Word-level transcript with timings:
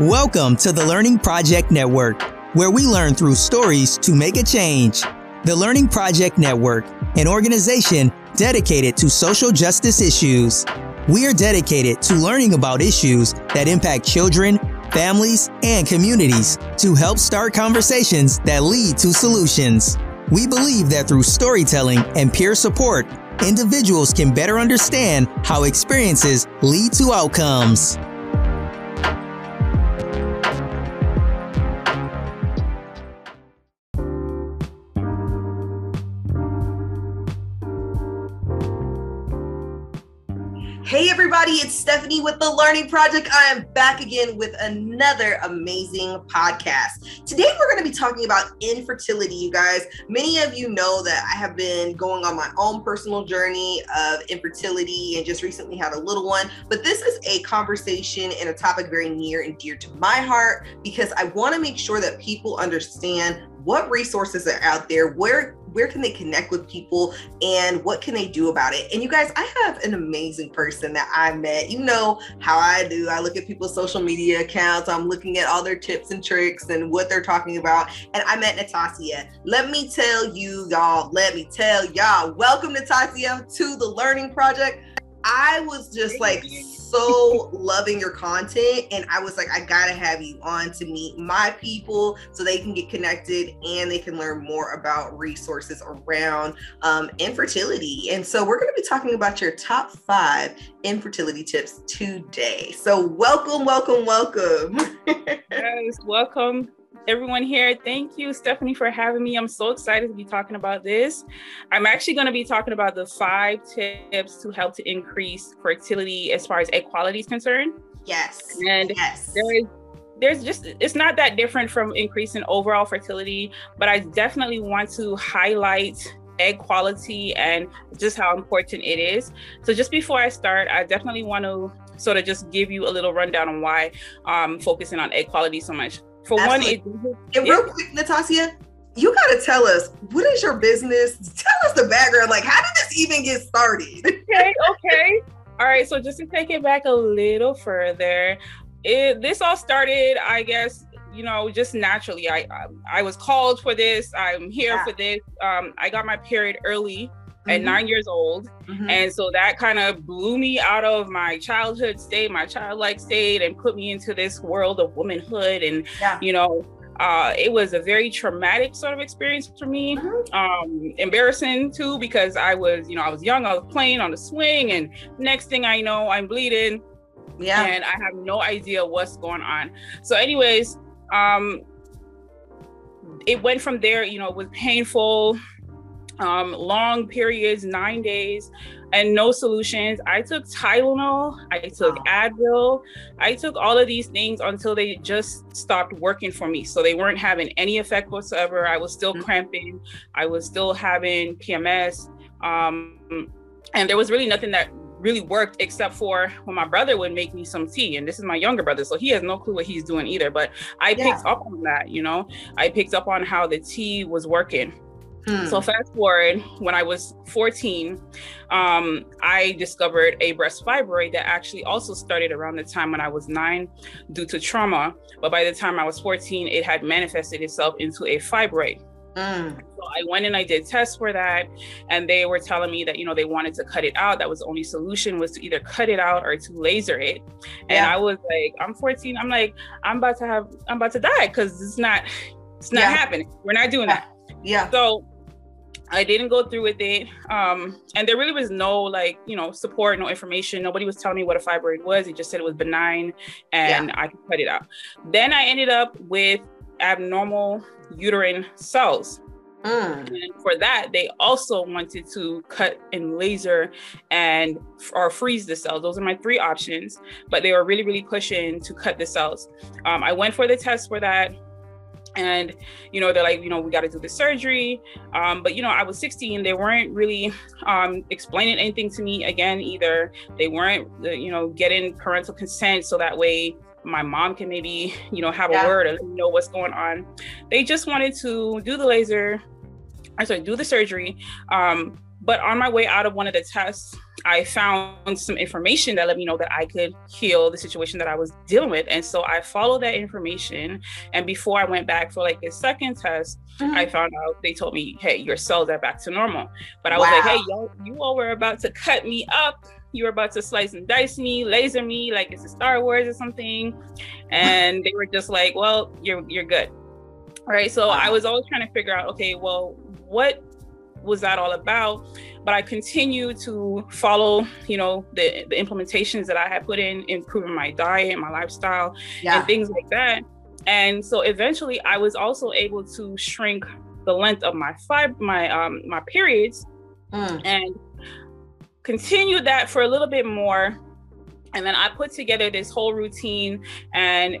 Welcome 0.00 0.54
to 0.58 0.70
the 0.70 0.86
Learning 0.86 1.18
Project 1.18 1.72
Network, 1.72 2.22
where 2.54 2.70
we 2.70 2.86
learn 2.86 3.14
through 3.14 3.34
stories 3.34 3.98
to 3.98 4.14
make 4.14 4.36
a 4.36 4.44
change. 4.44 5.02
The 5.42 5.56
Learning 5.56 5.88
Project 5.88 6.38
Network, 6.38 6.86
an 7.16 7.26
organization 7.26 8.12
dedicated 8.36 8.96
to 8.98 9.10
social 9.10 9.50
justice 9.50 10.00
issues. 10.00 10.64
We 11.08 11.26
are 11.26 11.32
dedicated 11.32 12.00
to 12.02 12.14
learning 12.14 12.54
about 12.54 12.80
issues 12.80 13.32
that 13.54 13.66
impact 13.66 14.06
children, 14.06 14.60
families, 14.92 15.50
and 15.64 15.84
communities 15.84 16.58
to 16.76 16.94
help 16.94 17.18
start 17.18 17.52
conversations 17.52 18.38
that 18.44 18.62
lead 18.62 18.98
to 18.98 19.12
solutions. 19.12 19.98
We 20.30 20.46
believe 20.46 20.90
that 20.90 21.08
through 21.08 21.24
storytelling 21.24 21.98
and 22.14 22.32
peer 22.32 22.54
support, 22.54 23.04
individuals 23.44 24.12
can 24.12 24.32
better 24.32 24.60
understand 24.60 25.26
how 25.42 25.64
experiences 25.64 26.46
lead 26.62 26.92
to 26.92 27.12
outcomes. 27.12 27.98
Hey, 40.98 41.10
everybody, 41.10 41.52
it's 41.52 41.76
Stephanie 41.76 42.20
with 42.20 42.40
the 42.40 42.50
Learning 42.52 42.88
Project. 42.88 43.28
I 43.32 43.44
am 43.52 43.66
back 43.72 44.00
again 44.00 44.36
with 44.36 44.52
another 44.58 45.38
amazing 45.44 46.18
podcast. 46.26 47.24
Today, 47.24 47.46
we're 47.56 47.70
going 47.70 47.84
to 47.84 47.88
be 47.88 47.96
talking 47.96 48.24
about 48.24 48.50
infertility, 48.60 49.36
you 49.36 49.52
guys. 49.52 49.86
Many 50.08 50.38
of 50.38 50.58
you 50.58 50.68
know 50.68 51.04
that 51.04 51.22
I 51.32 51.38
have 51.38 51.54
been 51.54 51.94
going 51.94 52.24
on 52.24 52.34
my 52.34 52.50
own 52.58 52.82
personal 52.82 53.24
journey 53.24 53.80
of 53.96 54.22
infertility 54.22 55.18
and 55.18 55.24
just 55.24 55.44
recently 55.44 55.76
had 55.76 55.92
a 55.92 56.00
little 56.00 56.26
one. 56.26 56.50
But 56.68 56.82
this 56.82 57.00
is 57.00 57.24
a 57.28 57.44
conversation 57.44 58.32
and 58.40 58.48
a 58.48 58.52
topic 58.52 58.90
very 58.90 59.08
near 59.08 59.42
and 59.42 59.56
dear 59.56 59.76
to 59.76 59.90
my 59.98 60.16
heart 60.16 60.66
because 60.82 61.12
I 61.16 61.26
want 61.26 61.54
to 61.54 61.60
make 61.60 61.78
sure 61.78 62.00
that 62.00 62.18
people 62.18 62.56
understand 62.56 63.40
what 63.62 63.88
resources 63.88 64.48
are 64.48 64.60
out 64.62 64.88
there 64.88 65.12
where 65.12 65.57
where 65.72 65.88
can 65.88 66.00
they 66.00 66.10
connect 66.10 66.50
with 66.50 66.68
people 66.68 67.14
and 67.42 67.84
what 67.84 68.00
can 68.00 68.14
they 68.14 68.28
do 68.28 68.48
about 68.48 68.74
it? 68.74 68.92
And 68.92 69.02
you 69.02 69.08
guys 69.08 69.32
i 69.36 69.52
have 69.64 69.82
an 69.84 69.94
amazing 69.94 70.50
person 70.50 70.92
that 70.94 71.10
i 71.14 71.34
met. 71.36 71.70
You 71.70 71.80
know 71.80 72.20
how 72.38 72.58
i 72.58 72.86
do. 72.88 73.08
I 73.08 73.20
look 73.20 73.36
at 73.36 73.46
people's 73.46 73.74
social 73.74 74.00
media 74.00 74.40
accounts. 74.40 74.88
I'm 74.88 75.08
looking 75.08 75.38
at 75.38 75.46
all 75.46 75.62
their 75.62 75.78
tips 75.78 76.10
and 76.10 76.24
tricks 76.24 76.68
and 76.68 76.90
what 76.90 77.08
they're 77.08 77.22
talking 77.22 77.58
about. 77.58 77.88
And 78.14 78.22
i 78.26 78.36
met 78.36 78.56
Nattassia. 78.56 79.30
Let 79.44 79.70
me 79.70 79.88
tell 79.88 80.34
you 80.34 80.66
y'all 80.68 81.10
let 81.12 81.34
me 81.34 81.48
tell 81.50 81.84
y'all. 81.86 82.32
Welcome 82.32 82.74
Nattassia 82.74 83.54
to 83.56 83.76
the 83.76 83.86
learning 83.86 84.32
project 84.32 84.82
i 85.24 85.60
was 85.60 85.94
just 85.94 86.20
like 86.20 86.44
so 86.44 87.50
loving 87.52 88.00
your 88.00 88.10
content 88.10 88.86
and 88.92 89.04
i 89.10 89.20
was 89.20 89.36
like 89.36 89.48
i 89.50 89.60
gotta 89.60 89.92
have 89.92 90.22
you 90.22 90.38
on 90.42 90.72
to 90.72 90.86
meet 90.86 91.18
my 91.18 91.54
people 91.60 92.16
so 92.32 92.42
they 92.42 92.58
can 92.58 92.72
get 92.72 92.88
connected 92.88 93.54
and 93.66 93.90
they 93.90 93.98
can 93.98 94.16
learn 94.16 94.42
more 94.42 94.72
about 94.72 95.16
resources 95.18 95.82
around 95.84 96.54
um, 96.82 97.10
infertility. 97.18 98.08
And 98.10 98.24
so 98.24 98.44
we're 98.44 98.58
going 98.58 98.72
to 98.74 98.80
be 98.80 98.86
talking 98.86 99.14
about 99.14 99.40
your 99.40 99.52
top 99.52 99.90
five 99.90 100.54
infertility 100.82 101.44
tips 101.44 101.82
today. 101.86 102.72
So 102.72 103.06
welcome 103.06 103.64
welcome 103.64 104.04
welcome. 104.04 104.78
Yes 105.50 105.98
welcome 106.04 106.70
everyone 107.08 107.42
here. 107.42 107.74
Thank 107.84 108.18
you, 108.18 108.34
Stephanie, 108.34 108.74
for 108.74 108.90
having 108.90 109.22
me. 109.22 109.36
I'm 109.36 109.48
so 109.48 109.70
excited 109.70 110.08
to 110.08 110.14
be 110.14 110.24
talking 110.24 110.56
about 110.56 110.84
this. 110.84 111.24
I'm 111.72 111.86
actually 111.86 112.14
going 112.14 112.26
to 112.26 112.32
be 112.32 112.44
talking 112.44 112.74
about 112.74 112.94
the 112.94 113.06
five 113.06 113.60
tips 113.64 114.42
to 114.42 114.50
help 114.50 114.76
to 114.76 114.88
increase 114.88 115.54
fertility 115.62 116.32
as 116.32 116.46
far 116.46 116.60
as 116.60 116.68
egg 116.72 116.84
quality 116.84 117.20
is 117.20 117.26
concerned. 117.26 117.80
Yes. 118.04 118.58
And 118.68 118.92
yes. 118.94 119.32
there 119.32 119.56
is 119.56 119.64
there's 120.20 120.42
just 120.42 120.66
it's 120.80 120.96
not 120.96 121.16
that 121.16 121.36
different 121.36 121.70
from 121.70 121.94
increasing 121.94 122.42
overall 122.46 122.84
fertility, 122.84 123.52
but 123.78 123.88
I 123.88 124.00
definitely 124.00 124.60
want 124.60 124.90
to 124.92 125.16
highlight 125.16 125.96
egg 126.38 126.58
quality 126.58 127.34
and 127.36 127.68
just 127.98 128.16
how 128.16 128.36
important 128.36 128.82
it 128.84 128.98
is. 128.98 129.32
So 129.62 129.72
just 129.72 129.90
before 129.90 130.18
I 130.18 130.28
start, 130.28 130.68
I 130.68 130.84
definitely 130.84 131.22
want 131.22 131.44
to 131.44 131.72
sort 131.96 132.16
of 132.16 132.24
just 132.24 132.50
give 132.50 132.70
you 132.70 132.86
a 132.86 132.90
little 132.90 133.12
rundown 133.12 133.48
on 133.48 133.60
why 133.60 133.92
I'm 134.24 134.60
focusing 134.60 134.98
on 134.98 135.12
egg 135.12 135.28
quality 135.28 135.60
so 135.60 135.72
much 135.72 136.00
for 136.28 136.38
Absolutely. 136.40 136.78
one, 136.90 137.16
it, 137.32 137.38
and 137.38 137.48
real 137.48 137.64
quick, 137.64 137.88
Nattassia, 137.92 138.54
you 138.94 139.14
got 139.14 139.38
to 139.38 139.40
tell 139.44 139.66
us 139.66 139.90
what 140.10 140.26
is 140.26 140.42
your 140.42 140.56
business? 140.56 141.16
Tell 141.34 141.70
us 141.70 141.80
the 141.80 141.88
background. 141.88 142.30
Like, 142.30 142.44
how 142.44 142.60
did 142.60 142.70
this 142.76 142.98
even 142.98 143.24
get 143.24 143.40
started? 143.40 144.04
okay, 144.06 144.54
okay. 144.70 145.22
All 145.58 145.66
right. 145.66 145.88
So 145.88 146.00
just 146.00 146.18
to 146.18 146.26
take 146.26 146.50
it 146.50 146.62
back 146.62 146.84
a 146.84 146.92
little 146.92 147.54
further, 147.54 148.36
it 148.84 149.20
this 149.20 149.40
all 149.40 149.56
started, 149.56 150.18
I 150.22 150.42
guess, 150.42 150.84
you 151.14 151.22
know, 151.22 151.48
just 151.48 151.74
naturally. 151.74 152.28
I 152.28 152.46
I, 152.50 152.66
I 152.92 153.02
was 153.02 153.16
called 153.16 153.60
for 153.60 153.74
this. 153.74 154.12
I'm 154.16 154.50
here 154.50 154.74
yeah. 154.74 154.84
for 154.84 154.92
this. 154.92 155.20
Um, 155.40 155.74
I 155.78 155.90
got 155.90 156.04
my 156.04 156.16
period 156.16 156.58
early 156.64 157.10
mm-hmm. 157.48 157.50
at 157.50 157.62
nine 157.62 157.88
years 157.88 158.06
old. 158.06 158.48
Mm-hmm. 158.66 158.90
And 158.90 159.12
so 159.12 159.30
that 159.32 159.58
kind 159.58 159.78
of 159.78 160.06
blew 160.06 160.38
me 160.38 160.60
out 160.60 160.84
of 160.84 161.08
my 161.08 161.38
childhood 161.38 162.00
state, 162.00 162.30
my 162.30 162.46
childlike 162.46 163.00
state, 163.00 163.42
and 163.42 163.56
put 163.56 163.76
me 163.76 163.90
into 163.90 164.14
this 164.14 164.40
world 164.40 164.80
of 164.80 164.96
womanhood. 164.96 165.62
And, 165.62 165.86
yeah. 166.00 166.18
you 166.20 166.32
know, 166.32 166.64
uh, 167.00 167.32
it 167.38 167.52
was 167.52 167.74
a 167.74 167.80
very 167.80 168.10
traumatic 168.10 168.74
sort 168.74 168.92
of 168.92 169.00
experience 169.00 169.50
for 169.58 169.66
me. 169.66 169.96
Mm-hmm. 169.96 170.34
Um, 170.34 170.94
embarrassing 170.98 171.72
too, 171.72 171.98
because 171.98 172.36
I 172.36 172.54
was, 172.54 172.88
you 172.88 172.96
know, 172.96 173.02
I 173.02 173.08
was 173.08 173.22
young, 173.22 173.46
I 173.46 173.54
was 173.54 173.64
playing 173.72 174.00
on 174.00 174.10
the 174.10 174.16
swing, 174.16 174.72
and 174.72 174.90
next 175.18 175.46
thing 175.46 175.64
I 175.64 175.80
know, 175.80 176.08
I'm 176.08 176.26
bleeding. 176.26 176.82
Yeah. 177.38 177.62
And 177.62 177.84
I 177.84 177.92
have 177.92 178.14
no 178.14 178.42
idea 178.42 178.84
what's 178.84 179.16
going 179.16 179.42
on. 179.42 179.70
So, 180.02 180.16
anyways, 180.16 180.76
um, 181.12 181.62
it 183.26 183.40
went 183.42 183.60
from 183.60 183.78
there, 183.78 184.02
you 184.02 184.18
know, 184.18 184.28
it 184.28 184.34
was 184.34 184.48
painful 184.52 185.38
um, 186.18 186.52
long 186.52 187.06
periods, 187.06 187.64
nine 187.64 188.02
days, 188.02 188.50
and 188.92 189.14
no 189.14 189.32
solutions. 189.32 190.00
I 190.06 190.22
took 190.22 190.44
Tylenol, 190.46 191.38
I 191.50 191.60
took. 191.68 191.96
Advil, 192.06 192.82
I 193.18 193.34
took 193.34 193.56
all 193.56 193.78
of 193.78 193.86
these 193.86 194.06
things 194.06 194.40
until 194.40 194.74
they 194.74 194.96
just 194.96 195.54
stopped 195.54 195.92
working 195.94 196.32
for 196.32 196.48
me. 196.48 196.64
So 196.64 196.82
they 196.82 196.94
weren't 196.94 197.18
having 197.18 197.50
any 197.56 197.78
effect 197.78 198.10
whatsoever. 198.10 198.66
I 198.66 198.76
was 198.76 198.92
still 198.92 199.12
mm-hmm. 199.12 199.22
cramping, 199.22 199.80
I 200.14 200.26
was 200.26 200.44
still 200.46 200.72
having 200.72 201.36
PMS. 201.36 202.08
Um, 202.42 203.32
and 203.74 203.88
there 203.88 203.96
was 203.96 204.10
really 204.10 204.26
nothing 204.26 204.50
that 204.52 204.70
really 204.98 205.20
worked 205.20 205.56
except 205.60 205.94
for 205.94 206.32
when 206.44 206.56
my 206.56 206.66
brother 206.66 206.96
would 206.96 207.12
make 207.12 207.32
me 207.32 207.44
some 207.44 207.68
tea 207.68 207.96
and 207.96 208.08
this 208.08 208.18
is 208.18 208.24
my 208.24 208.34
younger 208.34 208.64
brother 208.64 208.84
so 208.84 208.96
he 208.96 209.08
has 209.08 209.22
no 209.22 209.38
clue 209.38 209.54
what 209.54 209.64
he's 209.64 209.84
doing 209.84 210.08
either 210.08 210.28
but 210.28 210.50
i 210.80 210.90
yeah. 210.90 211.04
picked 211.04 211.24
up 211.24 211.40
on 211.46 211.62
that 211.62 211.88
you 211.88 212.02
know 212.02 212.26
i 212.56 212.68
picked 212.68 212.94
up 212.94 213.06
on 213.06 213.24
how 213.24 213.46
the 213.46 213.58
tea 213.60 214.04
was 214.04 214.26
working 214.26 214.72
so 215.26 215.60
hmm. 215.60 215.64
fast 215.66 215.94
forward, 215.94 216.42
when 216.58 216.74
I 216.74 216.82
was 216.82 217.14
14, 217.26 218.00
um, 218.50 219.04
I 219.22 219.52
discovered 219.52 220.16
a 220.20 220.32
breast 220.32 220.64
fibroid 220.64 221.12
that 221.12 221.26
actually 221.26 221.64
also 221.64 221.94
started 221.94 222.32
around 222.32 222.56
the 222.56 222.64
time 222.64 222.92
when 222.92 223.00
I 223.00 223.08
was 223.08 223.28
nine 223.28 223.68
due 224.12 224.26
to 224.26 224.40
trauma. 224.40 224.94
But 225.20 225.30
by 225.30 225.44
the 225.44 225.52
time 225.52 225.78
I 225.78 225.84
was 225.84 225.98
14, 226.00 226.48
it 226.48 226.64
had 226.64 226.82
manifested 226.82 227.42
itself 227.42 227.74
into 227.78 228.06
a 228.06 228.16
fibroid. 228.16 228.82
Mm. 229.18 229.56
So 229.76 229.82
I 229.84 230.04
went 230.08 230.26
and 230.26 230.36
I 230.36 230.44
did 230.44 230.66
tests 230.66 230.96
for 230.96 231.12
that, 231.12 231.46
and 231.90 232.08
they 232.08 232.24
were 232.24 232.38
telling 232.38 232.70
me 232.70 232.84
that 232.84 232.98
you 232.98 233.04
know 233.04 233.14
they 233.14 233.24
wanted 233.24 233.54
to 233.54 233.64
cut 233.64 233.84
it 233.84 233.96
out. 233.96 234.18
That 234.18 234.28
was 234.28 234.40
the 234.40 234.46
only 234.46 234.62
solution 234.62 235.18
was 235.18 235.32
to 235.32 235.44
either 235.44 235.60
cut 235.60 235.88
it 235.88 235.98
out 235.98 236.24
or 236.24 236.36
to 236.36 236.52
laser 236.52 236.98
it. 237.00 237.20
And 237.62 237.70
yeah. 237.70 237.92
I 237.92 237.96
was 237.96 238.18
like, 238.28 238.54
I'm 238.60 238.74
14. 238.74 239.16
I'm 239.16 239.28
like, 239.28 239.54
I'm 239.82 239.98
about 239.98 240.18
to 240.18 240.26
have, 240.26 240.46
I'm 240.68 240.76
about 240.76 240.92
to 240.92 241.00
die 241.00 241.26
because 241.26 241.60
it's 241.60 241.78
not, 241.78 242.04
it's 242.58 242.72
not 242.72 242.82
yeah. 242.82 242.90
happening. 242.90 243.28
We're 243.42 243.54
not 243.54 243.70
doing 243.70 243.88
that. 243.88 244.08
Yeah. 244.44 244.70
So 244.70 245.04
I 245.90 246.04
didn't 246.04 246.28
go 246.28 246.44
through 246.44 246.62
with 246.62 246.80
it. 246.80 247.08
Um, 247.30 247.80
and 247.94 248.08
there 248.08 248.16
really 248.16 248.32
was 248.32 248.50
no 248.50 248.82
like, 248.82 249.18
you 249.26 249.36
know, 249.36 249.52
support, 249.52 249.98
no 249.98 250.08
information. 250.08 250.62
Nobody 250.62 250.84
was 250.84 250.96
telling 250.96 251.16
me 251.16 251.24
what 251.24 251.36
a 251.36 251.40
fibroid 251.40 251.82
was. 251.82 252.06
He 252.06 252.12
just 252.12 252.30
said 252.30 252.40
it 252.40 252.44
was 252.44 252.54
benign 252.54 253.12
and 253.52 253.88
yeah. 253.88 253.94
I 253.96 254.08
could 254.08 254.20
cut 254.28 254.40
it 254.40 254.48
out. 254.48 254.66
Then 255.10 255.32
I 255.32 255.44
ended 255.44 255.68
up 255.68 255.98
with 256.00 256.40
abnormal 256.80 257.64
uterine 257.96 258.46
cells. 258.54 259.20
Mm. 259.64 260.08
And 260.08 260.42
for 260.42 260.56
that, 260.56 260.90
they 260.92 261.10
also 261.18 261.64
wanted 261.66 262.06
to 262.12 262.42
cut 262.48 262.80
and 262.92 263.18
laser 263.18 263.72
and 264.10 264.58
or 264.92 265.10
freeze 265.10 265.46
the 265.46 265.56
cells. 265.56 265.82
Those 265.82 265.98
are 265.98 266.02
my 266.02 266.14
three 266.14 266.38
options, 266.38 267.00
but 267.28 267.42
they 267.42 267.52
were 267.52 267.64
really, 267.64 267.84
really 267.84 268.02
pushing 268.02 268.60
to 268.60 268.72
cut 268.72 268.98
the 268.98 269.06
cells. 269.06 269.48
Um, 269.84 270.04
I 270.04 270.12
went 270.12 270.34
for 270.34 270.46
the 270.46 270.56
test 270.56 270.88
for 270.88 271.00
that 271.00 271.34
and 272.18 272.54
you 272.92 273.00
know 273.00 273.12
they're 273.12 273.22
like 273.22 273.42
you 273.42 273.48
know 273.48 273.60
we 273.60 273.70
got 273.70 273.82
to 273.82 273.88
do 273.88 273.98
the 273.98 274.08
surgery. 274.08 274.80
Um, 275.14 275.42
but 275.42 275.54
you 275.54 275.62
know 275.62 275.70
i 275.70 275.82
was 275.82 275.98
16 275.98 276.42
they 276.42 276.52
weren't 276.52 276.90
really 276.94 277.32
um, 277.66 278.04
explaining 278.10 278.58
anything 278.58 278.90
to 278.90 279.02
me 279.02 279.24
again 279.24 279.60
either. 279.60 280.12
They 280.36 280.48
weren't 280.48 280.88
uh, 281.04 281.10
you 281.10 281.30
know 281.30 281.48
getting 281.48 281.94
parental 281.94 282.34
consent 282.34 282.84
so 282.84 282.98
that 282.98 283.16
way 283.16 283.56
my 283.84 284.02
mom 284.02 284.34
can 284.34 284.48
maybe 284.48 284.94
you 285.12 285.22
know 285.22 285.30
have 285.30 285.50
yeah. 285.50 285.64
a 285.64 285.68
word 285.68 285.86
or 285.86 285.98
know 286.04 286.28
what's 286.28 286.48
going 286.48 286.72
on. 286.72 287.06
They 287.50 287.64
just 287.64 287.86
wanted 287.86 288.14
to 288.16 288.60
do 288.62 288.76
the 288.76 288.86
laser 288.86 289.40
i 290.18 290.24
sorry 290.24 290.40
do 290.40 290.56
the 290.56 290.64
surgery. 290.64 291.16
Um, 291.50 291.98
but 292.28 292.40
on 292.40 292.58
my 292.58 292.68
way 292.68 292.86
out 292.86 293.06
of 293.06 293.14
one 293.14 293.26
of 293.26 293.32
the 293.32 293.40
tests, 293.40 293.96
I 294.26 294.44
found 294.44 295.18
some 295.18 295.38
information 295.38 295.96
that 295.96 296.06
let 296.08 296.18
me 296.18 296.26
know 296.26 296.36
that 296.36 296.52
I 296.52 296.66
could 296.66 296.92
heal 297.08 297.50
the 297.50 297.56
situation 297.56 297.98
that 298.00 298.06
I 298.06 298.16
was 298.16 298.34
dealing 298.46 298.68
with. 298.68 298.84
And 298.90 299.02
so 299.02 299.24
I 299.24 299.40
followed 299.40 299.80
that 299.80 299.94
information. 299.94 300.82
And 301.14 301.24
before 301.24 301.58
I 301.58 301.64
went 301.64 301.86
back 301.86 302.12
for 302.12 302.22
like 302.22 302.38
a 302.44 302.50
second 302.50 302.98
test, 302.98 303.38
mm-hmm. 303.58 303.74
I 303.74 303.86
found 303.86 304.12
out 304.26 304.42
they 304.42 304.52
told 304.52 304.74
me, 304.74 304.98
hey, 305.00 305.16
your 305.16 305.38
cells 305.38 305.70
are 305.70 305.78
back 305.78 306.02
to 306.02 306.10
normal. 306.10 306.50
But 306.82 306.92
I 306.92 306.98
was 306.98 307.08
like, 307.10 307.24
hey, 307.24 307.42
yo, 307.48 307.70
you 307.82 307.96
all 307.96 308.14
were 308.14 308.32
about 308.32 308.60
to 308.60 308.70
cut 308.72 309.06
me 309.06 309.26
up. 309.32 309.64
You 309.92 310.04
were 310.04 310.10
about 310.10 310.32
to 310.32 310.42
slice 310.42 310.74
and 310.74 310.86
dice 310.86 311.16
me, 311.16 311.46
laser 311.46 311.82
me, 311.82 312.12
like 312.12 312.30
it's 312.30 312.44
a 312.44 312.48
Star 312.50 312.82
Wars 312.82 313.08
or 313.08 313.14
something. 313.14 313.74
And 314.28 314.84
they 314.84 314.92
were 314.94 315.06
just 315.06 315.30
like, 315.30 315.54
well, 315.54 315.96
you're 316.02 316.28
you're 316.28 316.44
good. 316.44 316.68
Right. 317.46 317.72
So 317.72 317.88
I 317.88 318.10
was 318.10 318.26
always 318.26 318.44
trying 318.50 318.66
to 318.66 318.72
figure 318.74 318.94
out, 318.94 319.08
okay, 319.08 319.34
well, 319.34 319.76
what 320.06 320.44
was 321.02 321.20
that 321.20 321.38
all 321.38 321.52
about? 321.52 322.06
But 322.44 322.54
I 322.54 322.62
continue 322.62 323.34
to 323.34 323.86
follow, 323.90 324.46
you 324.66 324.76
know, 324.76 325.04
the, 325.12 325.44
the 325.48 325.56
implementations 325.56 326.26
that 326.26 326.36
I 326.36 326.48
had 326.48 326.66
put 326.66 326.78
in, 326.78 327.04
improving 327.08 327.54
my 327.54 327.70
diet, 327.72 328.18
my 328.18 328.30
lifestyle, 328.30 328.94
yeah. 329.22 329.38
and 329.38 329.46
things 329.46 329.68
like 329.70 329.88
that. 329.90 330.22
And 330.66 331.04
so 331.04 331.22
eventually 331.22 331.80
I 331.82 331.98
was 331.98 332.14
also 332.14 332.52
able 332.52 332.84
to 332.84 333.16
shrink 333.16 333.64
the 334.04 334.12
length 334.12 334.42
of 334.42 334.54
my 334.54 334.74
fib- 334.88 335.20
my 335.20 335.50
um 335.50 335.82
my 335.86 336.00
periods 336.06 336.66
mm. 337.12 337.42
and 337.44 337.78
continue 338.82 339.40
that 339.40 339.68
for 339.68 339.82
a 339.82 339.88
little 339.88 340.06
bit 340.06 340.24
more. 340.24 340.78
And 341.54 341.64
then 341.64 341.74
I 341.74 341.88
put 341.88 342.12
together 342.12 342.50
this 342.50 342.70
whole 342.70 342.94
routine 342.94 343.64
and 343.94 344.38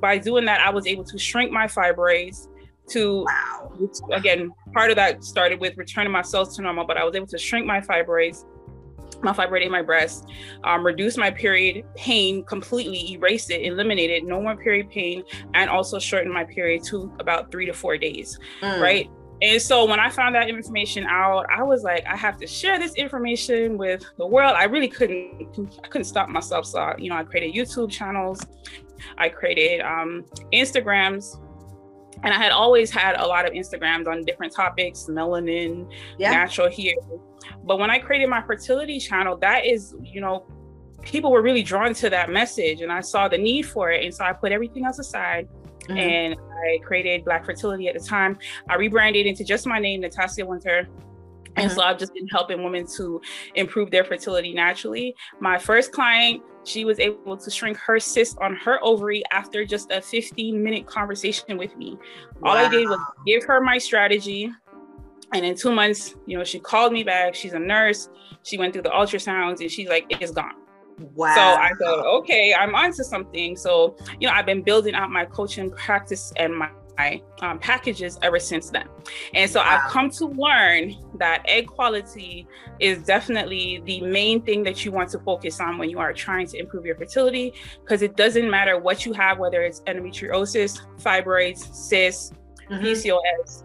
by 0.00 0.18
doing 0.18 0.44
that, 0.46 0.60
I 0.60 0.70
was 0.70 0.86
able 0.86 1.04
to 1.04 1.18
shrink 1.18 1.50
my 1.50 1.66
fibroids 1.66 2.48
to 2.92 3.24
wow. 3.24 3.72
again 4.12 4.50
part 4.72 4.90
of 4.90 4.96
that 4.96 5.24
started 5.24 5.60
with 5.60 5.76
returning 5.76 6.12
my 6.12 6.22
cells 6.22 6.56
to 6.56 6.62
normal 6.62 6.84
but 6.86 6.96
i 6.96 7.04
was 7.04 7.14
able 7.14 7.26
to 7.26 7.38
shrink 7.38 7.66
my 7.66 7.80
fibroids 7.80 8.44
my 9.22 9.32
fibroid 9.32 9.64
in 9.64 9.70
my 9.70 9.82
breast 9.82 10.28
um, 10.64 10.84
reduce 10.84 11.16
my 11.16 11.30
period 11.30 11.84
pain 11.94 12.44
completely 12.44 13.12
erase 13.12 13.50
it 13.50 13.62
eliminate 13.62 14.10
it 14.10 14.24
no 14.24 14.40
more 14.40 14.56
period 14.56 14.90
pain 14.90 15.22
and 15.54 15.70
also 15.70 15.98
shorten 15.98 16.32
my 16.32 16.44
period 16.44 16.82
to 16.82 17.12
about 17.20 17.50
three 17.50 17.66
to 17.66 17.72
four 17.72 17.96
days 17.96 18.38
mm. 18.60 18.80
right 18.80 19.08
and 19.42 19.60
so 19.60 19.84
when 19.84 19.98
I 19.98 20.08
found 20.08 20.36
that 20.36 20.48
information 20.48 21.04
out, 21.04 21.46
I 21.50 21.64
was 21.64 21.82
like, 21.82 22.06
I 22.06 22.16
have 22.16 22.38
to 22.38 22.46
share 22.46 22.78
this 22.78 22.94
information 22.94 23.76
with 23.76 24.04
the 24.16 24.24
world. 24.24 24.54
I 24.56 24.64
really 24.64 24.86
couldn't, 24.86 25.48
I 25.82 25.88
couldn't 25.88 26.04
stop 26.04 26.28
myself. 26.28 26.64
So, 26.64 26.94
you 26.96 27.10
know, 27.10 27.16
I 27.16 27.24
created 27.24 27.52
YouTube 27.52 27.90
channels, 27.90 28.40
I 29.18 29.28
created 29.28 29.80
um, 29.80 30.24
Instagrams, 30.52 31.40
and 32.22 32.32
I 32.32 32.38
had 32.38 32.52
always 32.52 32.90
had 32.90 33.16
a 33.20 33.26
lot 33.26 33.46
of 33.46 33.52
Instagrams 33.52 34.06
on 34.06 34.24
different 34.24 34.54
topics, 34.54 35.06
melanin, 35.08 35.90
yeah. 36.18 36.30
natural 36.30 36.70
hair. 36.70 36.94
But 37.64 37.78
when 37.78 37.90
I 37.90 37.98
created 37.98 38.28
my 38.28 38.42
fertility 38.42 38.98
channel, 38.98 39.36
that 39.38 39.66
is, 39.66 39.94
you 40.02 40.20
know, 40.20 40.46
people 41.02 41.32
were 41.32 41.42
really 41.42 41.62
drawn 41.62 41.94
to 41.94 42.10
that 42.10 42.30
message 42.30 42.80
and 42.80 42.92
I 42.92 43.00
saw 43.00 43.28
the 43.28 43.38
need 43.38 43.62
for 43.62 43.90
it. 43.90 44.04
And 44.04 44.14
so 44.14 44.24
I 44.24 44.32
put 44.32 44.52
everything 44.52 44.84
else 44.84 44.98
aside 44.98 45.48
mm-hmm. 45.84 45.96
and 45.96 46.36
I 46.64 46.78
created 46.84 47.24
Black 47.24 47.44
Fertility 47.44 47.88
at 47.88 47.94
the 47.94 48.06
time. 48.06 48.38
I 48.68 48.76
rebranded 48.76 49.26
into 49.26 49.44
just 49.44 49.66
my 49.66 49.78
name, 49.78 50.02
Nattassia 50.02 50.46
Wynter. 50.46 50.86
And 51.56 51.68
mm-hmm. 51.68 51.76
so 51.76 51.82
I've 51.82 51.98
just 51.98 52.14
been 52.14 52.28
helping 52.28 52.62
women 52.62 52.86
to 52.96 53.20
improve 53.54 53.90
their 53.90 54.04
fertility 54.04 54.54
naturally. 54.54 55.14
My 55.40 55.58
first 55.58 55.92
client, 55.92 56.42
she 56.64 56.84
was 56.84 56.98
able 56.98 57.36
to 57.36 57.50
shrink 57.50 57.76
her 57.78 57.98
cyst 57.98 58.38
on 58.38 58.54
her 58.56 58.78
ovary 58.82 59.22
after 59.32 59.64
just 59.64 59.90
a 59.90 60.00
15 60.00 60.62
minute 60.62 60.86
conversation 60.86 61.56
with 61.58 61.76
me. 61.76 61.98
Wow. 62.40 62.50
All 62.50 62.56
I 62.56 62.68
did 62.68 62.88
was 62.88 63.00
give 63.26 63.44
her 63.44 63.60
my 63.60 63.78
strategy. 63.78 64.50
And 65.34 65.46
in 65.46 65.56
two 65.56 65.72
months, 65.72 66.14
you 66.26 66.36
know, 66.36 66.44
she 66.44 66.58
called 66.58 66.92
me 66.92 67.02
back. 67.04 67.34
She's 67.34 67.54
a 67.54 67.58
nurse. 67.58 68.10
She 68.42 68.58
went 68.58 68.74
through 68.74 68.82
the 68.82 68.90
ultrasounds 68.90 69.60
and 69.60 69.70
she's 69.70 69.88
like, 69.88 70.04
it's 70.10 70.30
gone. 70.30 70.54
Wow. 71.14 71.34
So 71.34 71.40
I 71.40 71.70
thought, 71.78 72.06
okay, 72.18 72.54
I'm 72.54 72.74
onto 72.74 73.02
something. 73.02 73.56
So, 73.56 73.96
you 74.20 74.28
know, 74.28 74.34
I've 74.34 74.46
been 74.46 74.62
building 74.62 74.94
out 74.94 75.10
my 75.10 75.24
coaching 75.24 75.70
practice 75.70 76.32
and 76.36 76.54
my 76.54 76.70
my 76.98 77.22
um, 77.40 77.58
packages 77.58 78.18
ever 78.22 78.38
since 78.38 78.70
then. 78.70 78.86
And 79.34 79.50
so 79.50 79.60
wow. 79.60 79.80
I've 79.84 79.90
come 79.90 80.10
to 80.10 80.26
learn 80.26 80.94
that 81.18 81.42
egg 81.46 81.66
quality 81.66 82.46
is 82.80 83.02
definitely 83.02 83.82
the 83.84 84.00
main 84.02 84.42
thing 84.42 84.62
that 84.64 84.84
you 84.84 84.92
want 84.92 85.10
to 85.10 85.18
focus 85.18 85.60
on 85.60 85.78
when 85.78 85.90
you 85.90 85.98
are 85.98 86.12
trying 86.12 86.46
to 86.48 86.58
improve 86.58 86.84
your 86.84 86.96
fertility, 86.96 87.54
because 87.82 88.02
it 88.02 88.16
doesn't 88.16 88.50
matter 88.50 88.78
what 88.78 89.06
you 89.06 89.12
have, 89.12 89.38
whether 89.38 89.62
it's 89.62 89.80
endometriosis, 89.82 90.80
fibroids, 91.00 91.74
cysts, 91.74 92.32
mm-hmm. 92.70 92.84
PCOS, 92.84 93.64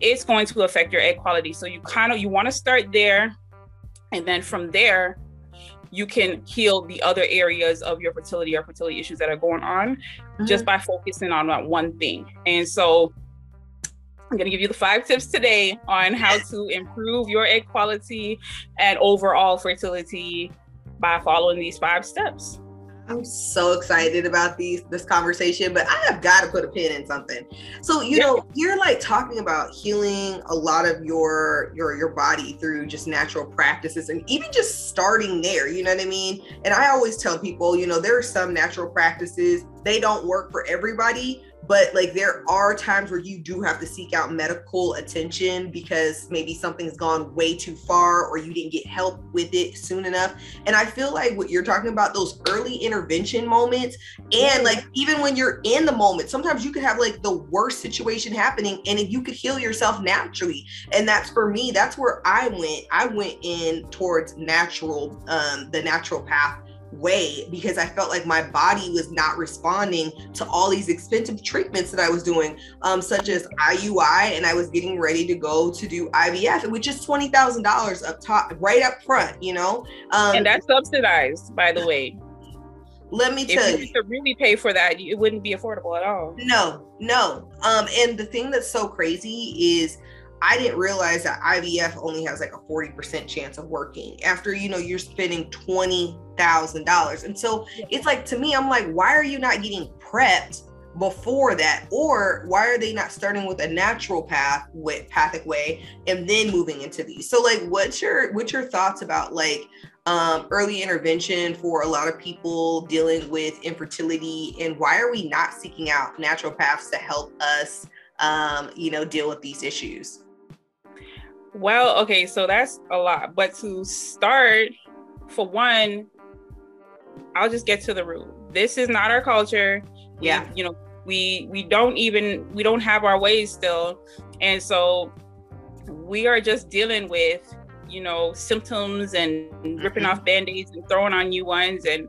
it's 0.00 0.24
going 0.24 0.46
to 0.46 0.62
affect 0.62 0.92
your 0.92 1.02
egg 1.02 1.18
quality. 1.18 1.52
So 1.52 1.66
you 1.66 1.80
kind 1.80 2.12
of 2.12 2.18
you 2.18 2.28
want 2.28 2.46
to 2.46 2.52
start 2.52 2.92
there, 2.92 3.34
and 4.12 4.26
then 4.26 4.42
from 4.42 4.70
there 4.70 5.18
you 5.94 6.06
can 6.06 6.44
heal 6.44 6.82
the 6.82 7.00
other 7.02 7.24
areas 7.28 7.80
of 7.82 8.00
your 8.00 8.12
fertility 8.12 8.56
or 8.56 8.64
fertility 8.64 8.98
issues 8.98 9.18
that 9.18 9.28
are 9.28 9.36
going 9.36 9.62
on 9.62 9.96
mm-hmm. 9.96 10.44
just 10.44 10.64
by 10.64 10.76
focusing 10.76 11.30
on 11.30 11.46
that 11.46 11.64
one 11.64 11.96
thing. 11.98 12.26
And 12.46 12.68
so 12.68 13.12
I'm 13.84 14.36
going 14.36 14.46
to 14.46 14.50
give 14.50 14.60
you 14.60 14.66
the 14.66 14.74
five 14.74 15.06
tips 15.06 15.26
today 15.26 15.78
on 15.86 16.12
how 16.14 16.38
to 16.50 16.66
improve 16.68 17.28
your 17.28 17.46
egg 17.46 17.68
quality 17.68 18.40
and 18.78 18.98
overall 18.98 19.56
fertility 19.56 20.50
by 20.98 21.20
following 21.20 21.60
these 21.60 21.78
five 21.78 22.04
steps. 22.04 22.58
I'm 23.08 23.24
so 23.24 23.72
excited 23.72 24.24
about 24.24 24.56
these 24.56 24.82
this 24.90 25.04
conversation, 25.04 25.74
but 25.74 25.86
I 25.86 26.04
have 26.10 26.22
got 26.22 26.42
to 26.42 26.50
put 26.50 26.64
a 26.64 26.68
pin 26.68 26.92
in 26.92 27.06
something. 27.06 27.46
So 27.82 28.00
you 28.00 28.16
yeah. 28.16 28.24
know, 28.24 28.46
you're 28.54 28.78
like 28.78 29.00
talking 29.00 29.38
about 29.38 29.74
healing 29.74 30.40
a 30.46 30.54
lot 30.54 30.86
of 30.86 31.04
your 31.04 31.72
your 31.74 31.96
your 31.96 32.08
body 32.10 32.54
through 32.54 32.86
just 32.86 33.06
natural 33.06 33.44
practices, 33.46 34.08
and 34.08 34.28
even 34.28 34.50
just 34.52 34.88
starting 34.88 35.42
there. 35.42 35.68
You 35.68 35.84
know 35.84 35.94
what 35.94 36.02
I 36.02 36.08
mean? 36.08 36.42
And 36.64 36.72
I 36.72 36.88
always 36.88 37.16
tell 37.16 37.38
people, 37.38 37.76
you 37.76 37.86
know, 37.86 38.00
there 38.00 38.18
are 38.18 38.22
some 38.22 38.54
natural 38.54 38.88
practices 38.88 39.64
they 39.84 40.00
don't 40.00 40.26
work 40.26 40.50
for 40.50 40.66
everybody, 40.66 41.44
but 41.66 41.94
like 41.94 42.12
there 42.12 42.44
are 42.48 42.74
times 42.74 43.10
where 43.10 43.20
you 43.20 43.38
do 43.38 43.60
have 43.62 43.80
to 43.80 43.86
seek 43.86 44.12
out 44.12 44.32
medical 44.32 44.94
attention 44.94 45.70
because 45.70 46.28
maybe 46.30 46.54
something's 46.54 46.96
gone 46.96 47.34
way 47.34 47.56
too 47.56 47.74
far 47.74 48.26
or 48.26 48.38
you 48.38 48.52
didn't 48.52 48.72
get 48.72 48.86
help 48.86 49.22
with 49.32 49.52
it 49.52 49.76
soon 49.76 50.04
enough. 50.04 50.34
And 50.66 50.74
i 50.76 50.84
feel 50.84 51.12
like 51.12 51.36
what 51.36 51.50
you're 51.50 51.64
talking 51.64 51.90
about 51.90 52.14
those 52.14 52.40
early 52.48 52.76
intervention 52.76 53.46
moments 53.46 53.96
and 54.32 54.64
like 54.64 54.84
even 54.94 55.20
when 55.20 55.36
you're 55.36 55.60
in 55.64 55.84
the 55.84 55.92
moment 55.92 56.30
sometimes 56.30 56.64
you 56.64 56.72
could 56.72 56.82
have 56.82 56.98
like 56.98 57.22
the 57.22 57.32
worst 57.32 57.80
situation 57.80 58.32
happening 58.32 58.80
and 58.86 58.98
if 58.98 59.10
you 59.10 59.22
could 59.22 59.34
heal 59.34 59.58
yourself 59.58 60.02
naturally. 60.02 60.66
And 60.92 61.06
that's 61.06 61.30
for 61.30 61.50
me 61.50 61.70
that's 61.72 61.96
where 61.98 62.26
i 62.26 62.48
went. 62.48 62.84
I 62.90 63.06
went 63.06 63.38
in 63.42 63.84
towards 63.90 64.36
natural 64.36 65.22
um 65.28 65.70
the 65.70 65.82
natural 65.82 66.22
path 66.22 66.60
way 66.98 67.46
because 67.50 67.78
I 67.78 67.86
felt 67.86 68.10
like 68.10 68.26
my 68.26 68.42
body 68.42 68.90
was 68.90 69.10
not 69.10 69.36
responding 69.36 70.12
to 70.34 70.44
all 70.46 70.70
these 70.70 70.88
expensive 70.88 71.42
treatments 71.42 71.90
that 71.90 72.00
I 72.00 72.08
was 72.08 72.22
doing, 72.22 72.58
um, 72.82 73.00
such 73.02 73.28
as 73.28 73.46
IUI, 73.60 74.36
and 74.36 74.46
I 74.46 74.54
was 74.54 74.70
getting 74.70 74.98
ready 74.98 75.26
to 75.26 75.34
go 75.34 75.70
to 75.72 75.88
do 75.88 76.08
IVF, 76.10 76.70
which 76.70 76.88
is 76.88 77.04
twenty 77.04 77.28
thousand 77.28 77.62
dollars 77.62 78.02
up 78.02 78.20
top, 78.20 78.52
right 78.58 78.82
up 78.82 79.02
front, 79.02 79.42
you 79.42 79.52
know. 79.52 79.86
Um, 80.10 80.36
and 80.36 80.46
that's 80.46 80.66
subsidized, 80.66 81.54
by 81.54 81.72
the 81.72 81.86
way. 81.86 82.16
Let 83.10 83.34
me 83.34 83.46
tell 83.46 83.62
if 83.62 83.80
you, 83.80 83.86
you 83.86 83.92
to 83.92 84.02
really 84.02 84.34
pay 84.34 84.56
for 84.56 84.72
that, 84.72 85.00
it 85.00 85.14
wouldn't 85.14 85.42
be 85.42 85.54
affordable 85.54 85.96
at 85.96 86.02
all. 86.02 86.34
No, 86.38 86.88
no. 86.98 87.48
Um, 87.62 87.86
and 87.96 88.18
the 88.18 88.24
thing 88.24 88.50
that's 88.50 88.68
so 88.68 88.88
crazy 88.88 89.54
is 89.56 89.98
I 90.42 90.58
didn't 90.58 90.78
realize 90.78 91.22
that 91.24 91.40
IVF 91.40 91.96
only 91.96 92.24
has 92.24 92.40
like 92.40 92.52
a 92.52 92.58
40% 92.58 93.26
chance 93.26 93.58
of 93.58 93.66
working 93.66 94.22
after, 94.24 94.54
you 94.54 94.68
know, 94.68 94.76
you're 94.76 94.98
spending 94.98 95.50
$20,000. 95.50 97.24
And 97.24 97.38
so 97.38 97.66
it's 97.90 98.06
like, 98.06 98.24
to 98.26 98.38
me, 98.38 98.54
I'm 98.54 98.68
like, 98.68 98.90
why 98.90 99.14
are 99.14 99.24
you 99.24 99.38
not 99.38 99.62
getting 99.62 99.88
prepped 99.98 100.68
before 100.98 101.54
that? 101.54 101.86
Or 101.90 102.44
why 102.46 102.68
are 102.68 102.78
they 102.78 102.92
not 102.92 103.10
starting 103.10 103.46
with 103.46 103.60
a 103.60 103.68
natural 103.68 104.22
path 104.22 104.68
with 104.74 105.08
pathic 105.08 105.46
way 105.46 105.84
and 106.06 106.28
then 106.28 106.50
moving 106.50 106.82
into 106.82 107.04
these? 107.04 107.28
So 107.28 107.40
like, 107.40 107.62
what's 107.68 108.02
your, 108.02 108.32
what's 108.32 108.52
your 108.52 108.64
thoughts 108.64 109.02
about 109.02 109.32
like, 109.34 109.62
um, 110.06 110.46
early 110.50 110.82
intervention 110.82 111.54
for 111.54 111.82
a 111.82 111.86
lot 111.86 112.08
of 112.08 112.18
people 112.18 112.82
dealing 112.82 113.28
with 113.30 113.58
infertility 113.62 114.54
and 114.60 114.78
why 114.78 115.00
are 115.00 115.10
we 115.10 115.28
not 115.28 115.54
seeking 115.54 115.90
out 115.90 116.18
natural 116.18 116.52
paths 116.52 116.90
to 116.90 116.96
help 116.96 117.32
us 117.40 117.86
um, 118.18 118.70
you 118.76 118.90
know 118.90 119.04
deal 119.04 119.30
with 119.30 119.40
these 119.40 119.62
issues 119.62 120.23
well, 121.54 121.96
okay, 122.02 122.26
so 122.26 122.46
that's 122.46 122.80
a 122.90 122.96
lot. 122.96 123.34
But 123.34 123.54
to 123.56 123.84
start, 123.84 124.70
for 125.28 125.46
one, 125.46 126.06
I'll 127.36 127.50
just 127.50 127.66
get 127.66 127.80
to 127.82 127.94
the 127.94 128.04
root. 128.04 128.26
This 128.52 128.76
is 128.78 128.88
not 128.88 129.10
our 129.10 129.22
culture. 129.22 129.82
Yeah. 130.20 130.48
We, 130.50 130.56
you 130.56 130.64
know, 130.64 130.76
we 131.04 131.48
we 131.50 131.62
don't 131.62 131.96
even 131.96 132.52
we 132.54 132.62
don't 132.62 132.80
have 132.80 133.04
our 133.04 133.18
ways 133.18 133.52
still. 133.52 134.00
And 134.40 134.62
so 134.62 135.12
we 135.88 136.26
are 136.26 136.40
just 136.40 136.68
dealing 136.68 137.08
with 137.08 137.54
you 137.88 138.00
know 138.00 138.32
symptoms 138.32 139.14
and 139.14 139.52
ripping 139.82 140.02
mm-hmm. 140.02 140.12
off 140.12 140.24
band-aids 140.24 140.70
and 140.72 140.88
throwing 140.88 141.12
on 141.12 141.28
new 141.28 141.44
ones 141.44 141.84
and 141.84 142.08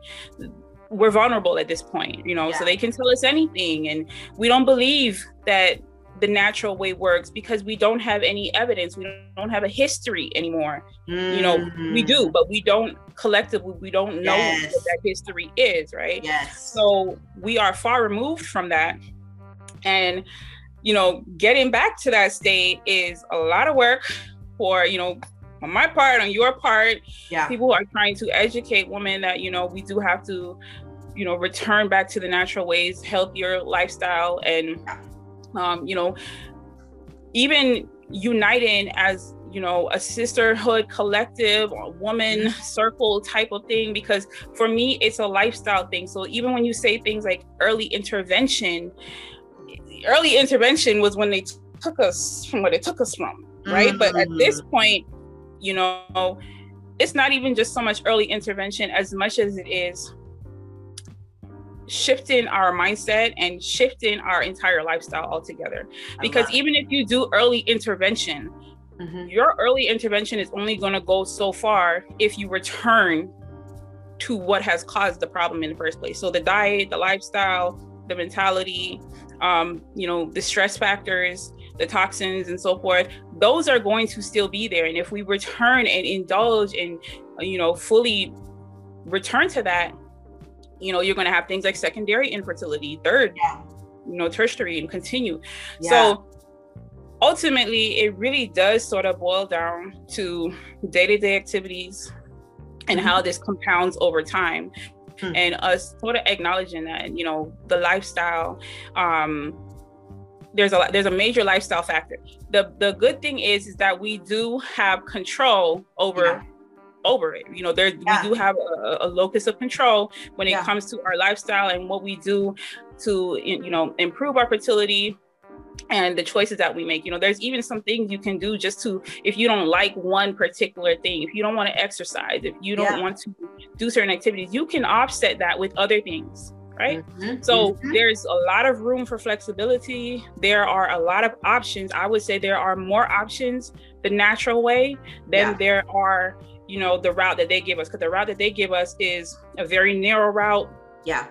we're 0.89 1.11
vulnerable 1.11 1.57
at 1.57 1.67
this 1.67 1.81
point 1.81 2.25
you 2.25 2.33
know 2.33 2.49
yeah. 2.49 2.57
so 2.57 2.63
they 2.63 2.77
can 2.77 2.91
tell 2.91 3.09
us 3.09 3.23
anything 3.23 3.89
and 3.89 4.09
we 4.37 4.47
don't 4.47 4.65
believe 4.65 5.25
that 5.45 5.79
the 6.19 6.27
natural 6.27 6.77
way 6.77 6.93
works 6.93 7.29
because 7.29 7.63
we 7.63 7.75
don't 7.75 7.99
have 7.99 8.23
any 8.23 8.53
evidence. 8.55 8.95
We 8.95 9.07
don't 9.35 9.49
have 9.49 9.63
a 9.63 9.67
history 9.67 10.31
anymore. 10.35 10.83
Mm-hmm. 11.07 11.35
you 11.35 11.41
know 11.43 11.57
we 11.93 12.01
do 12.01 12.21
mm-hmm. 12.21 12.31
but 12.31 12.49
we 12.49 12.61
don't 12.61 12.97
collectively 13.13 13.75
we 13.79 13.91
don't 13.91 14.23
know 14.23 14.35
yes. 14.35 14.73
what 14.73 14.83
that 14.85 14.99
history 15.03 15.51
is 15.55 15.93
right? 15.93 16.23
Yes. 16.23 16.73
So 16.73 17.19
we 17.39 17.57
are 17.57 17.73
far 17.73 18.01
removed 18.01 18.45
from 18.45 18.69
that. 18.69 18.97
And 19.83 20.23
you 20.81 20.93
know 20.93 21.23
getting 21.37 21.69
back 21.69 22.01
to 22.01 22.11
that 22.11 22.31
state 22.31 22.79
is 22.85 23.23
a 23.31 23.37
lot 23.37 23.67
of 23.67 23.75
work 23.75 24.11
for 24.57 24.85
you 24.85 24.97
know 24.97 25.19
on 25.61 25.71
my 25.71 25.87
part 25.87 26.21
on 26.21 26.31
your 26.31 26.53
part. 26.53 26.97
Yeah. 27.29 27.47
People 27.47 27.71
are 27.71 27.83
trying 27.91 28.15
to 28.15 28.29
educate 28.31 28.87
women 28.87 29.21
that 29.21 29.41
you 29.41 29.51
know 29.51 29.65
we 29.67 29.81
do 29.81 29.99
have 29.99 30.25
to 30.25 30.57
you 31.15 31.25
know 31.25 31.35
return 31.35 31.87
back 31.87 32.09
to 32.09 32.19
the 32.19 32.27
natural 32.27 32.65
ways 32.65 33.03
healthier 33.03 33.61
lifestyle 33.61 34.39
and 34.43 34.79
um, 35.57 35.85
you 35.85 35.95
know 35.95 36.15
even 37.33 37.87
uniting 38.09 38.89
as 38.95 39.33
you 39.51 39.61
know 39.61 39.89
a 39.91 39.99
sisterhood 39.99 40.89
collective 40.89 41.71
or 41.71 41.91
woman 41.93 42.39
mm-hmm. 42.39 42.61
circle 42.61 43.21
type 43.21 43.49
of 43.51 43.65
thing 43.65 43.93
because 43.93 44.27
for 44.53 44.67
me 44.67 44.97
it's 45.01 45.19
a 45.19 45.25
lifestyle 45.25 45.87
thing 45.87 46.07
so 46.07 46.27
even 46.27 46.53
when 46.53 46.65
you 46.65 46.73
say 46.73 46.97
things 46.97 47.23
like 47.23 47.43
early 47.61 47.85
intervention 47.85 48.91
early 50.07 50.37
intervention 50.37 50.99
was 50.99 51.15
when 51.15 51.29
they 51.29 51.41
t- 51.41 51.55
took 51.81 51.99
us 51.99 52.45
from 52.45 52.61
where 52.61 52.71
they 52.71 52.77
took 52.77 52.99
us 52.99 53.15
from 53.15 53.45
right 53.65 53.89
mm-hmm. 53.89 53.97
but 53.97 54.15
at 54.17 54.27
this 54.37 54.59
mm-hmm. 54.59 54.69
point 54.71 55.07
you 55.59 55.73
know 55.73 56.37
it's 56.99 57.15
not 57.15 57.31
even 57.31 57.55
just 57.55 57.73
so 57.73 57.81
much 57.81 58.01
early 58.05 58.25
intervention 58.25 58.89
as 58.89 59.13
much 59.13 59.39
as 59.39 59.57
it 59.57 59.67
is 59.67 60.13
shifting 61.87 62.47
our 62.47 62.71
mindset 62.71 63.33
and 63.37 63.61
shifting 63.61 64.19
our 64.19 64.41
entire 64.41 64.83
lifestyle 64.83 65.25
altogether. 65.25 65.87
Because 66.21 66.49
even 66.51 66.75
if 66.75 66.89
you 66.89 67.05
do 67.05 67.29
early 67.31 67.59
intervention, 67.59 68.49
mm-hmm. 68.99 69.27
your 69.27 69.55
early 69.59 69.87
intervention 69.87 70.39
is 70.39 70.49
only 70.53 70.75
going 70.75 70.93
to 70.93 71.01
go 71.01 71.23
so 71.23 71.51
far 71.51 72.05
if 72.19 72.37
you 72.37 72.49
return 72.49 73.31
to 74.17 74.35
what 74.35 74.61
has 74.61 74.83
caused 74.83 75.19
the 75.19 75.27
problem 75.27 75.63
in 75.63 75.69
the 75.69 75.75
first 75.75 75.99
place. 75.99 76.19
So 76.19 76.31
the 76.31 76.39
diet, 76.39 76.89
the 76.89 76.97
lifestyle, 76.97 77.79
the 78.07 78.15
mentality, 78.15 79.01
um, 79.41 79.81
you 79.95 80.07
know, 80.07 80.31
the 80.31 80.41
stress 80.41 80.77
factors, 80.77 81.53
the 81.77 81.85
toxins 81.85 82.47
and 82.47 82.59
so 82.59 82.79
forth, 82.79 83.09
those 83.39 83.67
are 83.67 83.79
going 83.79 84.07
to 84.07 84.21
still 84.21 84.47
be 84.47 84.67
there. 84.67 84.85
And 84.85 84.97
if 84.97 85.11
we 85.11 85.21
return 85.21 85.85
and 85.87 86.05
indulge 86.05 86.73
and, 86.75 86.97
you 87.39 87.57
know, 87.57 87.75
fully 87.75 88.33
return 89.03 89.49
to 89.49 89.63
that, 89.63 89.93
you 90.79 90.91
know 90.91 91.01
you're 91.01 91.15
going 91.15 91.25
to 91.25 91.31
have 91.31 91.47
things 91.47 91.63
like 91.63 91.75
secondary 91.75 92.29
infertility 92.29 92.99
third 93.03 93.33
yeah. 93.35 93.61
you 94.07 94.17
know 94.17 94.27
tertiary 94.27 94.79
and 94.79 94.89
continue 94.89 95.39
yeah. 95.79 95.89
so 95.89 96.25
ultimately 97.21 97.99
it 97.99 98.15
really 98.17 98.47
does 98.47 98.83
sort 98.83 99.05
of 99.05 99.19
boil 99.19 99.45
down 99.45 99.93
to 100.07 100.53
day-to-day 100.89 101.35
activities 101.35 102.11
and 102.87 102.99
mm-hmm. 102.99 103.07
how 103.07 103.21
this 103.21 103.37
compounds 103.37 103.97
over 104.01 104.21
time 104.21 104.71
mm-hmm. 105.17 105.35
and 105.35 105.55
us 105.59 105.95
sort 105.99 106.15
of 106.15 106.21
acknowledging 106.25 106.83
that 106.83 107.17
you 107.17 107.23
know 107.23 107.51
the 107.67 107.77
lifestyle 107.77 108.59
um 108.95 109.53
there's 110.53 110.71
a 110.71 110.87
there's 110.91 111.05
a 111.05 111.11
major 111.11 111.43
lifestyle 111.43 111.81
factor 111.81 112.17
the 112.51 112.73
the 112.79 112.93
good 112.93 113.21
thing 113.21 113.39
is 113.39 113.67
is 113.67 113.75
that 113.75 113.97
we 113.99 114.17
do 114.19 114.59
have 114.59 115.05
control 115.05 115.85
over 115.97 116.25
yeah 116.25 116.41
over 117.05 117.35
it. 117.35 117.45
You 117.53 117.63
know, 117.63 117.71
there 117.71 117.87
yeah. 117.87 118.23
we 118.23 118.29
do 118.29 118.33
have 118.35 118.55
a, 118.57 118.97
a, 119.01 119.07
locus 119.07 119.47
of 119.47 119.57
control 119.59 120.11
when 120.35 120.47
it 120.47 120.51
yeah. 120.51 120.63
comes 120.63 120.85
to 120.91 121.01
our 121.03 121.15
lifestyle 121.15 121.69
and 121.69 121.87
what 121.87 122.03
we 122.03 122.17
do 122.17 122.55
to 122.99 123.39
you 123.43 123.69
know 123.69 123.93
improve 123.97 124.37
our 124.37 124.47
fertility 124.47 125.17
and 125.89 126.17
the 126.17 126.23
choices 126.23 126.57
that 126.57 126.73
we 126.73 126.83
make. 126.83 127.05
You 127.05 127.11
know, 127.11 127.19
there's 127.19 127.39
even 127.41 127.61
some 127.61 127.81
things 127.81 128.11
you 128.11 128.19
can 128.19 128.37
do 128.37 128.57
just 128.57 128.81
to 128.83 129.01
if 129.23 129.37
you 129.37 129.47
don't 129.47 129.67
like 129.67 129.95
one 129.95 130.35
particular 130.35 130.95
thing, 130.95 131.23
if 131.23 131.33
you 131.33 131.43
don't 131.43 131.55
want 131.55 131.69
to 131.69 131.77
exercise, 131.77 132.41
if 132.43 132.55
you 132.61 132.75
don't 132.75 132.97
yeah. 132.97 133.01
want 133.01 133.17
to 133.17 133.35
do 133.77 133.89
certain 133.89 134.09
activities, 134.09 134.53
you 134.53 134.65
can 134.65 134.83
offset 134.83 135.37
that 135.39 135.57
with 135.57 135.75
other 135.77 136.01
things 136.01 136.53
right? 136.77 137.07
Mm-hmm. 137.07 137.41
So 137.41 137.73
mm-hmm. 137.73 137.93
there's 137.93 138.25
a 138.25 138.33
lot 138.47 138.65
of 138.65 138.81
room 138.81 139.05
for 139.05 139.17
flexibility. 139.17 140.25
There 140.41 140.67
are 140.67 140.91
a 140.91 140.99
lot 140.99 141.23
of 141.23 141.35
options. 141.43 141.91
I 141.91 142.05
would 142.05 142.21
say 142.21 142.37
there 142.37 142.57
are 142.57 142.75
more 142.75 143.09
options 143.11 143.73
the 144.03 144.09
natural 144.09 144.61
way 144.61 144.97
than 145.31 145.51
yeah. 145.51 145.53
there 145.53 145.89
are 145.89 146.37
you 146.67 146.79
know 146.79 146.97
the 146.97 147.11
route 147.11 147.37
that 147.37 147.49
they 147.49 147.61
give 147.61 147.79
us 147.79 147.87
because 147.87 147.99
the 147.99 148.09
route 148.09 148.27
that 148.27 148.37
they 148.37 148.51
give 148.51 148.71
us 148.71 148.95
is 148.99 149.37
a 149.57 149.65
very 149.65 149.93
narrow 149.97 150.29
route. 150.29 150.69
Yeah. 151.05 151.27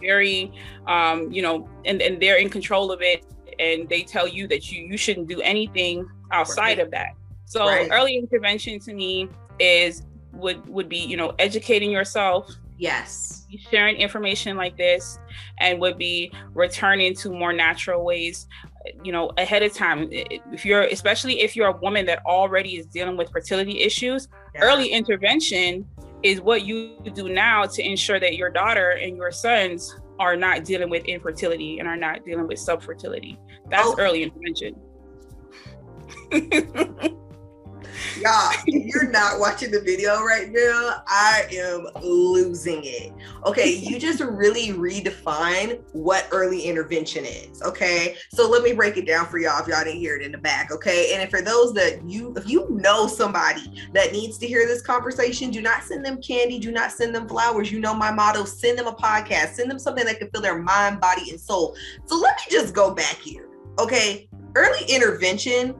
Very 0.00 0.52
um 0.86 1.30
you 1.32 1.42
know 1.42 1.68
and 1.84 2.00
and 2.00 2.20
they're 2.20 2.36
in 2.36 2.48
control 2.48 2.90
of 2.90 3.02
it 3.02 3.24
and 3.58 3.88
they 3.88 4.02
tell 4.02 4.28
you 4.28 4.46
that 4.48 4.70
you 4.70 4.84
you 4.84 4.96
shouldn't 4.96 5.28
do 5.28 5.40
anything 5.40 6.08
outside 6.32 6.78
right. 6.78 6.78
of 6.80 6.90
that. 6.92 7.08
So 7.44 7.66
right. 7.66 7.88
early 7.92 8.16
intervention 8.16 8.78
to 8.80 8.94
me 8.94 9.28
is 9.58 10.02
would 10.32 10.66
would 10.68 10.88
be 10.88 10.98
you 10.98 11.16
know 11.16 11.34
educating 11.38 11.90
yourself. 11.90 12.50
Yes. 12.76 13.46
Sharing 13.70 13.96
information 13.96 14.56
like 14.56 14.76
this 14.76 15.18
and 15.58 15.80
would 15.80 15.98
be 15.98 16.30
returning 16.54 17.14
to 17.16 17.30
more 17.30 17.52
natural 17.52 18.04
ways 18.04 18.46
you 19.02 19.12
know 19.12 19.30
ahead 19.36 19.62
of 19.62 19.72
time. 19.72 20.08
If 20.10 20.64
you're 20.64 20.82
especially 20.82 21.40
if 21.40 21.56
you're 21.56 21.68
a 21.68 21.76
woman 21.76 22.06
that 22.06 22.24
already 22.24 22.76
is 22.76 22.86
dealing 22.86 23.16
with 23.16 23.30
fertility 23.30 23.80
issues 23.80 24.28
yeah. 24.54 24.60
early 24.62 24.88
intervention 24.88 25.86
is 26.22 26.40
what 26.40 26.64
you 26.64 26.98
do 27.14 27.28
now 27.28 27.64
to 27.64 27.82
ensure 27.82 28.18
that 28.18 28.36
your 28.36 28.50
daughter 28.50 28.90
and 28.90 29.16
your 29.16 29.30
sons 29.30 29.96
are 30.18 30.36
not 30.36 30.64
dealing 30.64 30.90
with 30.90 31.04
infertility 31.04 31.78
and 31.78 31.88
are 31.88 31.96
not 31.96 32.24
dealing 32.24 32.46
with 32.46 32.58
subfertility 32.58 33.38
that's 33.70 33.88
oh. 33.88 33.96
early 33.98 34.22
intervention 34.22 34.74
Y'all, 38.20 38.52
if 38.66 38.86
you're 38.86 39.10
not 39.10 39.38
watching 39.38 39.70
the 39.70 39.80
video 39.80 40.22
right 40.22 40.50
now, 40.50 41.02
I 41.06 41.46
am 41.52 41.86
losing 42.02 42.80
it. 42.84 43.12
Okay, 43.44 43.76
you 43.76 43.98
just 43.98 44.20
really 44.20 44.68
redefine 44.68 45.80
what 45.92 46.26
early 46.32 46.62
intervention 46.62 47.24
is. 47.24 47.62
Okay, 47.62 48.16
so 48.30 48.48
let 48.48 48.62
me 48.62 48.72
break 48.72 48.96
it 48.96 49.06
down 49.06 49.26
for 49.26 49.38
y'all 49.38 49.60
if 49.60 49.68
y'all 49.68 49.84
didn't 49.84 50.00
hear 50.00 50.16
it 50.16 50.22
in 50.22 50.32
the 50.32 50.38
back. 50.38 50.72
Okay, 50.72 51.14
and 51.14 51.30
for 51.30 51.40
those 51.40 51.72
that 51.74 52.02
you, 52.08 52.34
if 52.36 52.48
you 52.48 52.66
know 52.70 53.06
somebody 53.06 53.88
that 53.92 54.12
needs 54.12 54.38
to 54.38 54.46
hear 54.46 54.66
this 54.66 54.82
conversation, 54.82 55.50
do 55.50 55.62
not 55.62 55.82
send 55.84 56.04
them 56.04 56.20
candy, 56.20 56.58
do 56.58 56.72
not 56.72 56.92
send 56.92 57.14
them 57.14 57.28
flowers. 57.28 57.70
You 57.70 57.80
know 57.80 57.94
my 57.94 58.12
motto 58.12 58.44
send 58.44 58.78
them 58.78 58.86
a 58.86 58.92
podcast, 58.92 59.54
send 59.54 59.70
them 59.70 59.78
something 59.78 60.04
that 60.04 60.18
can 60.18 60.30
fill 60.30 60.42
their 60.42 60.60
mind, 60.60 61.00
body, 61.00 61.30
and 61.30 61.40
soul. 61.40 61.76
So 62.06 62.18
let 62.18 62.36
me 62.36 62.42
just 62.50 62.74
go 62.74 62.94
back 62.94 63.16
here. 63.16 63.48
Okay, 63.78 64.28
early 64.56 64.84
intervention 64.88 65.74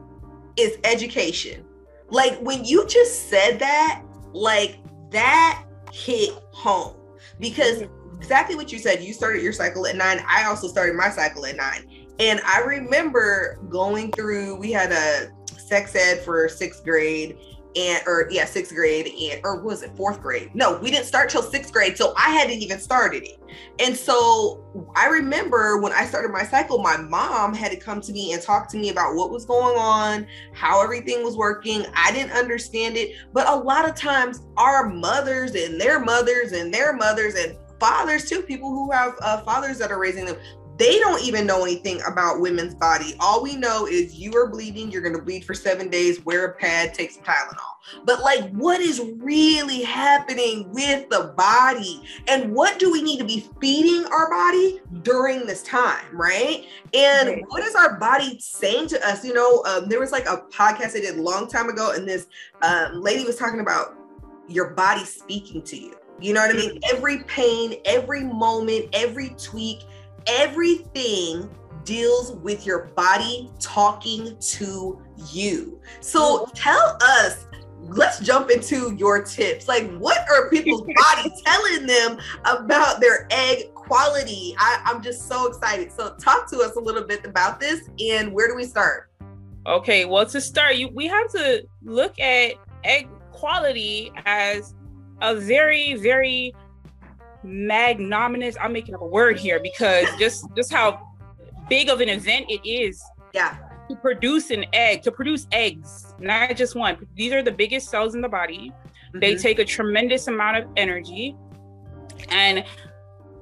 is 0.57 0.77
education 0.83 1.65
like 2.11 2.39
when 2.39 2.65
you 2.65 2.87
just 2.87 3.29
said 3.29 3.59
that, 3.59 4.03
like 4.33 4.79
that 5.11 5.65
hit 5.91 6.31
home 6.51 6.95
because 7.39 7.79
mm-hmm. 7.79 8.17
exactly 8.17 8.55
what 8.55 8.71
you 8.71 8.79
said. 8.79 9.03
You 9.03 9.13
started 9.13 9.41
your 9.41 9.53
cycle 9.53 9.85
at 9.87 9.95
nine. 9.95 10.23
I 10.27 10.45
also 10.45 10.67
started 10.67 10.95
my 10.95 11.09
cycle 11.09 11.45
at 11.45 11.55
nine. 11.55 11.85
And 12.19 12.41
I 12.45 12.59
remember 12.61 13.59
going 13.69 14.11
through, 14.11 14.55
we 14.57 14.71
had 14.71 14.91
a 14.91 15.31
sex 15.57 15.95
ed 15.95 16.19
for 16.21 16.49
sixth 16.49 16.83
grade 16.83 17.37
and 17.75 18.01
or 18.07 18.27
yeah 18.31 18.45
sixth 18.45 18.73
grade 18.73 19.07
and 19.07 19.41
or 19.43 19.61
was 19.61 19.83
it 19.83 19.95
fourth 19.95 20.21
grade? 20.21 20.49
No 20.53 20.79
we 20.79 20.89
didn't 20.89 21.05
start 21.05 21.29
till 21.29 21.43
sixth 21.43 21.71
grade 21.71 21.97
so 21.97 22.13
i 22.17 22.29
hadn't 22.29 22.59
even 22.59 22.79
started 22.79 23.23
it. 23.23 23.37
And 23.79 23.95
so 23.95 24.63
i 24.95 25.07
remember 25.07 25.79
when 25.79 25.93
i 25.93 26.05
started 26.05 26.31
my 26.31 26.43
cycle 26.43 26.79
my 26.79 26.97
mom 26.97 27.53
had 27.53 27.71
to 27.71 27.77
come 27.77 28.01
to 28.01 28.11
me 28.11 28.33
and 28.33 28.41
talk 28.41 28.69
to 28.69 28.77
me 28.77 28.89
about 28.89 29.15
what 29.15 29.31
was 29.31 29.45
going 29.45 29.77
on 29.77 30.25
how 30.53 30.83
everything 30.83 31.23
was 31.23 31.37
working. 31.37 31.85
I 31.95 32.11
didn't 32.11 32.31
understand 32.31 32.97
it 32.97 33.15
but 33.33 33.47
a 33.47 33.55
lot 33.55 33.87
of 33.87 33.95
times 33.95 34.45
our 34.57 34.89
mothers 34.89 35.53
and 35.55 35.79
their 35.79 35.99
mothers 35.99 36.53
and 36.53 36.73
their 36.73 36.93
mothers 36.93 37.35
and 37.35 37.55
fathers 37.79 38.29
too 38.29 38.41
people 38.41 38.69
who 38.69 38.91
have 38.91 39.15
uh, 39.21 39.41
fathers 39.43 39.77
that 39.77 39.91
are 39.91 39.99
raising 39.99 40.25
them 40.25 40.35
they 40.79 40.97
don't 40.97 41.21
even 41.21 41.45
know 41.45 41.63
anything 41.63 42.01
about 42.07 42.39
women's 42.39 42.73
body. 42.73 43.13
All 43.19 43.43
we 43.43 43.57
know 43.57 43.85
is 43.85 44.15
you 44.15 44.33
are 44.37 44.47
bleeding, 44.47 44.89
you're 44.89 45.01
going 45.01 45.15
to 45.15 45.21
bleed 45.21 45.43
for 45.43 45.53
seven 45.53 45.89
days, 45.89 46.25
wear 46.25 46.45
a 46.45 46.53
pad, 46.53 46.93
take 46.93 47.11
some 47.11 47.23
Tylenol. 47.23 48.05
But, 48.05 48.21
like, 48.21 48.49
what 48.51 48.79
is 48.79 49.01
really 49.17 49.83
happening 49.83 50.71
with 50.71 51.09
the 51.09 51.33
body? 51.35 52.01
And 52.27 52.55
what 52.55 52.79
do 52.79 52.91
we 52.91 53.01
need 53.01 53.19
to 53.19 53.25
be 53.25 53.47
feeding 53.59 54.05
our 54.05 54.29
body 54.29 54.79
during 55.01 55.45
this 55.45 55.63
time, 55.63 56.05
right? 56.13 56.65
And 56.93 57.43
what 57.47 57.61
is 57.63 57.75
our 57.75 57.99
body 57.99 58.39
saying 58.39 58.87
to 58.89 59.07
us? 59.07 59.25
You 59.25 59.33
know, 59.33 59.63
um, 59.65 59.89
there 59.89 59.99
was 59.99 60.11
like 60.11 60.27
a 60.27 60.43
podcast 60.49 60.95
I 60.95 61.01
did 61.01 61.17
a 61.17 61.21
long 61.21 61.49
time 61.49 61.67
ago, 61.67 61.91
and 61.91 62.07
this 62.07 62.27
um, 62.61 63.01
lady 63.01 63.25
was 63.25 63.35
talking 63.35 63.59
about 63.59 63.95
your 64.47 64.69
body 64.69 65.03
speaking 65.03 65.61
to 65.63 65.77
you. 65.77 65.95
You 66.21 66.33
know 66.33 66.41
what 66.41 66.55
I 66.55 66.57
mean? 66.57 66.71
Mm-hmm. 66.71 66.95
Every 66.95 67.23
pain, 67.23 67.75
every 67.85 68.23
moment, 68.23 68.87
every 68.93 69.35
tweak, 69.37 69.79
everything 70.29 71.49
deals 71.83 72.33
with 72.33 72.65
your 72.65 72.85
body 72.95 73.51
talking 73.59 74.37
to 74.39 75.01
you. 75.31 75.81
So 76.01 76.49
tell 76.53 76.97
us 77.01 77.47
let's 77.81 78.19
jump 78.19 78.49
into 78.49 78.95
your 78.95 79.23
tips. 79.23 79.67
Like, 79.67 79.89
what 79.97 80.19
are 80.29 80.49
people's 80.49 80.81
bodies 81.15 81.41
telling 81.45 81.85
them 81.85 82.19
about 82.45 83.01
their 83.01 83.27
egg 83.31 83.73
quality? 83.73 84.55
I, 84.57 84.81
I'm 84.85 85.01
just 85.01 85.27
so 85.27 85.47
excited. 85.47 85.91
So, 85.91 86.15
talk 86.19 86.49
to 86.51 86.59
us 86.59 86.75
a 86.75 86.79
little 86.79 87.03
bit 87.03 87.25
about 87.25 87.59
this 87.59 87.89
and 87.99 88.33
where 88.33 88.47
do 88.47 88.55
we 88.55 88.65
start? 88.65 89.11
Okay, 89.65 90.05
well, 90.05 90.25
to 90.25 90.41
start, 90.41 90.75
you 90.75 90.89
we 90.93 91.07
have 91.07 91.31
to 91.31 91.63
look 91.83 92.19
at 92.19 92.53
egg 92.83 93.07
quality 93.31 94.11
as 94.25 94.73
a 95.21 95.35
very, 95.35 95.95
very 95.95 96.53
magnanimous. 97.43 98.55
I'm 98.59 98.73
making 98.73 98.95
up 98.95 99.01
a 99.01 99.07
word 99.07 99.39
here 99.39 99.59
because 99.59 100.07
just 100.17 100.45
just 100.55 100.71
how 100.73 101.07
big 101.69 101.89
of 101.89 102.01
an 102.01 102.09
event 102.09 102.45
it 102.49 102.67
is. 102.67 103.01
Yeah. 103.33 103.57
To 103.89 103.95
produce 103.95 104.51
an 104.51 104.65
egg, 104.73 105.01
to 105.03 105.11
produce 105.11 105.47
eggs, 105.51 106.13
not 106.19 106.55
just 106.55 106.75
one. 106.75 106.97
These 107.15 107.33
are 107.33 107.41
the 107.41 107.51
biggest 107.51 107.89
cells 107.89 108.15
in 108.15 108.21
the 108.21 108.29
body. 108.29 108.71
Mm-hmm. 109.09 109.19
They 109.19 109.35
take 109.35 109.59
a 109.59 109.65
tremendous 109.65 110.27
amount 110.27 110.57
of 110.57 110.69
energy. 110.77 111.35
And 112.29 112.63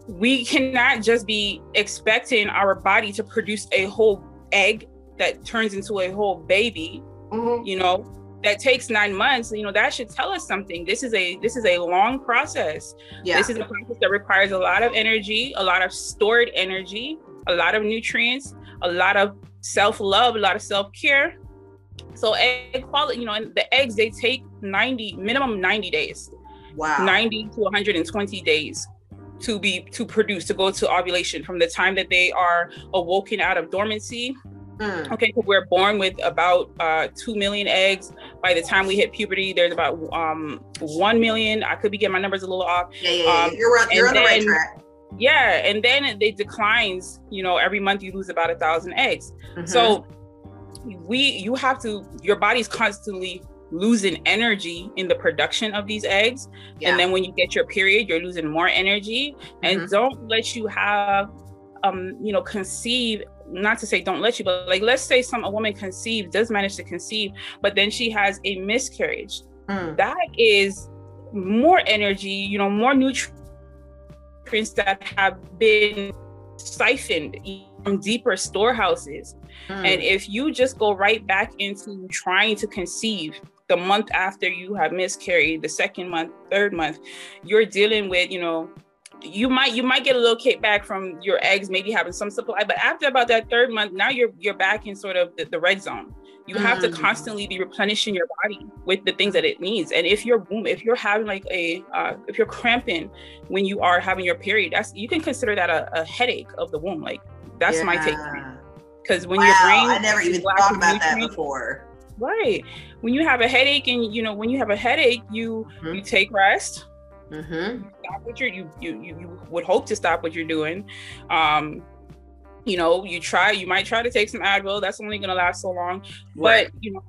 we 0.08 0.46
cannot 0.46 1.02
just 1.02 1.26
be 1.28 1.62
expecting 1.74 2.48
our 2.48 2.76
body 2.76 3.12
to 3.14 3.24
produce 3.24 3.68
a 3.72 3.86
whole 3.86 4.24
egg 4.52 4.88
that 5.18 5.44
turns 5.44 5.74
into 5.74 6.00
a 6.00 6.12
whole 6.12 6.36
baby. 6.36 7.04
Mm-hmm. 7.32 7.66
You 7.66 7.80
know, 7.80 8.06
that 8.44 8.60
takes 8.60 8.90
nine 8.90 9.14
months 9.16 9.52
you 9.52 9.64
know 9.64 9.72
that 9.72 9.94
should 9.94 10.10
tell 10.10 10.30
us 10.30 10.48
something. 10.48 10.86
This 10.86 11.04
is 11.04 11.14
a 11.14 11.38
this 11.38 11.56
is 11.56 11.66
a 11.66 11.78
long 11.78 12.24
process. 12.24 12.96
Yeah. 13.24 13.38
this 13.38 13.50
is 13.50 13.58
a 13.58 13.66
process 13.66 13.98
that 14.02 14.10
requires 14.10 14.52
a 14.52 14.58
lot 14.58 14.84
of 14.84 14.92
energy 14.96 15.54
a 15.58 15.64
lot 15.64 15.82
of 15.82 15.92
stored 15.92 16.52
energy 16.54 17.18
a 17.48 17.54
lot 17.54 17.76
of 17.76 17.84
nutrients 17.84 18.56
a 18.82 18.92
lot 18.92 19.18
of 19.18 19.38
self-love 19.62 20.36
a 20.36 20.40
lot 20.40 20.56
of 20.56 20.62
self-care. 20.62 21.38
So 22.14 22.34
egg 22.34 22.86
quality 22.90 23.20
you 23.20 23.26
know 23.26 23.34
and 23.34 23.54
the 23.56 23.72
eggs 23.74 23.96
they 23.96 24.10
take 24.10 24.44
90 24.62 25.18
minimum 25.18 25.60
90 25.60 25.90
days. 25.90 26.32
Wow. 26.76 27.04
90 27.04 27.50
to 27.56 27.62
120 27.62 28.42
days 28.42 28.88
to 29.40 29.60
be 29.60 29.82
to 29.92 30.06
produce 30.06 30.46
to 30.46 30.54
go 30.54 30.72
to 30.72 30.92
ovulation 30.92 31.44
from 31.44 31.60
the 31.60 31.68
time 31.68 31.96
that 31.96 32.10
they 32.10 32.32
are 32.32 32.72
awoken 32.94 33.40
out 33.40 33.58
of 33.58 33.70
dormancy 33.72 34.36
Mm. 34.78 35.12
Okay, 35.12 35.32
so 35.34 35.42
we're 35.46 35.66
born 35.66 35.98
with 35.98 36.14
about 36.24 36.72
uh, 36.80 37.08
two 37.16 37.36
million 37.36 37.68
eggs. 37.68 38.12
By 38.44 38.54
the 38.54 38.62
time 38.62 38.86
we 38.86 38.96
hit 38.96 39.12
puberty, 39.12 39.54
there's 39.54 39.74
about 39.74 39.98
um, 40.14 40.64
one 40.80 41.20
million. 41.20 41.64
I 41.64 41.76
could 41.76 41.92
be 41.92 41.98
getting 41.98 42.14
my 42.14 42.20
numbers 42.20 42.44
a 42.44 42.48
little 42.48 42.64
off. 42.64 42.90
Yeah, 43.02 43.12
yeah, 43.12 43.24
yeah. 43.24 43.46
Um, 43.46 43.54
you're, 43.56 43.74
right, 43.74 43.88
you're 43.92 44.08
on 44.08 44.14
then, 44.14 44.24
the 44.24 44.28
right 44.28 44.44
track. 44.44 44.82
Yeah, 45.18 45.66
and 45.66 45.84
then 45.84 46.06
it 46.22 46.38
declines. 46.38 47.22
You 47.30 47.44
know, 47.44 47.58
every 47.58 47.80
month 47.80 48.04
you 48.04 48.12
lose 48.12 48.30
about 48.30 48.52
a 48.52 48.56
thousand 48.56 48.94
eggs. 48.94 49.34
Mm-hmm. 49.56 49.66
So 49.66 50.06
we, 50.86 51.20
you 51.20 51.56
have 51.56 51.82
to. 51.82 52.06
Your 52.22 52.36
body's 52.36 52.68
constantly 52.68 53.42
losing 53.72 54.26
energy 54.26 54.90
in 54.96 55.08
the 55.08 55.16
production 55.16 55.74
of 55.74 55.88
these 55.88 56.06
eggs, 56.06 56.50
yeah. 56.80 56.90
and 56.90 57.00
then 57.00 57.12
when 57.12 57.24
you 57.24 57.32
get 57.32 57.56
your 57.56 57.66
period, 57.66 58.08
you're 58.08 58.22
losing 58.22 58.48
more 58.48 58.68
energy. 58.68 59.36
And 59.64 59.80
mm-hmm. 59.80 59.92
don't 59.92 60.28
let 60.28 60.56
you 60.56 60.68
have 60.68 61.32
um, 61.84 62.18
you 62.22 62.34
know, 62.34 62.42
conceive 62.42 63.24
not 63.50 63.80
to 63.80 63.88
say 63.88 64.02
don't 64.02 64.22
let 64.22 64.40
you, 64.40 64.46
but 64.46 64.68
like 64.68 64.82
let's 64.82 65.02
say 65.02 65.22
some 65.22 65.44
a 65.44 65.50
woman 65.50 65.74
conceives, 65.74 66.30
does 66.32 66.50
manage 66.50 66.76
to 66.76 66.84
conceive, 66.84 67.32
but 67.62 67.76
then 67.76 67.90
she 67.90 68.10
has 68.10 68.40
a 68.44 68.60
miscarriage. 68.60 69.42
Mm. 69.68 69.98
That 69.98 70.28
is 70.38 70.90
more 71.34 71.82
energy, 71.86 72.30
you 72.30 72.58
know, 72.58 72.70
more 72.70 72.94
nutrients 72.94 73.34
that 74.76 75.04
have 75.18 75.60
been 75.60 76.14
siphoned 76.58 77.38
from 77.84 78.00
deeper 78.00 78.36
storehouses. 78.36 79.36
Mm. 79.70 79.86
And 79.86 80.02
if 80.02 80.30
you 80.30 80.52
just 80.52 80.78
go 80.78 80.94
right 80.94 81.26
back 81.26 81.54
into 81.60 82.08
trying 82.10 82.56
to 82.58 82.68
conceive 82.68 83.40
the 83.68 83.78
month 83.78 84.10
after 84.14 84.48
you 84.48 84.74
have 84.76 84.94
miscarried, 84.94 85.62
the 85.62 85.70
second 85.70 86.10
month, 86.10 86.32
third 86.50 86.74
month, 86.74 87.00
you're 87.44 87.66
dealing 87.66 88.10
with, 88.10 88.32
you 88.32 88.40
know, 88.40 88.70
you 89.22 89.50
might 89.50 89.74
you 89.74 89.84
might 89.84 90.04
get 90.04 90.16
a 90.16 90.20
little 90.20 90.36
kickback 90.36 90.84
from 90.84 91.20
your 91.22 91.40
eggs 91.42 91.70
maybe 91.70 91.92
having 91.92 92.14
some 92.14 92.30
supply 92.30 92.64
but 92.64 92.78
after 92.78 93.08
about 93.08 93.28
that 93.28 93.50
third 93.50 93.72
month 93.72 93.94
now 93.94 94.10
you're 94.10 94.30
you're 94.40 94.54
back 94.54 94.86
in 94.86 94.96
sort 94.96 95.16
of 95.16 95.36
the, 95.38 95.46
the 95.46 95.60
red 95.60 95.82
zone 95.82 96.14
you 96.46 96.56
mm. 96.56 96.60
have 96.60 96.80
to 96.80 96.88
mm. 96.88 96.94
constantly 96.94 97.48
be 97.48 97.60
replenishing 97.60 98.14
your 98.14 98.28
body 98.44 98.66
with 98.86 99.04
the 99.06 99.12
things 99.14 99.34
that 99.34 99.44
it 99.44 99.60
needs 99.60 99.92
and 99.92 100.06
if 100.06 100.26
you're 100.26 100.46
if 100.52 100.84
you're 100.84 100.96
having 100.96 101.26
like 101.26 101.46
a 101.50 101.84
uh, 101.94 102.14
if 102.28 102.38
you're 102.38 102.48
cramping 102.48 103.10
when 103.48 103.66
you 103.66 103.80
are 103.80 104.00
having 104.00 104.24
your 104.24 104.36
period 104.36 104.74
that's 104.74 104.94
you 104.94 105.08
can 105.08 105.22
consider 105.22 105.56
that 105.56 105.70
a, 105.70 106.02
a 106.02 106.06
headache 106.06 106.50
of 106.58 106.72
the 106.72 106.78
womb 106.78 107.02
like 107.02 107.22
that's 107.60 107.78
yeah. 107.78 107.84
my 107.84 107.98
take 107.98 108.18
because 109.02 109.26
when 109.26 109.40
wow, 109.40 109.46
your 109.46 109.56
brain 109.64 109.90
i 109.90 109.98
never 109.98 110.22
even 110.22 110.42
thought 110.42 110.76
about 110.76 111.00
that 111.00 111.18
before 111.18 111.86
right 112.20 112.64
when 113.02 113.14
you 113.14 113.24
have 113.24 113.42
a 113.42 113.48
headache 113.48 113.88
and 113.88 114.14
you 114.14 114.22
know 114.22 114.34
when 114.34 114.50
you 114.50 114.58
have 114.58 114.70
a 114.70 114.76
headache 114.76 115.24
you 115.32 115.68
mm-hmm. 115.78 115.96
you 115.96 116.02
take 116.02 116.32
rest 116.32 116.86
Mm-hmm. 117.32 117.88
Stop 118.00 118.22
what 118.24 118.40
you're 118.40 118.50
you, 118.50 118.70
you 118.80 119.02
you 119.04 119.40
would 119.50 119.64
hope 119.64 119.86
to 119.88 119.96
stop 119.96 120.24
what 120.24 120.34
you're 120.34 120.48
doing. 120.48 120.90
Um, 121.30 121.84
you 122.66 122.78
know, 122.78 123.06
you 123.06 123.20
try, 123.20 123.52
you 123.52 123.66
might 123.66 123.86
try 123.86 124.02
to 124.02 124.12
take 124.12 124.30
some 124.30 124.42
Advil. 124.42 124.82
That's 124.82 125.00
only 125.00 125.18
gonna 125.18 125.36
last 125.36 125.62
so 125.62 125.72
long. 125.72 126.04
Right. 126.36 126.70
But 126.72 126.84
you 126.84 126.94
know, 126.94 127.04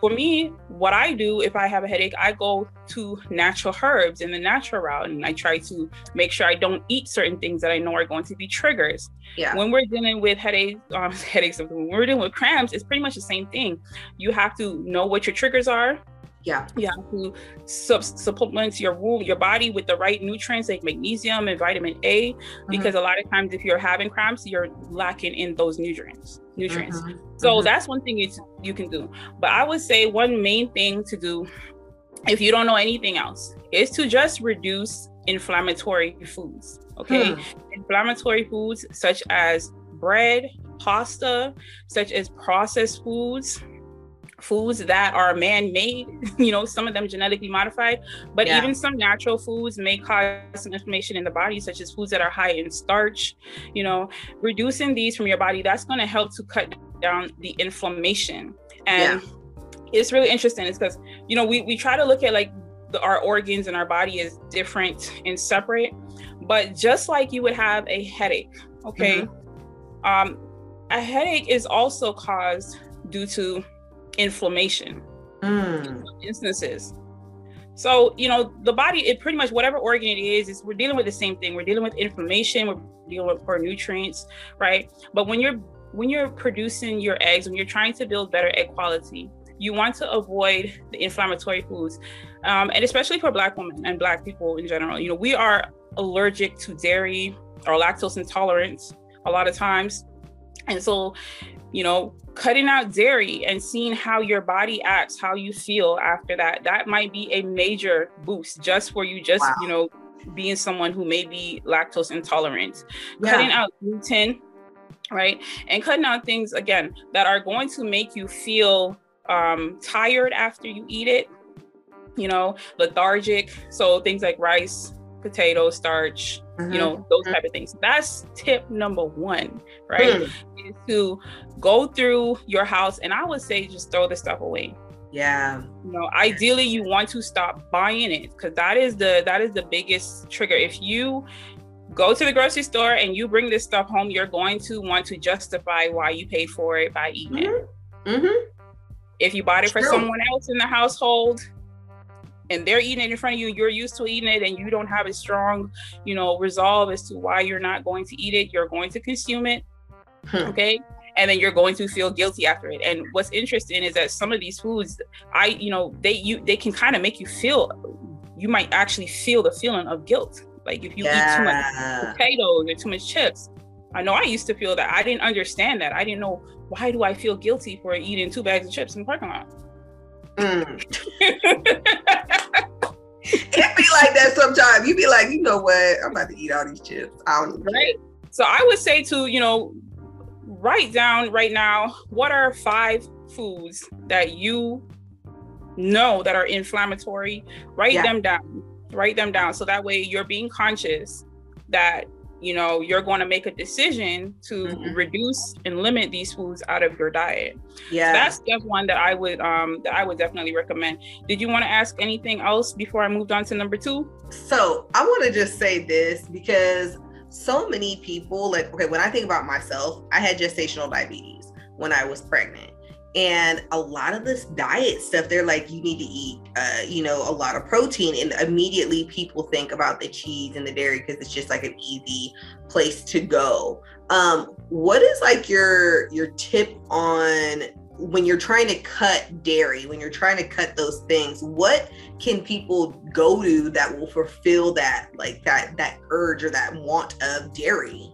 for 0.00 0.10
me, 0.10 0.48
what 0.68 0.92
I 0.92 1.12
do 1.12 1.40
if 1.40 1.56
I 1.56 1.66
have 1.66 1.82
a 1.82 1.88
headache, 1.88 2.14
I 2.18 2.32
go 2.32 2.68
to 2.88 3.20
natural 3.30 3.74
herbs 3.82 4.20
in 4.20 4.30
the 4.30 4.38
natural 4.38 4.82
route, 4.82 5.08
and 5.08 5.24
I 5.24 5.32
try 5.32 5.58
to 5.58 5.90
make 6.14 6.30
sure 6.30 6.46
I 6.46 6.54
don't 6.54 6.82
eat 6.88 7.08
certain 7.08 7.38
things 7.38 7.62
that 7.62 7.70
I 7.70 7.78
know 7.78 7.94
are 7.94 8.04
going 8.04 8.24
to 8.24 8.36
be 8.36 8.46
triggers. 8.46 9.08
Yeah. 9.36 9.56
When 9.56 9.70
we're 9.70 9.86
dealing 9.86 10.20
with 10.20 10.36
headaches, 10.46 10.80
um, 10.94 11.12
headaches, 11.12 11.58
when 11.58 11.88
we're 11.88 12.06
dealing 12.06 12.20
with 12.20 12.32
cramps, 12.32 12.72
it's 12.72 12.84
pretty 12.84 13.02
much 13.02 13.14
the 13.14 13.20
same 13.20 13.46
thing. 13.46 13.80
You 14.18 14.30
have 14.32 14.56
to 14.58 14.82
know 14.84 15.06
what 15.06 15.26
your 15.26 15.34
triggers 15.34 15.68
are 15.68 15.98
yeah. 16.44 16.66
Yeah. 16.76 16.90
to 17.10 17.34
sub- 17.64 18.04
supplement 18.04 18.78
your 18.78 18.94
womb, 18.94 19.22
your 19.22 19.36
body 19.36 19.70
with 19.70 19.86
the 19.86 19.96
right 19.96 20.22
nutrients 20.22 20.68
like 20.68 20.82
magnesium 20.82 21.48
and 21.48 21.58
vitamin 21.58 21.98
A, 22.02 22.32
mm-hmm. 22.32 22.70
because 22.70 22.94
a 22.94 23.00
lot 23.00 23.18
of 23.18 23.30
times 23.30 23.54
if 23.54 23.64
you're 23.64 23.78
having 23.78 24.10
cramps, 24.10 24.46
you're 24.46 24.68
lacking 24.90 25.34
in 25.34 25.54
those 25.54 25.78
nutrients. 25.78 26.40
Nutrients. 26.56 27.00
Mm-hmm. 27.00 27.38
So 27.38 27.56
mm-hmm. 27.56 27.64
that's 27.64 27.88
one 27.88 28.02
thing 28.02 28.18
you 28.18 28.30
you 28.62 28.74
can 28.74 28.90
do. 28.90 29.10
But 29.40 29.50
I 29.50 29.64
would 29.64 29.80
say 29.80 30.06
one 30.06 30.40
main 30.42 30.70
thing 30.72 31.02
to 31.04 31.16
do, 31.16 31.46
if 32.28 32.40
you 32.40 32.50
don't 32.50 32.66
know 32.66 32.76
anything 32.76 33.16
else, 33.16 33.56
is 33.72 33.90
to 33.90 34.06
just 34.06 34.40
reduce 34.40 35.08
inflammatory 35.26 36.16
foods. 36.26 36.80
Okay, 36.98 37.32
hmm. 37.32 37.40
inflammatory 37.72 38.44
foods 38.44 38.86
such 38.92 39.22
as 39.30 39.72
bread, 39.94 40.44
pasta, 40.78 41.54
such 41.88 42.12
as 42.12 42.28
processed 42.28 43.02
foods 43.02 43.62
foods 44.44 44.84
that 44.84 45.14
are 45.14 45.34
man-made 45.34 46.06
you 46.38 46.52
know 46.52 46.64
some 46.66 46.86
of 46.86 46.92
them 46.92 47.08
genetically 47.08 47.48
modified 47.48 48.00
but 48.34 48.46
yeah. 48.46 48.58
even 48.58 48.74
some 48.74 48.94
natural 48.96 49.38
foods 49.38 49.78
may 49.78 49.96
cause 49.96 50.38
some 50.54 50.72
inflammation 50.74 51.16
in 51.16 51.24
the 51.24 51.30
body 51.30 51.58
such 51.58 51.80
as 51.80 51.90
foods 51.90 52.10
that 52.10 52.20
are 52.20 52.30
high 52.30 52.50
in 52.50 52.70
starch 52.70 53.36
you 53.74 53.82
know 53.82 54.08
reducing 54.42 54.94
these 54.94 55.16
from 55.16 55.26
your 55.26 55.38
body 55.38 55.62
that's 55.62 55.84
going 55.84 55.98
to 55.98 56.06
help 56.06 56.34
to 56.34 56.42
cut 56.42 56.74
down 57.00 57.30
the 57.40 57.50
inflammation 57.58 58.52
and 58.86 59.22
yeah. 59.22 59.28
it's 59.94 60.12
really 60.12 60.28
interesting 60.28 60.66
it's 60.66 60.78
because 60.78 60.98
you 61.26 61.34
know 61.34 61.44
we, 61.44 61.62
we 61.62 61.74
try 61.76 61.96
to 61.96 62.04
look 62.04 62.22
at 62.22 62.34
like 62.34 62.52
the, 62.90 63.00
our 63.00 63.20
organs 63.20 63.66
and 63.66 63.74
our 63.74 63.86
body 63.86 64.20
is 64.20 64.38
different 64.50 65.10
and 65.24 65.40
separate 65.40 65.92
but 66.42 66.76
just 66.76 67.08
like 67.08 67.32
you 67.32 67.40
would 67.40 67.54
have 67.54 67.88
a 67.88 68.04
headache 68.04 68.54
okay 68.84 69.22
mm-hmm. 69.22 70.06
um 70.06 70.38
a 70.90 71.00
headache 71.00 71.48
is 71.48 71.64
also 71.64 72.12
caused 72.12 72.76
due 73.08 73.26
to 73.26 73.64
inflammation 74.18 75.02
mm. 75.42 76.04
instances. 76.22 76.94
So, 77.76 78.14
you 78.16 78.28
know, 78.28 78.54
the 78.62 78.72
body, 78.72 79.00
it 79.08 79.18
pretty 79.20 79.36
much 79.36 79.50
whatever 79.50 79.78
organ 79.78 80.08
it 80.08 80.20
is, 80.20 80.48
is 80.48 80.62
we're 80.64 80.74
dealing 80.74 80.96
with 80.96 81.06
the 81.06 81.12
same 81.12 81.36
thing. 81.36 81.54
We're 81.54 81.64
dealing 81.64 81.82
with 81.82 81.94
inflammation, 81.94 82.68
we're 82.68 82.80
dealing 83.08 83.26
with 83.26 83.44
poor 83.44 83.58
nutrients, 83.58 84.26
right? 84.58 84.90
But 85.12 85.26
when 85.26 85.40
you're 85.40 85.58
when 85.92 86.10
you're 86.10 86.28
producing 86.28 87.00
your 87.00 87.16
eggs, 87.20 87.46
when 87.46 87.56
you're 87.56 87.66
trying 87.66 87.92
to 87.94 88.06
build 88.06 88.32
better 88.32 88.50
egg 88.56 88.74
quality, 88.74 89.30
you 89.58 89.72
want 89.72 89.94
to 89.96 90.10
avoid 90.10 90.72
the 90.90 91.02
inflammatory 91.02 91.62
foods. 91.62 91.98
Um, 92.42 92.70
and 92.74 92.84
especially 92.84 93.20
for 93.20 93.30
black 93.30 93.56
women 93.56 93.86
and 93.86 93.98
black 93.98 94.24
people 94.24 94.56
in 94.56 94.66
general, 94.66 94.98
you 94.98 95.08
know, 95.08 95.14
we 95.14 95.34
are 95.34 95.64
allergic 95.96 96.58
to 96.58 96.74
dairy 96.74 97.36
or 97.66 97.78
lactose 97.78 98.16
intolerance 98.16 98.92
a 99.26 99.30
lot 99.30 99.46
of 99.46 99.54
times. 99.54 100.04
And 100.66 100.82
so, 100.82 101.14
you 101.74 101.82
know, 101.82 102.14
cutting 102.34 102.68
out 102.68 102.92
dairy 102.92 103.44
and 103.44 103.60
seeing 103.60 103.92
how 103.92 104.20
your 104.20 104.40
body 104.40 104.80
acts, 104.82 105.20
how 105.20 105.34
you 105.34 105.52
feel 105.52 105.98
after 106.00 106.36
that, 106.36 106.62
that 106.62 106.86
might 106.86 107.12
be 107.12 107.28
a 107.32 107.42
major 107.42 108.10
boost 108.24 108.60
just 108.60 108.92
for 108.92 109.02
you, 109.02 109.20
just, 109.20 109.42
wow. 109.42 109.54
you 109.60 109.66
know, 109.66 109.88
being 110.34 110.54
someone 110.54 110.92
who 110.92 111.04
may 111.04 111.24
be 111.24 111.60
lactose 111.64 112.12
intolerant. 112.12 112.84
Yeah. 113.20 113.30
Cutting 113.30 113.50
out 113.50 113.72
gluten, 113.80 114.40
right? 115.10 115.42
And 115.66 115.82
cutting 115.82 116.04
out 116.04 116.24
things, 116.24 116.52
again, 116.52 116.94
that 117.12 117.26
are 117.26 117.40
going 117.40 117.68
to 117.70 117.82
make 117.82 118.14
you 118.14 118.28
feel 118.28 118.96
um, 119.28 119.78
tired 119.82 120.32
after 120.32 120.68
you 120.68 120.84
eat 120.86 121.08
it, 121.08 121.28
you 122.16 122.28
know, 122.28 122.54
lethargic. 122.78 123.52
So 123.70 123.98
things 124.00 124.22
like 124.22 124.38
rice, 124.38 124.94
potato 125.22 125.70
starch, 125.70 126.40
mm-hmm. 126.56 126.72
you 126.72 126.78
know, 126.78 127.04
those 127.10 127.24
mm-hmm. 127.24 127.32
type 127.32 127.44
of 127.44 127.50
things. 127.50 127.74
That's 127.82 128.26
tip 128.36 128.70
number 128.70 129.04
one, 129.04 129.60
right? 129.88 130.22
Mm. 130.22 130.30
Is 130.64 130.74
to 130.88 131.20
go 131.60 131.86
through 131.86 132.38
your 132.46 132.64
house 132.64 132.98
and 132.98 133.12
I 133.12 133.24
would 133.24 133.42
say 133.42 133.66
just 133.66 133.90
throw 133.90 134.08
the 134.08 134.16
stuff 134.16 134.40
away. 134.40 134.74
Yeah. 135.12 135.62
You 135.84 135.92
know, 135.92 136.10
ideally 136.12 136.64
you 136.64 136.82
want 136.82 137.08
to 137.10 137.22
stop 137.22 137.70
buying 137.70 138.10
it 138.10 138.32
because 138.32 138.54
that 138.54 138.76
is 138.76 138.96
the 138.96 139.22
that 139.24 139.40
is 139.40 139.52
the 139.52 139.62
biggest 139.62 140.28
trigger. 140.28 140.56
If 140.56 140.82
you 140.82 141.24
go 141.94 142.14
to 142.14 142.24
the 142.24 142.32
grocery 142.32 142.64
store 142.64 142.94
and 142.94 143.16
you 143.16 143.28
bring 143.28 143.48
this 143.48 143.62
stuff 143.62 143.88
home, 143.88 144.10
you're 144.10 144.26
going 144.26 144.58
to 144.60 144.80
want 144.80 145.06
to 145.06 145.16
justify 145.16 145.86
why 145.86 146.10
you 146.10 146.26
paid 146.26 146.50
for 146.50 146.78
it 146.78 146.92
by 146.92 147.10
eating 147.10 147.44
mm-hmm. 147.44 148.08
it. 148.08 148.20
Mm-hmm. 148.20 148.50
If 149.20 149.34
you 149.34 149.44
bought 149.44 149.64
it 149.64 149.70
for 149.70 149.80
True. 149.80 149.90
someone 149.90 150.18
else 150.32 150.48
in 150.48 150.58
the 150.58 150.66
household 150.66 151.40
and 152.50 152.66
they're 152.66 152.80
eating 152.80 153.04
it 153.04 153.10
in 153.10 153.16
front 153.16 153.34
of 153.34 153.40
you, 153.40 153.48
you're 153.48 153.68
used 153.68 153.96
to 153.96 154.06
eating 154.06 154.28
it 154.28 154.42
and 154.42 154.58
you 154.58 154.68
don't 154.68 154.88
have 154.88 155.06
a 155.06 155.12
strong, 155.12 155.70
you 156.04 156.14
know, 156.14 156.38
resolve 156.38 156.90
as 156.90 157.02
to 157.08 157.14
why 157.16 157.40
you're 157.40 157.60
not 157.60 157.84
going 157.84 158.04
to 158.06 158.20
eat 158.20 158.34
it, 158.34 158.52
you're 158.52 158.68
going 158.68 158.90
to 158.90 159.00
consume 159.00 159.46
it. 159.46 159.64
Hmm. 160.28 160.48
Okay? 160.48 160.80
And 161.16 161.30
then 161.30 161.38
you're 161.38 161.52
going 161.52 161.76
to 161.76 161.86
feel 161.86 162.10
guilty 162.10 162.46
after 162.46 162.70
it. 162.70 162.80
And 162.82 163.06
what's 163.12 163.30
interesting 163.30 163.84
is 163.84 163.94
that 163.94 164.10
some 164.10 164.32
of 164.32 164.40
these 164.40 164.58
foods 164.58 165.00
i 165.32 165.46
you 165.46 165.70
know 165.70 165.94
they 166.00 166.12
you 166.12 166.40
they 166.44 166.56
can 166.56 166.72
kind 166.72 166.96
of 166.96 167.02
make 167.02 167.20
you 167.20 167.26
feel 167.26 167.70
you 168.36 168.48
might 168.48 168.72
actually 168.72 169.06
feel 169.06 169.42
the 169.42 169.52
feeling 169.52 169.86
of 169.86 170.04
guilt. 170.04 170.42
Like 170.66 170.84
if 170.84 170.96
you 170.96 171.04
yeah. 171.04 171.34
eat 171.34 171.36
too 171.36 171.44
much 171.44 172.16
potatoes 172.16 172.66
or 172.68 172.74
too 172.74 172.88
much 172.90 173.06
chips. 173.06 173.50
I 173.94 174.02
know 174.02 174.12
i 174.12 174.22
used 174.22 174.46
to 174.48 174.54
feel 174.54 174.74
that. 174.74 174.92
I 174.92 175.02
didn't 175.04 175.20
understand 175.20 175.80
that. 175.80 175.92
I 175.92 176.02
didn't 176.02 176.20
know 176.20 176.42
why 176.68 176.90
do 176.90 177.04
i 177.04 177.14
feel 177.14 177.36
guilty 177.36 177.78
for 177.82 177.94
eating 177.94 178.30
two 178.30 178.42
bags 178.42 178.66
of 178.66 178.72
chips 178.72 178.96
in 178.96 179.02
the 179.02 179.06
parking 179.06 179.28
lot? 179.28 179.48
Mm. 180.36 180.82
it 183.24 183.76
be 183.76 183.84
like 183.92 184.14
that 184.14 184.32
sometimes. 184.34 184.88
You 184.88 184.96
be 184.96 185.06
like 185.06 185.30
you 185.30 185.42
know 185.42 185.58
what? 185.58 185.98
I'm 186.04 186.10
about 186.10 186.28
to 186.30 186.36
eat 186.36 186.50
all 186.50 186.66
these 186.68 186.80
chips. 186.80 187.22
I 187.26 187.44
don't 187.44 187.62
right. 187.62 187.94
So 188.30 188.44
i 188.44 188.60
would 188.66 188.80
say 188.80 189.02
to 189.04 189.26
you 189.26 189.38
know 189.38 189.72
write 190.46 190.92
down 190.92 191.30
right 191.30 191.52
now 191.52 191.94
what 192.10 192.30
are 192.32 192.52
five 192.52 193.06
foods 193.34 193.88
that 194.06 194.34
you 194.36 194.86
know 195.76 196.22
that 196.22 196.36
are 196.36 196.46
inflammatory? 196.46 197.44
Write 197.74 197.94
yeah. 197.94 198.02
them 198.02 198.22
down. 198.22 198.62
Write 198.92 199.16
them 199.16 199.32
down. 199.32 199.54
So 199.54 199.64
that 199.64 199.82
way 199.82 200.00
you're 200.02 200.24
being 200.24 200.48
conscious 200.48 201.24
that 201.68 202.04
you 202.40 202.54
know 202.54 202.82
you're 202.82 203.00
going 203.00 203.20
to 203.20 203.26
make 203.26 203.46
a 203.46 203.50
decision 203.50 204.34
to 204.42 204.66
mm-hmm. 204.66 204.94
reduce 204.94 205.54
and 205.64 205.82
limit 205.82 206.10
these 206.10 206.34
foods 206.34 206.62
out 206.68 206.82
of 206.82 206.98
your 206.98 207.10
diet. 207.10 207.58
Yeah. 207.90 208.08
so 208.08 208.12
that's 208.12 208.36
step 208.36 208.60
one 208.62 208.86
that 208.86 208.98
i 208.98 209.14
would 209.14 209.40
um 209.40 209.80
that 209.84 209.94
i 209.94 210.04
would 210.04 210.18
definitely 210.18 210.54
recommend. 210.54 210.98
Did 211.26 211.40
you 211.40 211.48
want 211.48 211.64
to 211.64 211.70
ask 211.70 211.96
anything 211.98 212.40
else 212.40 212.72
before 212.72 213.02
i 213.02 213.08
moved 213.08 213.32
on 213.32 213.44
to 213.46 213.54
number 213.54 213.76
two? 213.76 214.10
So 214.30 214.88
i 214.94 215.02
want 215.02 215.24
to 215.24 215.32
just 215.32 215.58
say 215.58 215.84
this 215.84 216.28
because 216.28 216.98
so 217.34 217.68
many 217.68 217.96
people 217.96 218.50
like 218.50 218.72
okay 218.72 218.86
when 218.86 219.00
i 219.00 219.10
think 219.10 219.24
about 219.24 219.44
myself 219.44 220.02
i 220.12 220.20
had 220.20 220.38
gestational 220.38 220.88
diabetes 220.88 221.52
when 221.76 221.92
i 221.92 222.04
was 222.04 222.20
pregnant. 222.20 222.70
And 223.16 223.62
a 223.70 223.78
lot 223.78 224.12
of 224.12 224.24
this 224.24 224.44
diet 224.44 225.00
stuff 225.00 225.28
they're 225.28 225.46
like 225.46 225.70
you 225.70 225.80
need 225.80 225.98
to 225.98 226.04
eat 226.04 226.40
uh, 226.56 226.80
you 226.86 227.02
know 227.02 227.28
a 227.28 227.30
lot 227.30 227.54
of 227.54 227.66
protein. 227.66 228.16
And 228.20 228.32
immediately 228.40 229.04
people 229.04 229.44
think 229.44 229.70
about 229.70 230.00
the 230.00 230.08
cheese 230.08 230.56
and 230.56 230.66
the 230.66 230.72
dairy 230.72 230.98
because 230.98 231.16
it's 231.16 231.32
just 231.32 231.48
like 231.48 231.62
an 231.62 231.78
easy 231.80 232.34
place 232.68 233.04
to 233.04 233.20
go. 233.20 233.82
Um, 234.10 234.54
what 234.68 235.00
is 235.00 235.20
like 235.20 235.48
your 235.48 236.12
your 236.12 236.28
tip 236.32 236.76
on 236.90 237.62
when 237.98 238.26
you're 238.26 238.38
trying 238.38 238.66
to 238.68 238.78
cut 238.80 239.42
dairy, 239.42 239.86
when 239.86 240.00
you're 240.00 240.10
trying 240.10 240.36
to 240.36 240.46
cut 240.46 240.76
those 240.76 241.00
things, 241.08 241.42
what 241.42 241.90
can 242.18 242.40
people 242.40 242.90
go 243.12 243.42
to 243.42 243.70
that 243.70 243.98
will 243.98 244.08
fulfill 244.08 244.72
that 244.74 245.10
like 245.14 245.44
that 245.44 245.76
that 245.76 245.98
urge 246.10 246.42
or 246.42 246.50
that 246.50 246.74
want 246.74 247.14
of 247.22 247.52
dairy? 247.52 248.12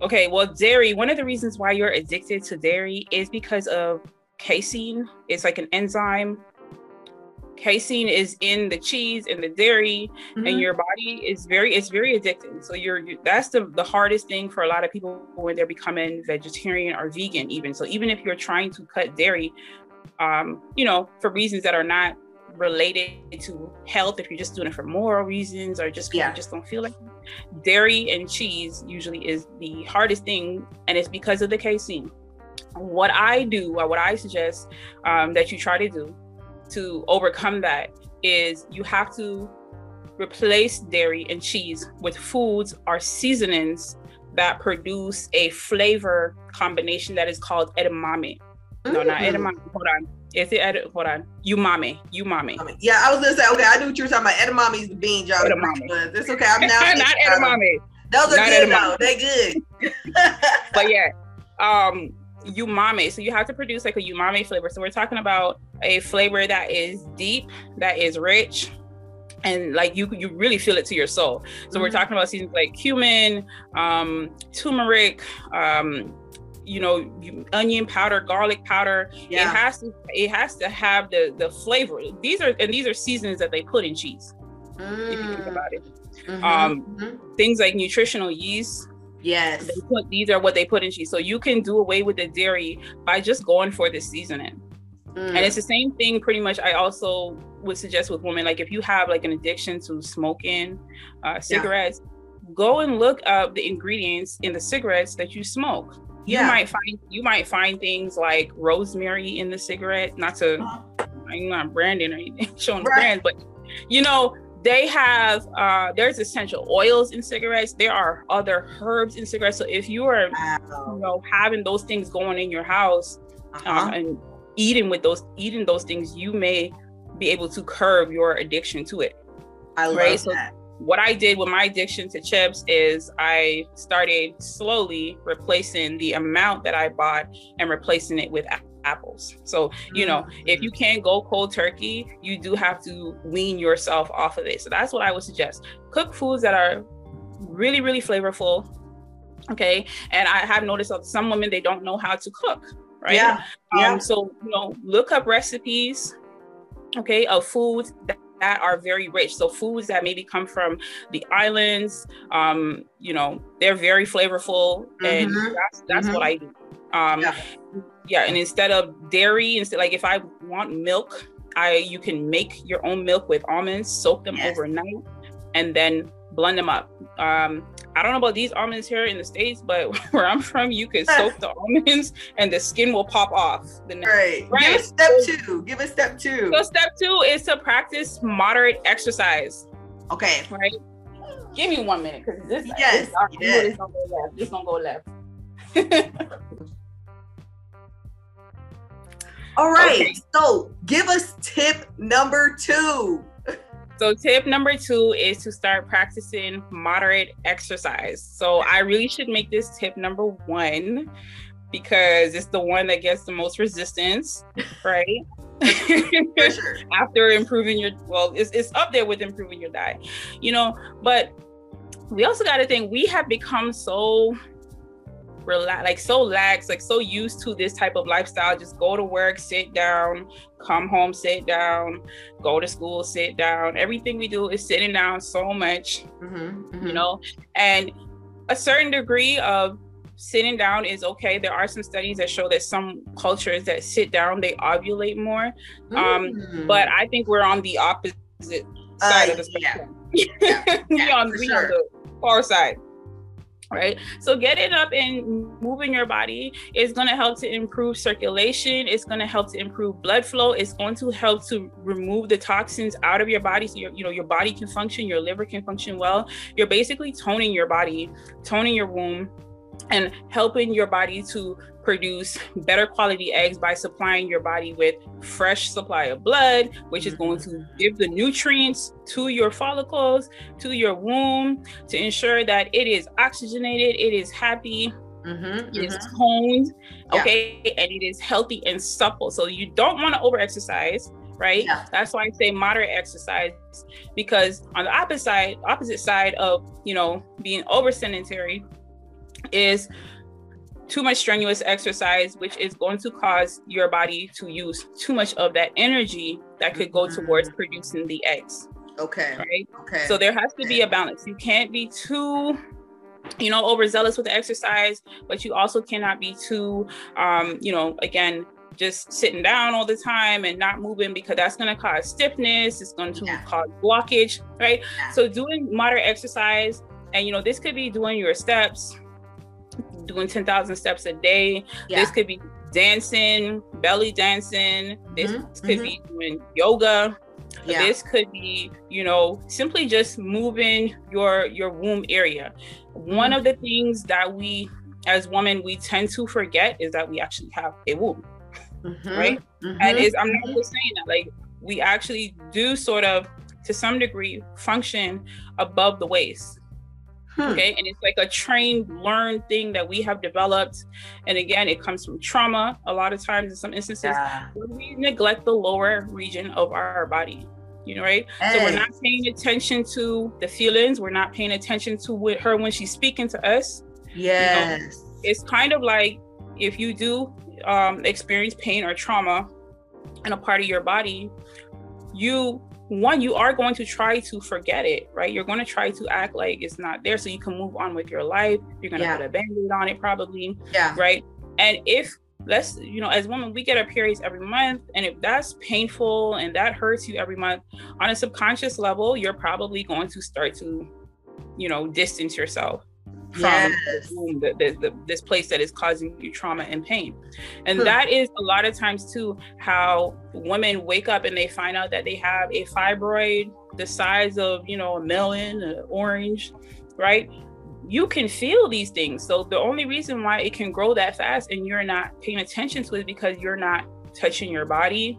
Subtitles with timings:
[0.00, 4.00] Okay, well, dairy, one of the reasons why you're addicted to dairy is because of
[4.38, 5.08] casein.
[5.28, 6.38] It's like an enzyme
[7.62, 10.46] casein is in the cheese and the dairy mm-hmm.
[10.46, 14.26] and your body is very it's very addicting so you're you, that's the the hardest
[14.26, 18.10] thing for a lot of people when they're becoming vegetarian or vegan even so even
[18.10, 19.52] if you're trying to cut dairy
[20.18, 22.16] um you know for reasons that are not
[22.56, 26.28] related to health if you're just doing it for moral reasons or just yeah.
[26.28, 27.62] you just don't feel like it.
[27.62, 32.10] dairy and cheese usually is the hardest thing and it's because of the casein
[32.74, 34.68] what i do or what i suggest
[35.04, 36.14] um, that you try to do
[36.72, 37.90] to overcome that
[38.22, 39.48] is you have to
[40.18, 43.96] replace dairy and cheese with foods or seasonings
[44.34, 48.38] that produce a flavor combination that is called edamame.
[48.84, 48.92] Mm.
[48.92, 49.32] No, not mm.
[49.32, 49.58] edamame.
[49.72, 50.08] Hold on.
[50.34, 51.26] Is it ed- hold on?
[51.46, 51.98] Umami.
[52.14, 52.76] Umami.
[52.80, 54.36] Yeah, I was gonna say, okay, I knew what you were talking about.
[54.36, 55.44] Edamame is the bean jar.
[55.44, 56.14] Edamame.
[56.14, 56.46] It's okay.
[56.46, 57.78] I'm now not edamame.
[58.10, 58.70] Those are not good edamame.
[58.70, 58.96] though.
[58.98, 59.94] They good.
[60.72, 61.10] but yeah.
[61.60, 63.10] Um umami.
[63.10, 64.68] So you have to produce like a umami flavor.
[64.68, 68.70] So we're talking about a flavor that is deep, that is rich,
[69.44, 71.42] and like you you really feel it to your soul.
[71.42, 71.80] So mm-hmm.
[71.80, 76.14] we're talking about seasons like cumin, um, turmeric, um,
[76.64, 77.10] you know,
[77.52, 79.10] onion powder, garlic powder.
[79.28, 79.42] Yeah.
[79.42, 82.00] It has to it has to have the the flavor.
[82.20, 84.34] These are and these are seasons that they put in cheese.
[84.76, 85.12] Mm.
[85.12, 85.50] If you think mm.
[85.50, 85.84] about it.
[86.26, 86.44] Mm-hmm.
[86.44, 87.36] Um, mm-hmm.
[87.36, 88.86] things like nutritional yeast
[89.22, 89.66] Yes.
[89.66, 91.10] They put these are what they put in cheese.
[91.10, 94.60] So you can do away with the dairy by just going for the seasoning.
[95.14, 95.28] Mm.
[95.28, 98.70] And it's the same thing pretty much I also would suggest with women like if
[98.70, 100.78] you have like an addiction to smoking
[101.22, 102.54] uh, cigarettes, yeah.
[102.54, 105.96] go and look up the ingredients in the cigarettes that you smoke.
[106.24, 106.46] You yeah.
[106.46, 111.06] might find you might find things like rosemary in the cigarette, not to uh-huh.
[111.30, 112.96] I'm not branding or anything, showing right.
[112.96, 113.34] brands, but
[113.88, 119.26] you know, they have uh there's essential oils in cigarettes there are other herbs in
[119.26, 120.92] cigarettes so if you are wow.
[120.94, 123.18] you know having those things going in your house
[123.54, 123.70] uh-huh.
[123.70, 124.18] um, and
[124.56, 126.72] eating with those eating those things you may
[127.18, 129.16] be able to curb your addiction to it
[129.76, 130.20] I love right?
[130.20, 130.52] so that.
[130.78, 136.62] what i did with my addiction to chips is i started slowly replacing the amount
[136.64, 137.26] that i bought
[137.58, 138.46] and replacing it with
[138.84, 139.36] apples.
[139.44, 140.78] So, you know, if you mm.
[140.78, 144.60] can't go cold turkey, you do have to wean yourself off of it.
[144.60, 145.64] So that's what I would suggest.
[145.90, 146.84] Cook foods that are
[147.38, 148.66] really, really flavorful.
[149.50, 149.86] Okay.
[150.10, 152.64] And I have noticed that some women, they don't know how to cook.
[153.00, 153.14] Right.
[153.14, 153.42] Yeah.
[153.76, 156.14] Um, So, you know, look up recipes,
[156.96, 159.36] okay, of foods that that are very rich.
[159.36, 160.78] So foods that maybe come from
[161.12, 165.04] the islands, um, you know, they're very flavorful, mm-hmm.
[165.06, 166.14] and that's that's mm-hmm.
[166.14, 166.52] what I do.
[166.92, 167.34] Um, yeah
[168.08, 172.60] yeah and instead of dairy instead like if i want milk i you can make
[172.68, 174.56] your own milk with almonds soak them yes.
[174.56, 174.96] overnight
[175.54, 177.62] and then blend them up um,
[177.94, 180.88] I don't know about these almonds here in the States, but where I'm from, you
[180.88, 183.66] can soak the almonds and the skin will pop off.
[183.88, 184.50] The next, right.
[184.50, 184.62] right.
[184.62, 185.62] Give us step two.
[185.62, 186.50] Give us step two.
[186.54, 189.66] So step two is to practice moderate exercise.
[190.10, 190.42] Okay.
[190.50, 190.72] Right.
[191.54, 193.62] Give me one minute because this, yes, this, yes.
[193.62, 194.36] this don't go left.
[194.36, 195.06] This don't go left.
[199.56, 200.00] All right.
[200.00, 200.14] Okay.
[200.34, 203.24] So give us tip number two.
[203.98, 208.20] So, tip number two is to start practicing moderate exercise.
[208.20, 211.08] So, I really should make this tip number one
[211.70, 214.44] because it's the one that gets the most resistance,
[214.84, 215.06] right?
[215.62, 216.78] sure.
[216.92, 220.06] After improving your, well, it's, it's up there with improving your diet,
[220.40, 221.32] you know, but
[222.10, 224.36] we also got to think we have become so
[225.44, 228.56] relax, like so lax, like so used to this type of lifestyle.
[228.56, 230.28] Just go to work, sit down,
[230.60, 232.02] come home, sit down,
[232.40, 233.76] go to school, sit down.
[233.76, 236.86] Everything we do is sitting down so much, mm-hmm, mm-hmm.
[236.86, 237.20] you know,
[237.54, 237.92] and
[238.48, 239.78] a certain degree of
[240.16, 241.38] sitting down is okay.
[241.38, 245.46] There are some studies that show that some cultures that sit down, they ovulate more.
[245.90, 246.60] Um, mm.
[246.60, 248.16] Um, but I think we're on the opposite
[248.98, 249.96] side uh, of the spectrum.
[250.14, 250.26] Yeah.
[250.42, 250.82] yeah.
[250.90, 251.56] we on, sure.
[251.56, 251.88] on the
[252.20, 252.76] far side
[253.72, 253.98] right?
[254.20, 258.86] So getting up and moving your body is going to help to improve circulation.
[258.86, 260.52] It's going to help to improve blood flow.
[260.52, 264.04] It's going to help to remove the toxins out of your body, so your, you
[264.04, 266.28] know your body can function, your liver can function well.
[266.56, 268.10] You're basically toning your body,
[268.44, 269.28] toning your womb,
[269.92, 275.70] and helping your body to produce better quality eggs by supplying your body with fresh
[275.70, 277.76] supply of blood which is going to mm-hmm.
[277.76, 283.94] give the nutrients to your follicles to your womb to ensure that it is oxygenated
[283.96, 284.92] it is happy
[285.24, 285.84] Mm-hmm, it mm-hmm.
[285.84, 286.74] is toned,
[287.12, 287.72] okay, yeah.
[287.78, 289.30] and it is healthy and supple.
[289.30, 291.64] So you don't want to over exercise, right?
[291.64, 291.86] Yeah.
[291.92, 293.52] That's why I say moderate exercise
[294.16, 298.64] because on the opposite side, opposite side of you know being over sedentary
[299.50, 299.88] is
[300.88, 305.34] too much strenuous exercise, which is going to cause your body to use too much
[305.34, 307.56] of that energy that could go towards mm.
[307.56, 308.68] producing the eggs.
[308.98, 309.36] Okay.
[309.38, 309.68] Right.
[309.80, 310.04] Okay.
[310.06, 311.26] So there has to be a balance.
[311.26, 312.58] You can't be too
[313.38, 316.84] you know overzealous with the exercise but you also cannot be too
[317.16, 321.56] um you know again just sitting down all the time and not moving because that's
[321.56, 323.40] going to cause stiffness it's going to yeah.
[323.44, 325.12] cause blockage right yeah.
[325.12, 326.82] so doing moderate exercise
[327.14, 328.98] and you know this could be doing your steps
[330.06, 331.64] doing 10,000 steps a day.
[331.88, 332.00] Yeah.
[332.00, 332.40] This could be
[332.72, 334.98] dancing, belly dancing.
[335.16, 335.66] This mm-hmm.
[335.66, 335.82] could mm-hmm.
[335.82, 337.16] be doing yoga.
[337.66, 337.82] Yeah.
[337.82, 342.52] This could be, you know, simply just moving your your womb area.
[342.96, 343.14] Mm-hmm.
[343.14, 344.68] One of the things that we
[345.06, 348.24] as women we tend to forget is that we actually have a womb.
[348.82, 349.08] Mm-hmm.
[349.10, 349.40] Right?
[349.62, 349.98] And mm-hmm.
[349.98, 351.28] is I'm not just saying that like
[351.60, 353.28] we actually do sort of
[353.64, 355.24] to some degree function
[355.58, 356.58] above the waist
[357.36, 357.42] Hmm.
[357.42, 357.74] Okay.
[357.76, 360.84] And it's like a trained, learned thing that we have developed.
[361.26, 364.04] And again, it comes from trauma a lot of times in some instances.
[364.04, 364.48] Yeah.
[364.54, 367.46] We neglect the lower region of our body.
[367.84, 368.26] You know, right?
[368.38, 368.58] Hey.
[368.58, 371.00] So we're not paying attention to the feelings.
[371.00, 373.82] We're not paying attention to her when she's speaking to us.
[374.14, 374.80] Yes.
[374.80, 376.20] You know, it's kind of like
[376.58, 377.32] if you do
[377.64, 379.48] um, experience pain or trauma
[380.24, 381.30] in a part of your body,
[382.14, 382.60] you
[383.00, 385.32] one you are going to try to forget it right?
[385.32, 387.94] You're going to try to act like it's not there so you can move on
[387.94, 388.60] with your life.
[388.80, 389.16] You're going to yeah.
[389.16, 390.94] put a band-aid on it probably yeah.
[390.98, 391.24] right?
[391.58, 395.20] And if let's you know as women we get our periods every month and if
[395.20, 397.62] that's painful and that hurts you every month
[398.00, 400.88] on a subconscious level you're probably going to start to
[401.56, 402.84] you know distance yourself
[403.32, 404.08] from yes.
[404.08, 407.14] the, the, the, this place that is causing you trauma and pain.
[407.66, 407.84] And hmm.
[407.84, 411.90] that is a lot of times too how women wake up and they find out
[411.90, 416.52] that they have a fibroid the size of, you know, a melon, an orange,
[416.96, 417.30] right?
[417.88, 419.26] You can feel these things.
[419.26, 422.82] So the only reason why it can grow that fast and you're not paying attention
[422.84, 425.18] to it because you're not touching your body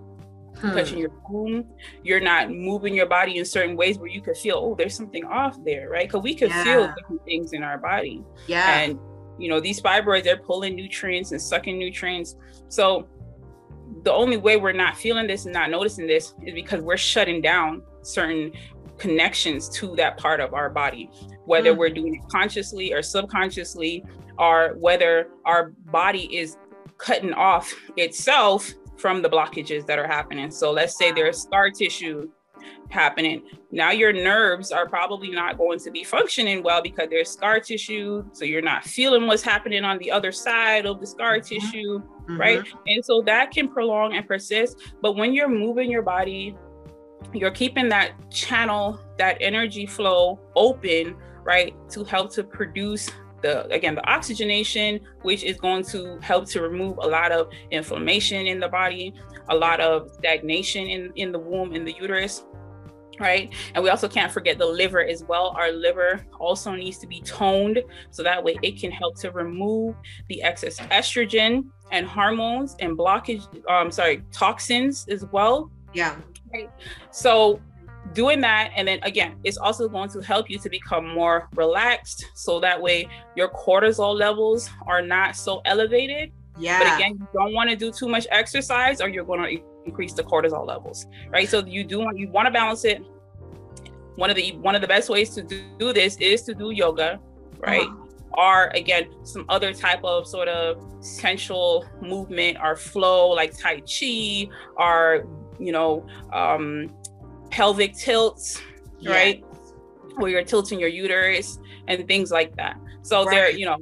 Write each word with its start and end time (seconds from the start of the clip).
hmm. 0.57 0.71
touching 0.71 0.99
your 0.99 1.11
womb. 1.29 1.65
You're 2.03 2.19
not 2.19 2.51
moving 2.51 2.93
your 2.93 3.05
body 3.05 3.37
in 3.37 3.45
certain 3.45 3.75
ways 3.75 3.97
where 3.97 4.09
you 4.09 4.21
could 4.21 4.37
feel, 4.37 4.57
oh, 4.57 4.75
there's 4.75 4.95
something 4.95 5.25
off 5.25 5.57
there, 5.63 5.89
right? 5.89 6.07
Because 6.07 6.23
we 6.23 6.35
can 6.35 6.49
yeah. 6.49 6.63
feel 6.63 6.93
different 6.97 7.23
things 7.25 7.53
in 7.53 7.63
our 7.63 7.77
body. 7.77 8.23
Yeah. 8.47 8.79
And 8.79 8.99
you 9.39 9.49
know, 9.49 9.59
these 9.59 9.81
fibroids, 9.81 10.23
they're 10.23 10.37
pulling 10.37 10.75
nutrients 10.75 11.31
and 11.31 11.41
sucking 11.41 11.77
nutrients. 11.77 12.35
So 12.69 13.07
the 14.03 14.11
only 14.11 14.37
way 14.37 14.57
we're 14.57 14.73
not 14.73 14.97
feeling 14.97 15.27
this 15.27 15.45
and 15.45 15.53
not 15.53 15.69
noticing 15.69 16.07
this 16.07 16.33
is 16.43 16.53
because 16.53 16.81
we're 16.81 16.97
shutting 16.97 17.41
down 17.41 17.81
certain 18.01 18.51
connections 18.97 19.69
to 19.69 19.95
that 19.95 20.17
part 20.17 20.39
of 20.39 20.53
our 20.53 20.69
body, 20.69 21.09
whether 21.45 21.73
mm. 21.73 21.77
we're 21.77 21.89
doing 21.89 22.15
it 22.15 22.21
consciously 22.29 22.93
or 22.93 23.01
subconsciously, 23.01 24.03
or 24.37 24.75
whether 24.79 25.29
our 25.45 25.71
body 25.85 26.35
is 26.35 26.57
cutting 26.97 27.33
off 27.33 27.73
itself 27.97 28.71
from 29.03 29.21
the 29.21 29.29
blockages 29.29 29.85
that 29.85 29.99
are 29.99 30.07
happening. 30.07 30.49
So 30.49 30.71
let's 30.71 30.97
say 30.97 31.11
there's 31.11 31.41
scar 31.41 31.69
tissue 31.69 32.29
happening. 32.87 33.43
Now 33.69 33.91
your 33.91 34.13
nerves 34.13 34.71
are 34.71 34.87
probably 34.87 35.29
not 35.29 35.57
going 35.57 35.79
to 35.79 35.91
be 35.91 36.05
functioning 36.05 36.63
well 36.63 36.81
because 36.81 37.09
there's 37.09 37.29
scar 37.29 37.59
tissue. 37.59 38.23
So 38.31 38.45
you're 38.45 38.61
not 38.61 38.85
feeling 38.85 39.27
what's 39.27 39.43
happening 39.43 39.83
on 39.83 39.97
the 39.97 40.09
other 40.09 40.31
side 40.31 40.85
of 40.85 41.01
the 41.01 41.05
scar 41.05 41.39
mm-hmm. 41.39 41.53
tissue, 41.53 41.99
mm-hmm. 41.99 42.39
right? 42.39 42.65
And 42.87 43.03
so 43.03 43.21
that 43.23 43.51
can 43.51 43.67
prolong 43.67 44.13
and 44.13 44.25
persist. 44.25 44.79
But 45.01 45.17
when 45.17 45.33
you're 45.33 45.49
moving 45.49 45.91
your 45.91 46.03
body, 46.03 46.55
you're 47.33 47.51
keeping 47.51 47.89
that 47.89 48.31
channel, 48.31 49.01
that 49.17 49.35
energy 49.41 49.85
flow 49.85 50.39
open 50.55 51.17
right, 51.43 51.75
to 51.89 52.03
help 52.03 52.31
to 52.33 52.43
produce 52.43 53.09
the 53.43 53.67
again 53.67 53.93
the 53.93 54.05
oxygenation 54.09 54.99
which 55.21 55.43
is 55.43 55.57
going 55.57 55.83
to 55.83 56.17
help 56.21 56.47
to 56.49 56.61
remove 56.61 56.97
a 56.97 57.07
lot 57.07 57.31
of 57.31 57.49
inflammation 57.69 58.47
in 58.47 58.59
the 58.59 58.67
body 58.67 59.13
a 59.49 59.55
lot 59.55 59.79
of 59.79 60.09
stagnation 60.15 60.87
in 60.87 61.11
in 61.15 61.31
the 61.31 61.39
womb 61.39 61.73
in 61.75 61.85
the 61.85 61.93
uterus 61.99 62.45
right? 63.19 63.53
And 63.75 63.83
we 63.83 63.91
also 63.91 64.07
can't 64.07 64.31
forget 64.31 64.57
the 64.57 64.65
liver 64.65 65.03
as 65.03 65.23
well. 65.23 65.53
Our 65.55 65.71
liver 65.71 66.25
also 66.39 66.71
needs 66.71 66.97
to 66.99 67.07
be 67.07 67.21
toned 67.21 67.79
so 68.09 68.23
that 68.23 68.43
way 68.43 68.57
it 68.63 68.79
can 68.79 68.91
help 68.91 69.19
to 69.19 69.31
remove 69.31 69.95
the 70.29 70.41
excess 70.41 70.79
estrogen 70.79 71.65
and 71.91 72.07
hormones 72.07 72.75
and 72.79 72.97
blockage 72.97 73.45
um 73.69 73.91
sorry 73.91 74.23
toxins 74.31 75.05
as 75.09 75.25
well. 75.31 75.71
Yeah. 75.93 76.15
Right? 76.51 76.69
So 77.11 77.61
doing 78.11 78.41
that. 78.41 78.71
And 78.75 78.87
then 78.87 78.99
again 79.03 79.37
it's 79.43 79.57
also 79.57 79.87
going 79.87 80.09
to 80.09 80.19
help 80.21 80.49
you 80.49 80.59
to 80.59 80.69
become 80.69 81.07
more 81.13 81.47
relaxed. 81.55 82.25
So 82.35 82.59
that 82.59 82.81
way 82.81 83.07
your 83.35 83.49
cortisol 83.49 84.17
levels 84.17 84.69
are 84.87 85.01
not 85.01 85.35
so 85.35 85.61
elevated. 85.65 86.31
Yeah. 86.59 86.77
but 86.77 86.95
again 86.95 87.17
you 87.19 87.27
don't 87.33 87.53
want 87.53 87.71
to 87.71 87.75
do 87.75 87.91
too 87.91 88.07
much 88.07 88.27
exercise 88.29 89.01
or 89.01 89.09
you're 89.09 89.25
going 89.25 89.41
to 89.41 89.63
increase 89.85 90.13
the 90.13 90.23
cortisol 90.23 90.67
levels 90.67 91.07
right? 91.31 91.49
So 91.49 91.65
you 91.65 91.83
do 91.83 91.99
want 91.99 92.17
you 92.17 92.29
want 92.29 92.45
to 92.45 92.51
balance 92.51 92.85
it. 92.85 93.01
One 94.15 94.29
of 94.29 94.35
the 94.35 94.51
one 94.57 94.75
of 94.75 94.81
the 94.81 94.87
best 94.87 95.09
ways 95.09 95.31
to 95.31 95.41
do 95.41 95.93
this 95.93 96.17
is 96.17 96.43
to 96.43 96.53
do 96.53 96.69
yoga 96.71 97.19
right? 97.59 97.87
Uh-huh. 97.87 98.43
or 98.43 98.67
again 98.75 99.07
some 99.23 99.45
other 99.49 99.73
type 99.73 100.03
of 100.03 100.27
sort 100.27 100.47
of 100.47 100.83
sensual 100.99 101.85
movement 102.01 102.57
or 102.61 102.75
flow 102.75 103.29
like 103.29 103.57
tai 103.57 103.81
chi 103.81 104.47
or 104.77 105.25
you 105.59 105.71
know 105.71 106.05
um 106.33 106.89
pelvic 107.53 107.95
tilts, 107.95 108.59
yes. 108.99 109.11
right? 109.11 109.45
Where 110.15 110.31
you're 110.31 110.43
tilting 110.43 110.79
your 110.79 110.89
uterus 110.89 111.59
and 111.87 112.07
things 112.07 112.31
like 112.31 112.55
that. 112.55 112.79
So 113.03 113.25
right. 113.25 113.31
there, 113.31 113.49
you 113.51 113.67
know, 113.67 113.77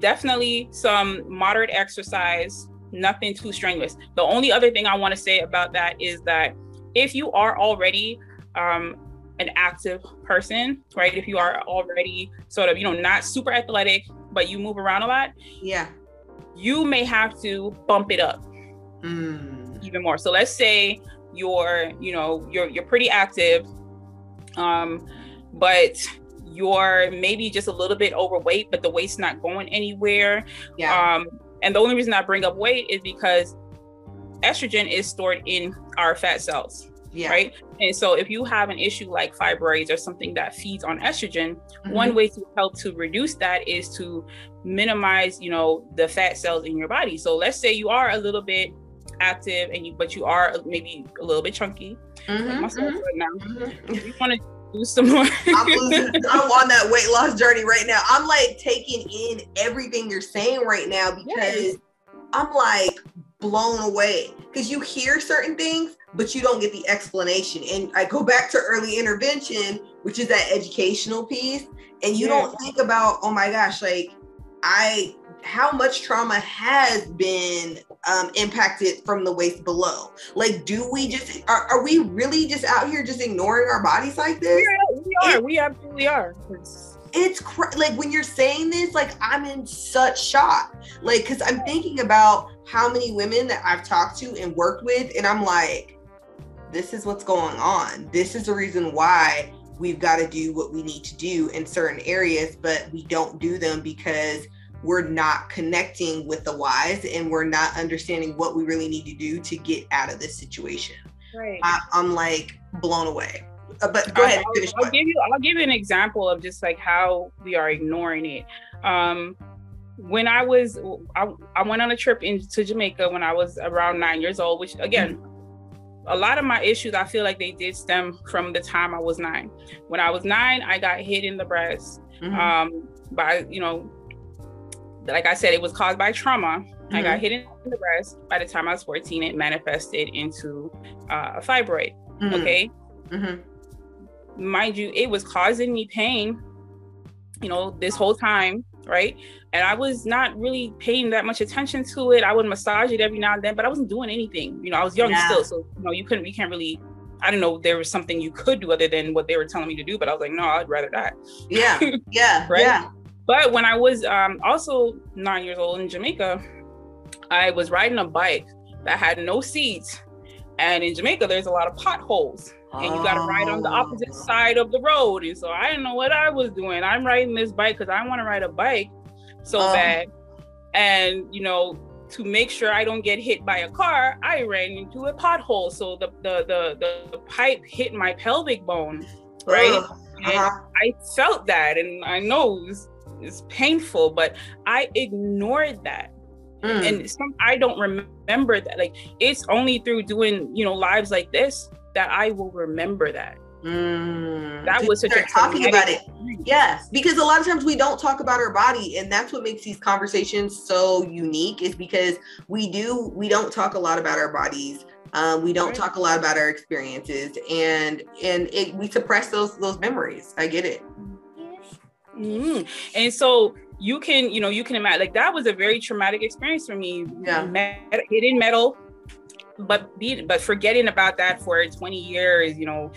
definitely 0.00 0.68
some 0.72 1.22
moderate 1.32 1.70
exercise, 1.72 2.68
nothing 2.90 3.32
too 3.32 3.52
strenuous. 3.52 3.96
The 4.16 4.22
only 4.22 4.50
other 4.50 4.72
thing 4.72 4.86
I 4.86 4.96
want 4.96 5.14
to 5.14 5.20
say 5.20 5.38
about 5.38 5.72
that 5.74 6.00
is 6.00 6.20
that 6.22 6.56
if 6.96 7.14
you 7.14 7.30
are 7.30 7.56
already 7.56 8.18
um, 8.56 8.96
an 9.38 9.50
active 9.54 10.02
person, 10.24 10.82
right? 10.96 11.14
If 11.14 11.28
you 11.28 11.38
are 11.38 11.62
already 11.62 12.32
sort 12.48 12.68
of, 12.70 12.76
you 12.76 12.82
know, 12.82 12.92
not 12.92 13.22
super 13.22 13.52
athletic, 13.52 14.02
but 14.32 14.48
you 14.48 14.58
move 14.58 14.78
around 14.78 15.02
a 15.02 15.06
lot, 15.06 15.30
yeah, 15.62 15.86
you 16.56 16.84
may 16.84 17.04
have 17.04 17.40
to 17.42 17.70
bump 17.86 18.10
it 18.10 18.18
up 18.18 18.44
mm. 19.02 19.84
even 19.84 20.02
more. 20.02 20.18
So 20.18 20.32
let's 20.32 20.50
say 20.50 21.00
you're 21.36 21.92
you 22.00 22.12
know 22.12 22.46
you're 22.50 22.68
you're 22.68 22.84
pretty 22.84 23.08
active 23.08 23.66
um 24.56 25.06
but 25.54 25.96
you're 26.44 27.10
maybe 27.10 27.50
just 27.50 27.68
a 27.68 27.72
little 27.72 27.96
bit 27.96 28.12
overweight 28.12 28.70
but 28.70 28.82
the 28.82 28.90
weight's 28.90 29.18
not 29.18 29.40
going 29.42 29.68
anywhere 29.68 30.44
yeah. 30.78 31.14
um 31.14 31.26
and 31.62 31.74
the 31.74 31.78
only 31.78 31.94
reason 31.94 32.12
i 32.12 32.22
bring 32.22 32.44
up 32.44 32.56
weight 32.56 32.86
is 32.88 33.00
because 33.02 33.56
estrogen 34.42 34.90
is 34.90 35.06
stored 35.06 35.42
in 35.46 35.74
our 35.96 36.14
fat 36.14 36.40
cells 36.40 36.90
yeah. 37.12 37.30
right 37.30 37.54
and 37.80 37.94
so 37.94 38.14
if 38.14 38.28
you 38.28 38.44
have 38.44 38.68
an 38.70 38.78
issue 38.78 39.10
like 39.10 39.34
fibroids 39.34 39.90
or 39.90 39.96
something 39.96 40.34
that 40.34 40.54
feeds 40.54 40.84
on 40.84 40.98
estrogen 41.00 41.54
mm-hmm. 41.54 41.92
one 41.92 42.14
way 42.14 42.28
to 42.28 42.46
help 42.56 42.78
to 42.78 42.92
reduce 42.92 43.34
that 43.34 43.66
is 43.66 43.88
to 43.96 44.24
minimize 44.64 45.40
you 45.40 45.50
know 45.50 45.86
the 45.94 46.06
fat 46.06 46.36
cells 46.36 46.64
in 46.64 46.76
your 46.76 46.88
body 46.88 47.16
so 47.16 47.36
let's 47.36 47.58
say 47.58 47.72
you 47.72 47.88
are 47.88 48.10
a 48.10 48.16
little 48.16 48.42
bit 48.42 48.70
active 49.20 49.70
and 49.72 49.86
you 49.86 49.92
but 49.92 50.14
you 50.14 50.24
are 50.24 50.54
maybe 50.64 51.04
a 51.20 51.24
little 51.24 51.42
bit 51.42 51.54
chunky. 51.54 51.96
Mm-hmm, 52.28 52.62
like 52.62 52.72
mm-hmm, 52.72 52.96
right 52.96 53.14
now. 53.14 53.26
mm-hmm. 53.26 53.94
you 53.94 54.14
want 54.20 54.32
to 54.32 54.38
do 54.72 54.84
some 54.84 55.08
more. 55.08 55.24
I'm, 55.46 55.66
losing, 55.66 56.08
I'm 56.30 56.50
on 56.50 56.68
that 56.68 56.88
weight 56.90 57.08
loss 57.10 57.38
journey 57.38 57.64
right 57.64 57.84
now. 57.86 58.00
I'm 58.08 58.26
like 58.26 58.58
taking 58.58 59.08
in 59.08 59.40
everything 59.56 60.10
you're 60.10 60.20
saying 60.20 60.64
right 60.64 60.88
now 60.88 61.10
because 61.10 61.62
yes. 61.62 61.76
i'm 62.32 62.52
like 62.52 62.98
blown 63.40 63.80
away. 63.80 64.30
Because 64.52 64.70
you 64.70 64.80
hear 64.80 65.20
certain 65.20 65.56
things 65.56 65.96
but 66.14 66.34
you 66.34 66.40
don't 66.40 66.60
get 66.60 66.72
the 66.72 66.86
explanation. 66.88 67.62
And 67.70 67.90
i 67.94 68.04
go 68.04 68.22
back 68.22 68.50
to 68.50 68.58
early 68.58 68.98
intervention 68.98 69.80
which 70.02 70.18
is 70.18 70.28
that 70.28 70.48
educational 70.52 71.24
piece 71.24 71.66
and 72.02 72.16
you 72.16 72.28
don't 72.28 72.58
think 72.60 72.78
about 72.78 73.18
oh 73.22 73.30
my 73.30 73.50
gosh 73.50 73.82
like 73.82 74.10
i 74.62 75.14
how 75.42 75.70
much 75.70 76.02
trauma 76.02 76.40
has 76.40 77.06
been 77.06 77.78
um, 78.10 78.30
impacted 78.34 79.04
from 79.04 79.24
the 79.24 79.32
waist 79.32 79.64
below. 79.64 80.10
Like, 80.34 80.64
do 80.64 80.88
we 80.90 81.08
just 81.08 81.42
are, 81.48 81.66
are 81.68 81.82
we 81.82 81.98
really 81.98 82.46
just 82.46 82.64
out 82.64 82.88
here 82.88 83.04
just 83.04 83.20
ignoring 83.20 83.68
our 83.70 83.82
bodies 83.82 84.18
like 84.18 84.40
this? 84.40 84.64
Yeah, 84.64 85.00
we 85.04 85.16
are. 85.22 85.36
It, 85.36 85.44
we 85.44 85.58
absolutely 85.58 86.08
are. 86.08 86.34
It's, 86.50 86.98
it's 87.12 87.40
cr- 87.40 87.76
like 87.76 87.94
when 87.94 88.10
you're 88.10 88.22
saying 88.22 88.70
this, 88.70 88.94
like 88.94 89.10
I'm 89.20 89.44
in 89.44 89.66
such 89.66 90.22
shock. 90.22 90.76
Like, 91.02 91.22
because 91.22 91.42
I'm 91.42 91.60
thinking 91.60 92.00
about 92.00 92.50
how 92.66 92.92
many 92.92 93.12
women 93.12 93.46
that 93.46 93.62
I've 93.64 93.84
talked 93.84 94.18
to 94.18 94.36
and 94.40 94.54
worked 94.56 94.84
with, 94.84 95.12
and 95.16 95.26
I'm 95.26 95.42
like, 95.44 95.98
this 96.72 96.92
is 96.92 97.06
what's 97.06 97.24
going 97.24 97.56
on. 97.56 98.08
This 98.12 98.34
is 98.34 98.46
the 98.46 98.54
reason 98.54 98.92
why 98.92 99.52
we've 99.78 99.98
got 99.98 100.16
to 100.16 100.26
do 100.26 100.52
what 100.54 100.72
we 100.72 100.82
need 100.82 101.04
to 101.04 101.16
do 101.16 101.48
in 101.50 101.66
certain 101.66 102.00
areas, 102.00 102.56
but 102.56 102.88
we 102.92 103.04
don't 103.04 103.38
do 103.38 103.58
them 103.58 103.80
because 103.80 104.46
we're 104.86 105.02
not 105.02 105.50
connecting 105.50 106.24
with 106.28 106.44
the 106.44 106.56
whys 106.56 107.04
and 107.04 107.28
we're 107.28 107.44
not 107.44 107.76
understanding 107.76 108.36
what 108.36 108.54
we 108.54 108.62
really 108.62 108.88
need 108.88 109.04
to 109.04 109.14
do 109.14 109.40
to 109.40 109.56
get 109.56 109.84
out 109.90 110.12
of 110.12 110.20
this 110.20 110.36
situation. 110.36 110.94
Right. 111.36 111.58
I, 111.64 111.80
am 111.92 112.14
like 112.14 112.58
blown 112.80 113.08
away. 113.08 113.44
Uh, 113.82 113.88
but 113.88 114.14
go 114.14 114.22
ahead. 114.22 114.38
I'll, 114.38 114.84
I'll 114.84 114.90
give 114.92 115.08
you. 115.08 115.14
I'll 115.32 115.40
give 115.40 115.56
you 115.56 115.62
an 115.62 115.70
example 115.70 116.30
of 116.30 116.40
just 116.40 116.62
like 116.62 116.78
how 116.78 117.32
we 117.42 117.56
are 117.56 117.68
ignoring 117.68 118.24
it. 118.26 118.46
Um, 118.84 119.36
when 119.98 120.28
I 120.28 120.42
was, 120.44 120.78
I, 121.16 121.32
I 121.56 121.62
went 121.62 121.82
on 121.82 121.90
a 121.90 121.96
trip 121.96 122.22
into 122.22 122.64
Jamaica 122.64 123.08
when 123.08 123.24
I 123.24 123.32
was 123.32 123.58
around 123.58 123.98
nine 123.98 124.22
years 124.22 124.38
old, 124.38 124.60
which 124.60 124.76
again, 124.78 125.18
a 126.06 126.16
lot 126.16 126.38
of 126.38 126.44
my 126.44 126.62
issues 126.62 126.94
I 126.94 127.04
feel 127.04 127.24
like 127.24 127.40
they 127.40 127.50
did 127.50 127.76
stem 127.76 128.18
from 128.30 128.52
the 128.52 128.60
time 128.60 128.94
I 128.94 129.00
was 129.00 129.18
nine. 129.18 129.50
When 129.88 129.98
I 129.98 130.10
was 130.10 130.24
nine, 130.24 130.62
I 130.62 130.78
got 130.78 131.00
hit 131.00 131.24
in 131.24 131.36
the 131.36 131.44
breast 131.44 132.00
mm-hmm. 132.22 132.34
um, 132.34 132.88
by 133.10 133.46
you 133.50 133.60
know 133.60 133.90
like 135.08 135.26
I 135.26 135.34
said, 135.34 135.54
it 135.54 135.60
was 135.60 135.72
caused 135.72 135.98
by 135.98 136.12
trauma. 136.12 136.58
Mm-hmm. 136.58 136.96
I 136.96 137.02
got 137.02 137.10
mm-hmm. 137.10 137.20
hit 137.20 137.32
in 137.32 137.70
the 137.70 137.76
breast. 137.76 138.18
By 138.28 138.38
the 138.38 138.44
time 138.44 138.68
I 138.68 138.72
was 138.72 138.82
14, 138.82 139.22
it 139.22 139.36
manifested 139.36 140.08
into 140.14 140.70
uh, 141.10 141.34
a 141.36 141.40
fibroid. 141.40 141.94
Mm-hmm. 142.20 142.34
Okay. 142.34 142.70
Mm-hmm. 143.08 144.50
Mind 144.50 144.76
you, 144.76 144.92
it 144.94 145.08
was 145.08 145.24
causing 145.24 145.72
me 145.72 145.86
pain, 145.86 146.42
you 147.40 147.48
know, 147.48 147.76
this 147.80 147.96
whole 147.96 148.14
time, 148.14 148.64
right? 148.84 149.16
And 149.52 149.64
I 149.64 149.74
was 149.74 150.04
not 150.04 150.38
really 150.38 150.74
paying 150.78 151.10
that 151.10 151.24
much 151.24 151.40
attention 151.40 151.84
to 151.94 152.12
it. 152.12 152.22
I 152.22 152.32
would 152.32 152.46
massage 152.46 152.92
it 152.92 153.00
every 153.00 153.18
now 153.18 153.34
and 153.34 153.42
then, 153.42 153.54
but 153.54 153.64
I 153.64 153.68
wasn't 153.68 153.88
doing 153.88 154.10
anything. 154.10 154.62
You 154.62 154.70
know, 154.70 154.78
I 154.78 154.84
was 154.84 154.96
young 154.96 155.10
yeah. 155.10 155.26
still. 155.28 155.44
So, 155.44 155.66
you 155.76 155.82
know, 155.82 155.92
you 155.92 156.04
couldn't, 156.04 156.26
you 156.26 156.34
can't 156.34 156.50
really 156.50 156.80
I 157.22 157.30
don't 157.30 157.40
know 157.40 157.58
there 157.58 157.78
was 157.78 157.90
something 157.90 158.20
you 158.20 158.30
could 158.30 158.60
do 158.60 158.72
other 158.72 158.88
than 158.88 159.14
what 159.14 159.26
they 159.26 159.36
were 159.36 159.46
telling 159.46 159.68
me 159.68 159.76
to 159.76 159.82
do, 159.82 159.98
but 159.98 160.08
I 160.08 160.12
was 160.12 160.20
like, 160.20 160.32
no, 160.32 160.44
I'd 160.44 160.68
rather 160.68 160.90
that. 160.92 161.14
Yeah, 161.48 161.80
yeah, 162.10 162.46
right. 162.48 162.60
Yeah. 162.60 162.90
But 163.26 163.52
when 163.52 163.64
I 163.64 163.76
was 163.76 164.04
um, 164.04 164.40
also 164.44 164.96
nine 165.14 165.44
years 165.44 165.58
old 165.58 165.80
in 165.80 165.88
Jamaica, 165.88 166.42
I 167.30 167.50
was 167.50 167.70
riding 167.70 167.98
a 167.98 168.06
bike 168.06 168.46
that 168.84 168.98
had 168.98 169.18
no 169.18 169.40
seats. 169.40 170.00
And 170.58 170.82
in 170.84 170.94
Jamaica, 170.94 171.26
there's 171.26 171.46
a 171.46 171.50
lot 171.50 171.66
of 171.66 171.76
potholes, 171.76 172.54
and 172.72 172.84
you 172.84 173.02
got 173.02 173.14
to 173.14 173.20
ride 173.20 173.48
on 173.48 173.62
the 173.62 173.68
opposite 173.68 174.08
oh. 174.10 174.24
side 174.24 174.56
of 174.56 174.72
the 174.72 174.80
road. 174.80 175.24
And 175.24 175.36
so 175.36 175.50
I 175.50 175.68
didn't 175.68 175.82
know 175.82 175.94
what 175.94 176.12
I 176.12 176.30
was 176.30 176.50
doing. 176.50 176.82
I'm 176.82 177.04
riding 177.04 177.34
this 177.34 177.52
bike 177.52 177.76
because 177.78 177.92
I 177.92 178.06
want 178.06 178.20
to 178.20 178.24
ride 178.24 178.42
a 178.42 178.48
bike 178.48 178.88
so 179.42 179.60
um. 179.60 179.72
bad. 179.74 180.06
And, 180.72 181.34
you 181.34 181.42
know, 181.42 181.78
to 182.10 182.24
make 182.24 182.50
sure 182.50 182.72
I 182.72 182.84
don't 182.84 183.02
get 183.02 183.18
hit 183.18 183.44
by 183.44 183.58
a 183.58 183.70
car, 183.70 184.18
I 184.22 184.42
ran 184.42 184.70
into 184.72 185.06
a 185.06 185.12
pothole. 185.12 185.72
So 185.72 185.96
the 185.96 186.08
the 186.22 186.44
the, 186.46 187.08
the 187.12 187.18
pipe 187.20 187.62
hit 187.66 187.92
my 187.92 188.14
pelvic 188.14 188.64
bone, 188.64 189.04
right? 189.46 189.72
Uh-huh. 189.72 189.94
And 190.18 190.38
I 190.38 190.94
felt 191.14 191.46
that, 191.46 191.76
and 191.76 192.04
I 192.04 192.20
know 192.20 192.66
it 193.20 193.26
it's 193.26 193.44
painful, 193.48 194.10
but 194.10 194.36
I 194.66 194.88
ignored 194.94 195.82
that. 195.84 196.12
Mm. 196.62 196.88
And 196.88 197.10
some 197.10 197.34
I 197.40 197.56
don't 197.56 197.78
remember 197.78 198.60
that. 198.60 198.78
Like 198.78 198.94
it's 199.20 199.44
only 199.48 199.78
through 199.78 200.04
doing, 200.04 200.54
you 200.56 200.64
know, 200.64 200.74
lives 200.74 201.10
like 201.10 201.30
this 201.32 201.70
that 201.94 202.10
I 202.10 202.30
will 202.30 202.50
remember 202.50 203.12
that. 203.12 203.38
Mm. 203.64 204.64
That 204.64 204.86
was 204.86 205.00
such 205.00 205.12
a 205.12 205.24
talking 205.24 205.68
about 205.68 205.88
it. 205.88 206.02
Yes, 206.44 206.88
because 206.90 207.18
a 207.18 207.24
lot 207.24 207.40
of 207.40 207.46
times 207.46 207.64
we 207.64 207.74
don't 207.74 207.98
talk 207.98 208.20
about 208.20 208.38
our 208.38 208.52
body, 208.52 208.98
and 208.98 209.10
that's 209.10 209.32
what 209.32 209.42
makes 209.42 209.62
these 209.62 209.78
conversations 209.78 210.56
so 210.56 211.04
unique. 211.08 211.62
Is 211.62 211.74
because 211.74 212.16
we 212.48 212.70
do 212.70 213.10
we 213.14 213.28
don't 213.28 213.52
talk 213.52 213.74
a 213.74 213.78
lot 213.78 213.98
about 213.98 214.18
our 214.18 214.32
bodies. 214.32 214.84
Um, 215.14 215.42
we 215.42 215.52
don't 215.52 215.68
right. 215.68 215.74
talk 215.74 215.96
a 215.96 216.00
lot 216.00 216.18
about 216.18 216.36
our 216.36 216.48
experiences, 216.48 217.38
and 217.50 218.02
and 218.22 218.48
it, 218.52 218.74
we 218.74 218.88
suppress 218.88 219.30
those 219.30 219.56
those 219.58 219.78
memories. 219.80 220.34
I 220.36 220.46
get 220.46 220.64
it. 220.64 220.82
Mm-hmm. 222.16 222.62
And 222.94 223.12
so 223.12 223.54
you 223.78 224.00
can, 224.00 224.30
you 224.30 224.40
know, 224.40 224.48
you 224.48 224.64
can 224.64 224.76
imagine 224.76 225.00
like 225.00 225.14
that 225.14 225.32
was 225.32 225.46
a 225.46 225.52
very 225.52 225.80
traumatic 225.80 226.22
experience 226.22 226.66
for 226.66 226.76
me. 226.76 227.06
Yeah. 227.22 227.44
Met, 227.46 227.80
hitting 228.10 228.38
metal, 228.38 228.76
but 229.58 229.98
being, 229.98 230.26
but 230.26 230.40
forgetting 230.40 230.88
about 230.88 231.16
that 231.18 231.42
for 231.42 231.64
20 231.64 231.98
years, 231.98 232.58
you 232.58 232.66
know, 232.66 232.90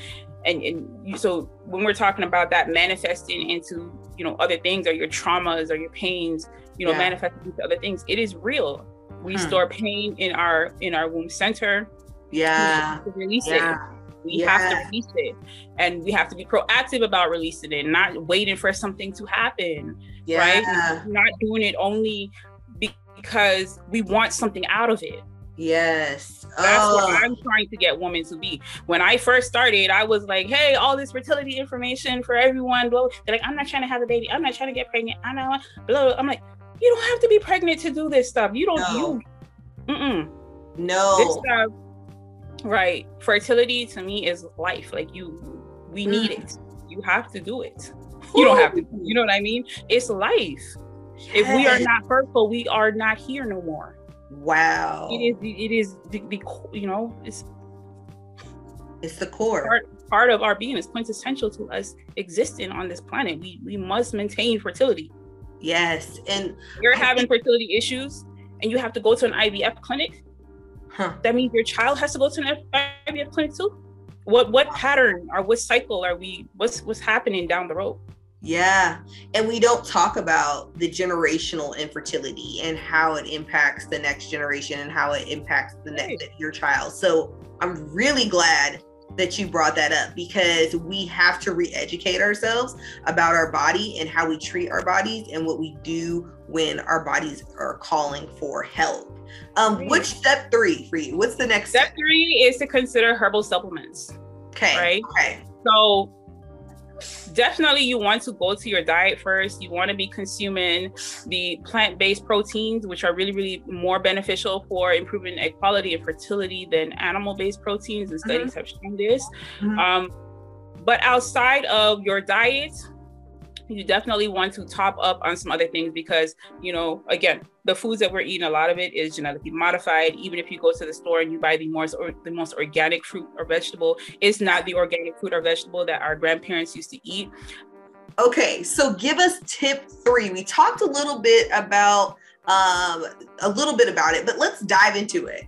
and 0.46 0.64
and 0.64 1.08
you, 1.08 1.18
so 1.18 1.42
when 1.66 1.84
we're 1.84 1.94
talking 1.94 2.24
about 2.24 2.50
that 2.52 2.70
manifesting 2.70 3.50
into 3.50 3.92
you 4.18 4.24
know 4.24 4.36
other 4.36 4.58
things 4.58 4.88
or 4.88 4.94
your 4.94 5.08
traumas 5.08 5.70
or 5.70 5.76
your 5.76 5.90
pains 5.92 6.50
you 6.78 6.86
know 6.86 6.92
yeah. 6.92 6.98
manifesting 6.98 7.46
into 7.46 7.64
other 7.64 7.78
things 7.78 8.06
it 8.08 8.20
is 8.20 8.36
real 8.36 8.86
we 9.24 9.34
hmm. 9.34 9.40
store 9.40 9.68
pain 9.68 10.16
in 10.18 10.34
our 10.34 10.74
in 10.82 10.96
our 10.96 11.10
womb 11.10 11.30
center 11.30 11.90
yeah 12.32 13.00
release 13.16 13.48
yeah. 13.48 13.74
it 13.74 13.99
we 14.24 14.34
yeah. 14.34 14.58
have 14.58 14.72
to 14.72 14.86
release 14.86 15.08
it 15.16 15.36
and 15.78 16.04
we 16.04 16.12
have 16.12 16.28
to 16.28 16.36
be 16.36 16.46
proactive 16.46 17.04
about 17.04 17.30
releasing 17.30 17.72
it 17.72 17.86
not 17.86 18.26
waiting 18.28 18.56
for 18.56 18.72
something 18.74 19.12
to 19.14 19.26
happen 19.26 19.98
yeah. 20.26 20.40
right 20.40 21.08
not 21.08 21.28
doing 21.40 21.62
it 21.62 21.76
only 21.80 22.32
because 22.80 23.80
we 23.90 24.02
want 24.02 24.34
something 24.34 24.66
out 24.68 24.90
of 24.90 25.02
it 25.04 25.22
Yes. 25.60 26.46
That's 26.58 26.86
oh. 26.86 26.96
what 26.96 27.22
I'm 27.22 27.36
trying 27.36 27.68
to 27.68 27.76
get 27.76 28.00
women 28.00 28.24
to 28.26 28.38
be. 28.38 28.62
When 28.86 29.02
I 29.02 29.18
first 29.18 29.50
started, 29.50 29.90
I 29.90 30.06
was 30.06 30.24
like, 30.24 30.48
hey, 30.48 30.76
all 30.76 30.96
this 30.96 31.12
fertility 31.12 31.58
information 31.58 32.24
for 32.24 32.36
everyone. 32.36 32.90
Blah. 32.90 33.10
They're 33.26 33.36
like, 33.36 33.42
I'm 33.44 33.58
not 33.58 33.68
trying 33.68 33.82
to 33.82 33.88
have 33.90 34.02
a 34.02 34.06
baby. 34.06 34.32
I'm 34.32 34.42
not 34.42 34.54
trying 34.54 34.70
to 34.70 34.74
get 34.74 34.88
pregnant. 34.88 35.20
I 35.22 35.34
know. 35.34 35.58
Blah. 35.86 36.16
I'm 36.18 36.28
like, 36.28 36.42
you 36.82 36.90
don't 36.96 37.10
have 37.10 37.20
to 37.20 37.28
be 37.28 37.40
pregnant 37.40 37.82
to 37.82 37.92
do 37.92 38.08
this 38.08 38.30
stuff. 38.30 38.52
You 38.54 38.68
don't. 38.68 38.80
No. 38.80 39.22
You. 39.88 39.94
Mm-mm. 39.94 40.32
No. 40.78 41.18
This 41.18 41.34
stuff. 41.34 41.74
Right. 42.64 43.08
Fertility 43.20 43.86
to 43.88 44.04
me 44.04 44.28
is 44.28 44.46
life. 44.58 44.92
Like 44.94 45.14
you, 45.14 45.64
we 45.92 46.06
mm. 46.06 46.12
need 46.12 46.32
it. 46.32 46.58
You 46.88 47.02
have 47.02 47.32
to 47.32 47.40
do 47.40 47.62
it. 47.62 47.94
You 48.36 48.46
don't 48.46 48.60
have 48.60 48.76
to. 48.76 48.86
You 49.02 49.16
know 49.16 49.22
what 49.22 49.34
I 49.34 49.40
mean? 49.40 49.64
It's 49.88 50.08
life. 50.08 50.38
Yes. 50.38 51.30
If 51.34 51.48
we 51.48 51.66
are 51.66 51.80
not 51.80 52.08
fertile, 52.08 52.48
we 52.48 52.68
are 52.68 52.92
not 52.92 53.18
here 53.18 53.44
no 53.44 53.60
more. 53.60 53.98
Wow. 54.30 55.10
It 55.12 55.18
is. 55.18 55.36
It 55.42 55.72
is 55.72 55.96
the, 56.12 56.22
the 56.30 56.40
you 56.72 56.86
know 56.86 57.16
it's 57.26 57.44
it's 59.02 59.16
the 59.16 59.26
core 59.26 59.66
part, 59.66 60.08
part 60.10 60.30
of 60.30 60.44
our 60.44 60.54
being 60.54 60.78
is 60.78 60.86
quintessential 60.86 61.50
to 61.52 61.72
us 61.72 61.96
existing 62.18 62.72
on 62.72 62.88
this 62.88 63.02
planet. 63.02 63.40
We 63.40 63.60
we 63.64 63.78
must 63.78 64.14
maintain 64.14 64.60
fertility. 64.60 65.12
Yes, 65.60 66.20
and 66.28 66.56
you're 66.82 66.96
I 66.96 66.98
having 66.98 67.28
think- 67.28 67.42
fertility 67.42 67.76
issues, 67.76 68.26
and 68.62 68.72
you 68.72 68.78
have 68.78 68.94
to 68.94 69.00
go 69.00 69.16
to 69.16 69.26
an 69.26 69.34
IVF 69.34 69.82
clinic. 69.82 70.24
Huh. 70.92 71.14
That 71.24 71.36
means 71.36 71.54
your 71.54 71.64
child 71.64 72.00
has 72.00 72.14
to 72.14 72.20
go 72.20 72.30
to 72.30 72.42
an 72.42 72.84
IVF 73.08 73.32
clinic 73.32 73.56
too. 73.56 73.84
What 74.26 74.52
what 74.52 74.70
pattern 74.72 75.28
or 75.34 75.42
what 75.42 75.60
cycle 75.60 76.04
are 76.04 76.16
we? 76.16 76.48
What's 76.58 76.82
what's 76.82 77.00
happening 77.00 77.48
down 77.48 77.68
the 77.68 77.76
road? 77.76 78.00
Yeah. 78.42 79.00
And 79.34 79.48
we 79.48 79.60
don't 79.60 79.84
talk 79.84 80.16
about 80.16 80.74
the 80.78 80.90
generational 80.90 81.78
infertility 81.78 82.62
and 82.64 82.78
how 82.78 83.16
it 83.16 83.28
impacts 83.28 83.88
the 83.88 84.00
next 84.00 84.30
generation 84.30 84.80
and 84.80 84.92
how 84.92 85.12
it 85.12 85.28
impacts 85.28 85.76
the 85.84 85.92
next 85.92 86.24
your 86.38 86.52
child. 86.52 86.94
So 86.94 87.36
I'm 87.60 87.94
really 87.94 88.30
glad 88.30 88.82
that 89.18 89.38
you 89.38 89.48
brought 89.48 89.76
that 89.76 89.92
up 89.92 90.16
because 90.16 90.76
we 90.76 91.06
have 91.08 91.40
to 91.42 91.54
re-educate 91.54 92.22
ourselves 92.22 92.76
about 93.06 93.36
our 93.36 93.52
body 93.52 93.98
and 94.00 94.08
how 94.08 94.30
we 94.30 94.38
treat 94.38 94.70
our 94.72 94.86
bodies 94.86 95.28
and 95.34 95.46
what 95.46 95.60
we 95.60 95.76
do 95.84 96.32
when 96.48 96.80
our 96.82 97.04
bodies 97.04 97.44
are 97.58 97.78
calling 97.80 98.30
for 98.40 98.64
help. 98.64 99.19
Um, 99.56 99.88
which 99.88 100.06
step 100.06 100.52
three 100.52 100.88
for 100.90 100.98
you? 100.98 101.18
What's 101.18 101.36
the 101.36 101.48
next 101.48 101.72
step? 101.72 101.88
Step 101.88 101.96
three 101.96 102.46
is 102.48 102.58
to 102.58 102.68
consider 102.68 103.16
herbal 103.16 103.44
supplements. 103.44 104.12
Okay. 104.50 104.76
Right. 104.78 105.02
Okay. 105.12 105.44
So 105.66 106.14
definitely 107.34 107.82
you 107.82 107.98
want 107.98 108.22
to 108.24 108.34
go 108.34 108.56
to 108.56 108.70
your 108.70 108.84
diet 108.84 109.20
first. 109.20 109.62
You 109.62 109.72
want 109.72 109.90
to 109.90 109.96
be 109.96 110.08
consuming 110.08 110.94
the 111.28 111.60
plant-based 111.64 112.26
proteins, 112.26 112.86
which 112.86 113.04
are 113.04 113.14
really, 113.14 113.32
really 113.32 113.64
more 113.68 114.00
beneficial 114.00 114.66
for 114.68 114.94
improving 114.94 115.40
egg 115.40 115.58
quality 115.58 115.94
and 115.94 116.04
fertility 116.04 116.68
than 116.70 116.92
animal-based 116.94 117.62
proteins, 117.62 118.12
and 118.12 118.20
studies 118.20 118.52
mm-hmm. 118.52 118.60
have 118.60 118.68
shown 118.68 118.98
this. 118.98 119.26
Mm-hmm. 119.62 119.80
Um, 119.80 120.12
but 120.84 121.02
outside 121.04 121.66
of 121.66 122.02
your 122.04 122.22
diet, 122.22 122.74
you 123.70 123.84
definitely 123.84 124.28
want 124.28 124.54
to 124.54 124.66
top 124.66 124.98
up 125.00 125.20
on 125.24 125.38
some 125.38 125.52
other 125.52 125.68
things 125.68 125.92
because 125.94 126.36
you 126.62 126.74
know 126.74 127.04
again 127.08 127.42
the 127.66 127.76
foods 127.76 128.00
that 128.00 128.12
we're 128.12 128.22
eating 128.22 128.48
a 128.48 128.50
lot 128.50 128.70
of 128.70 128.80
it 128.80 128.94
is 128.94 129.16
genetically 129.16 129.52
modified. 129.52 130.16
Even 130.16 130.40
if 130.40 130.50
you 130.50 130.60
go 130.60 130.72
to 130.72 130.86
the 130.86 130.94
store 130.94 131.22
and 131.22 131.32
you 131.32 131.40
buy 131.40 131.56
the 131.58 131.68
most 131.68 131.94
or 131.94 132.12
the 132.24 132.32
most 132.32 132.54
organic 132.56 133.06
fruit 133.06 133.28
or 133.38 133.46
vegetable 133.46 133.98
it's 134.22 134.42
not 134.42 134.66
the 134.66 134.74
organic 134.74 135.18
fruit 135.20 135.34
or 135.34 135.42
vegetable 135.42 135.86
that 135.86 136.02
our 136.02 136.16
grandparents 136.16 136.76
used 136.76 136.90
to 136.90 137.00
eat. 137.08 137.30
Okay 138.18 138.64
so 138.64 138.94
give 138.94 139.20
us 139.20 139.40
tip 139.46 139.90
three. 140.04 140.30
We 140.30 140.44
talked 140.44 140.82
a 140.82 140.88
little 140.88 141.20
bit 141.20 141.48
about 141.54 142.18
um 142.48 143.06
a 143.42 143.50
little 143.50 143.78
bit 143.78 143.88
about 143.90 144.16
it 144.16 144.26
but 144.26 144.38
let's 144.40 144.62
dive 144.62 144.96
into 144.96 145.28
it. 145.28 145.46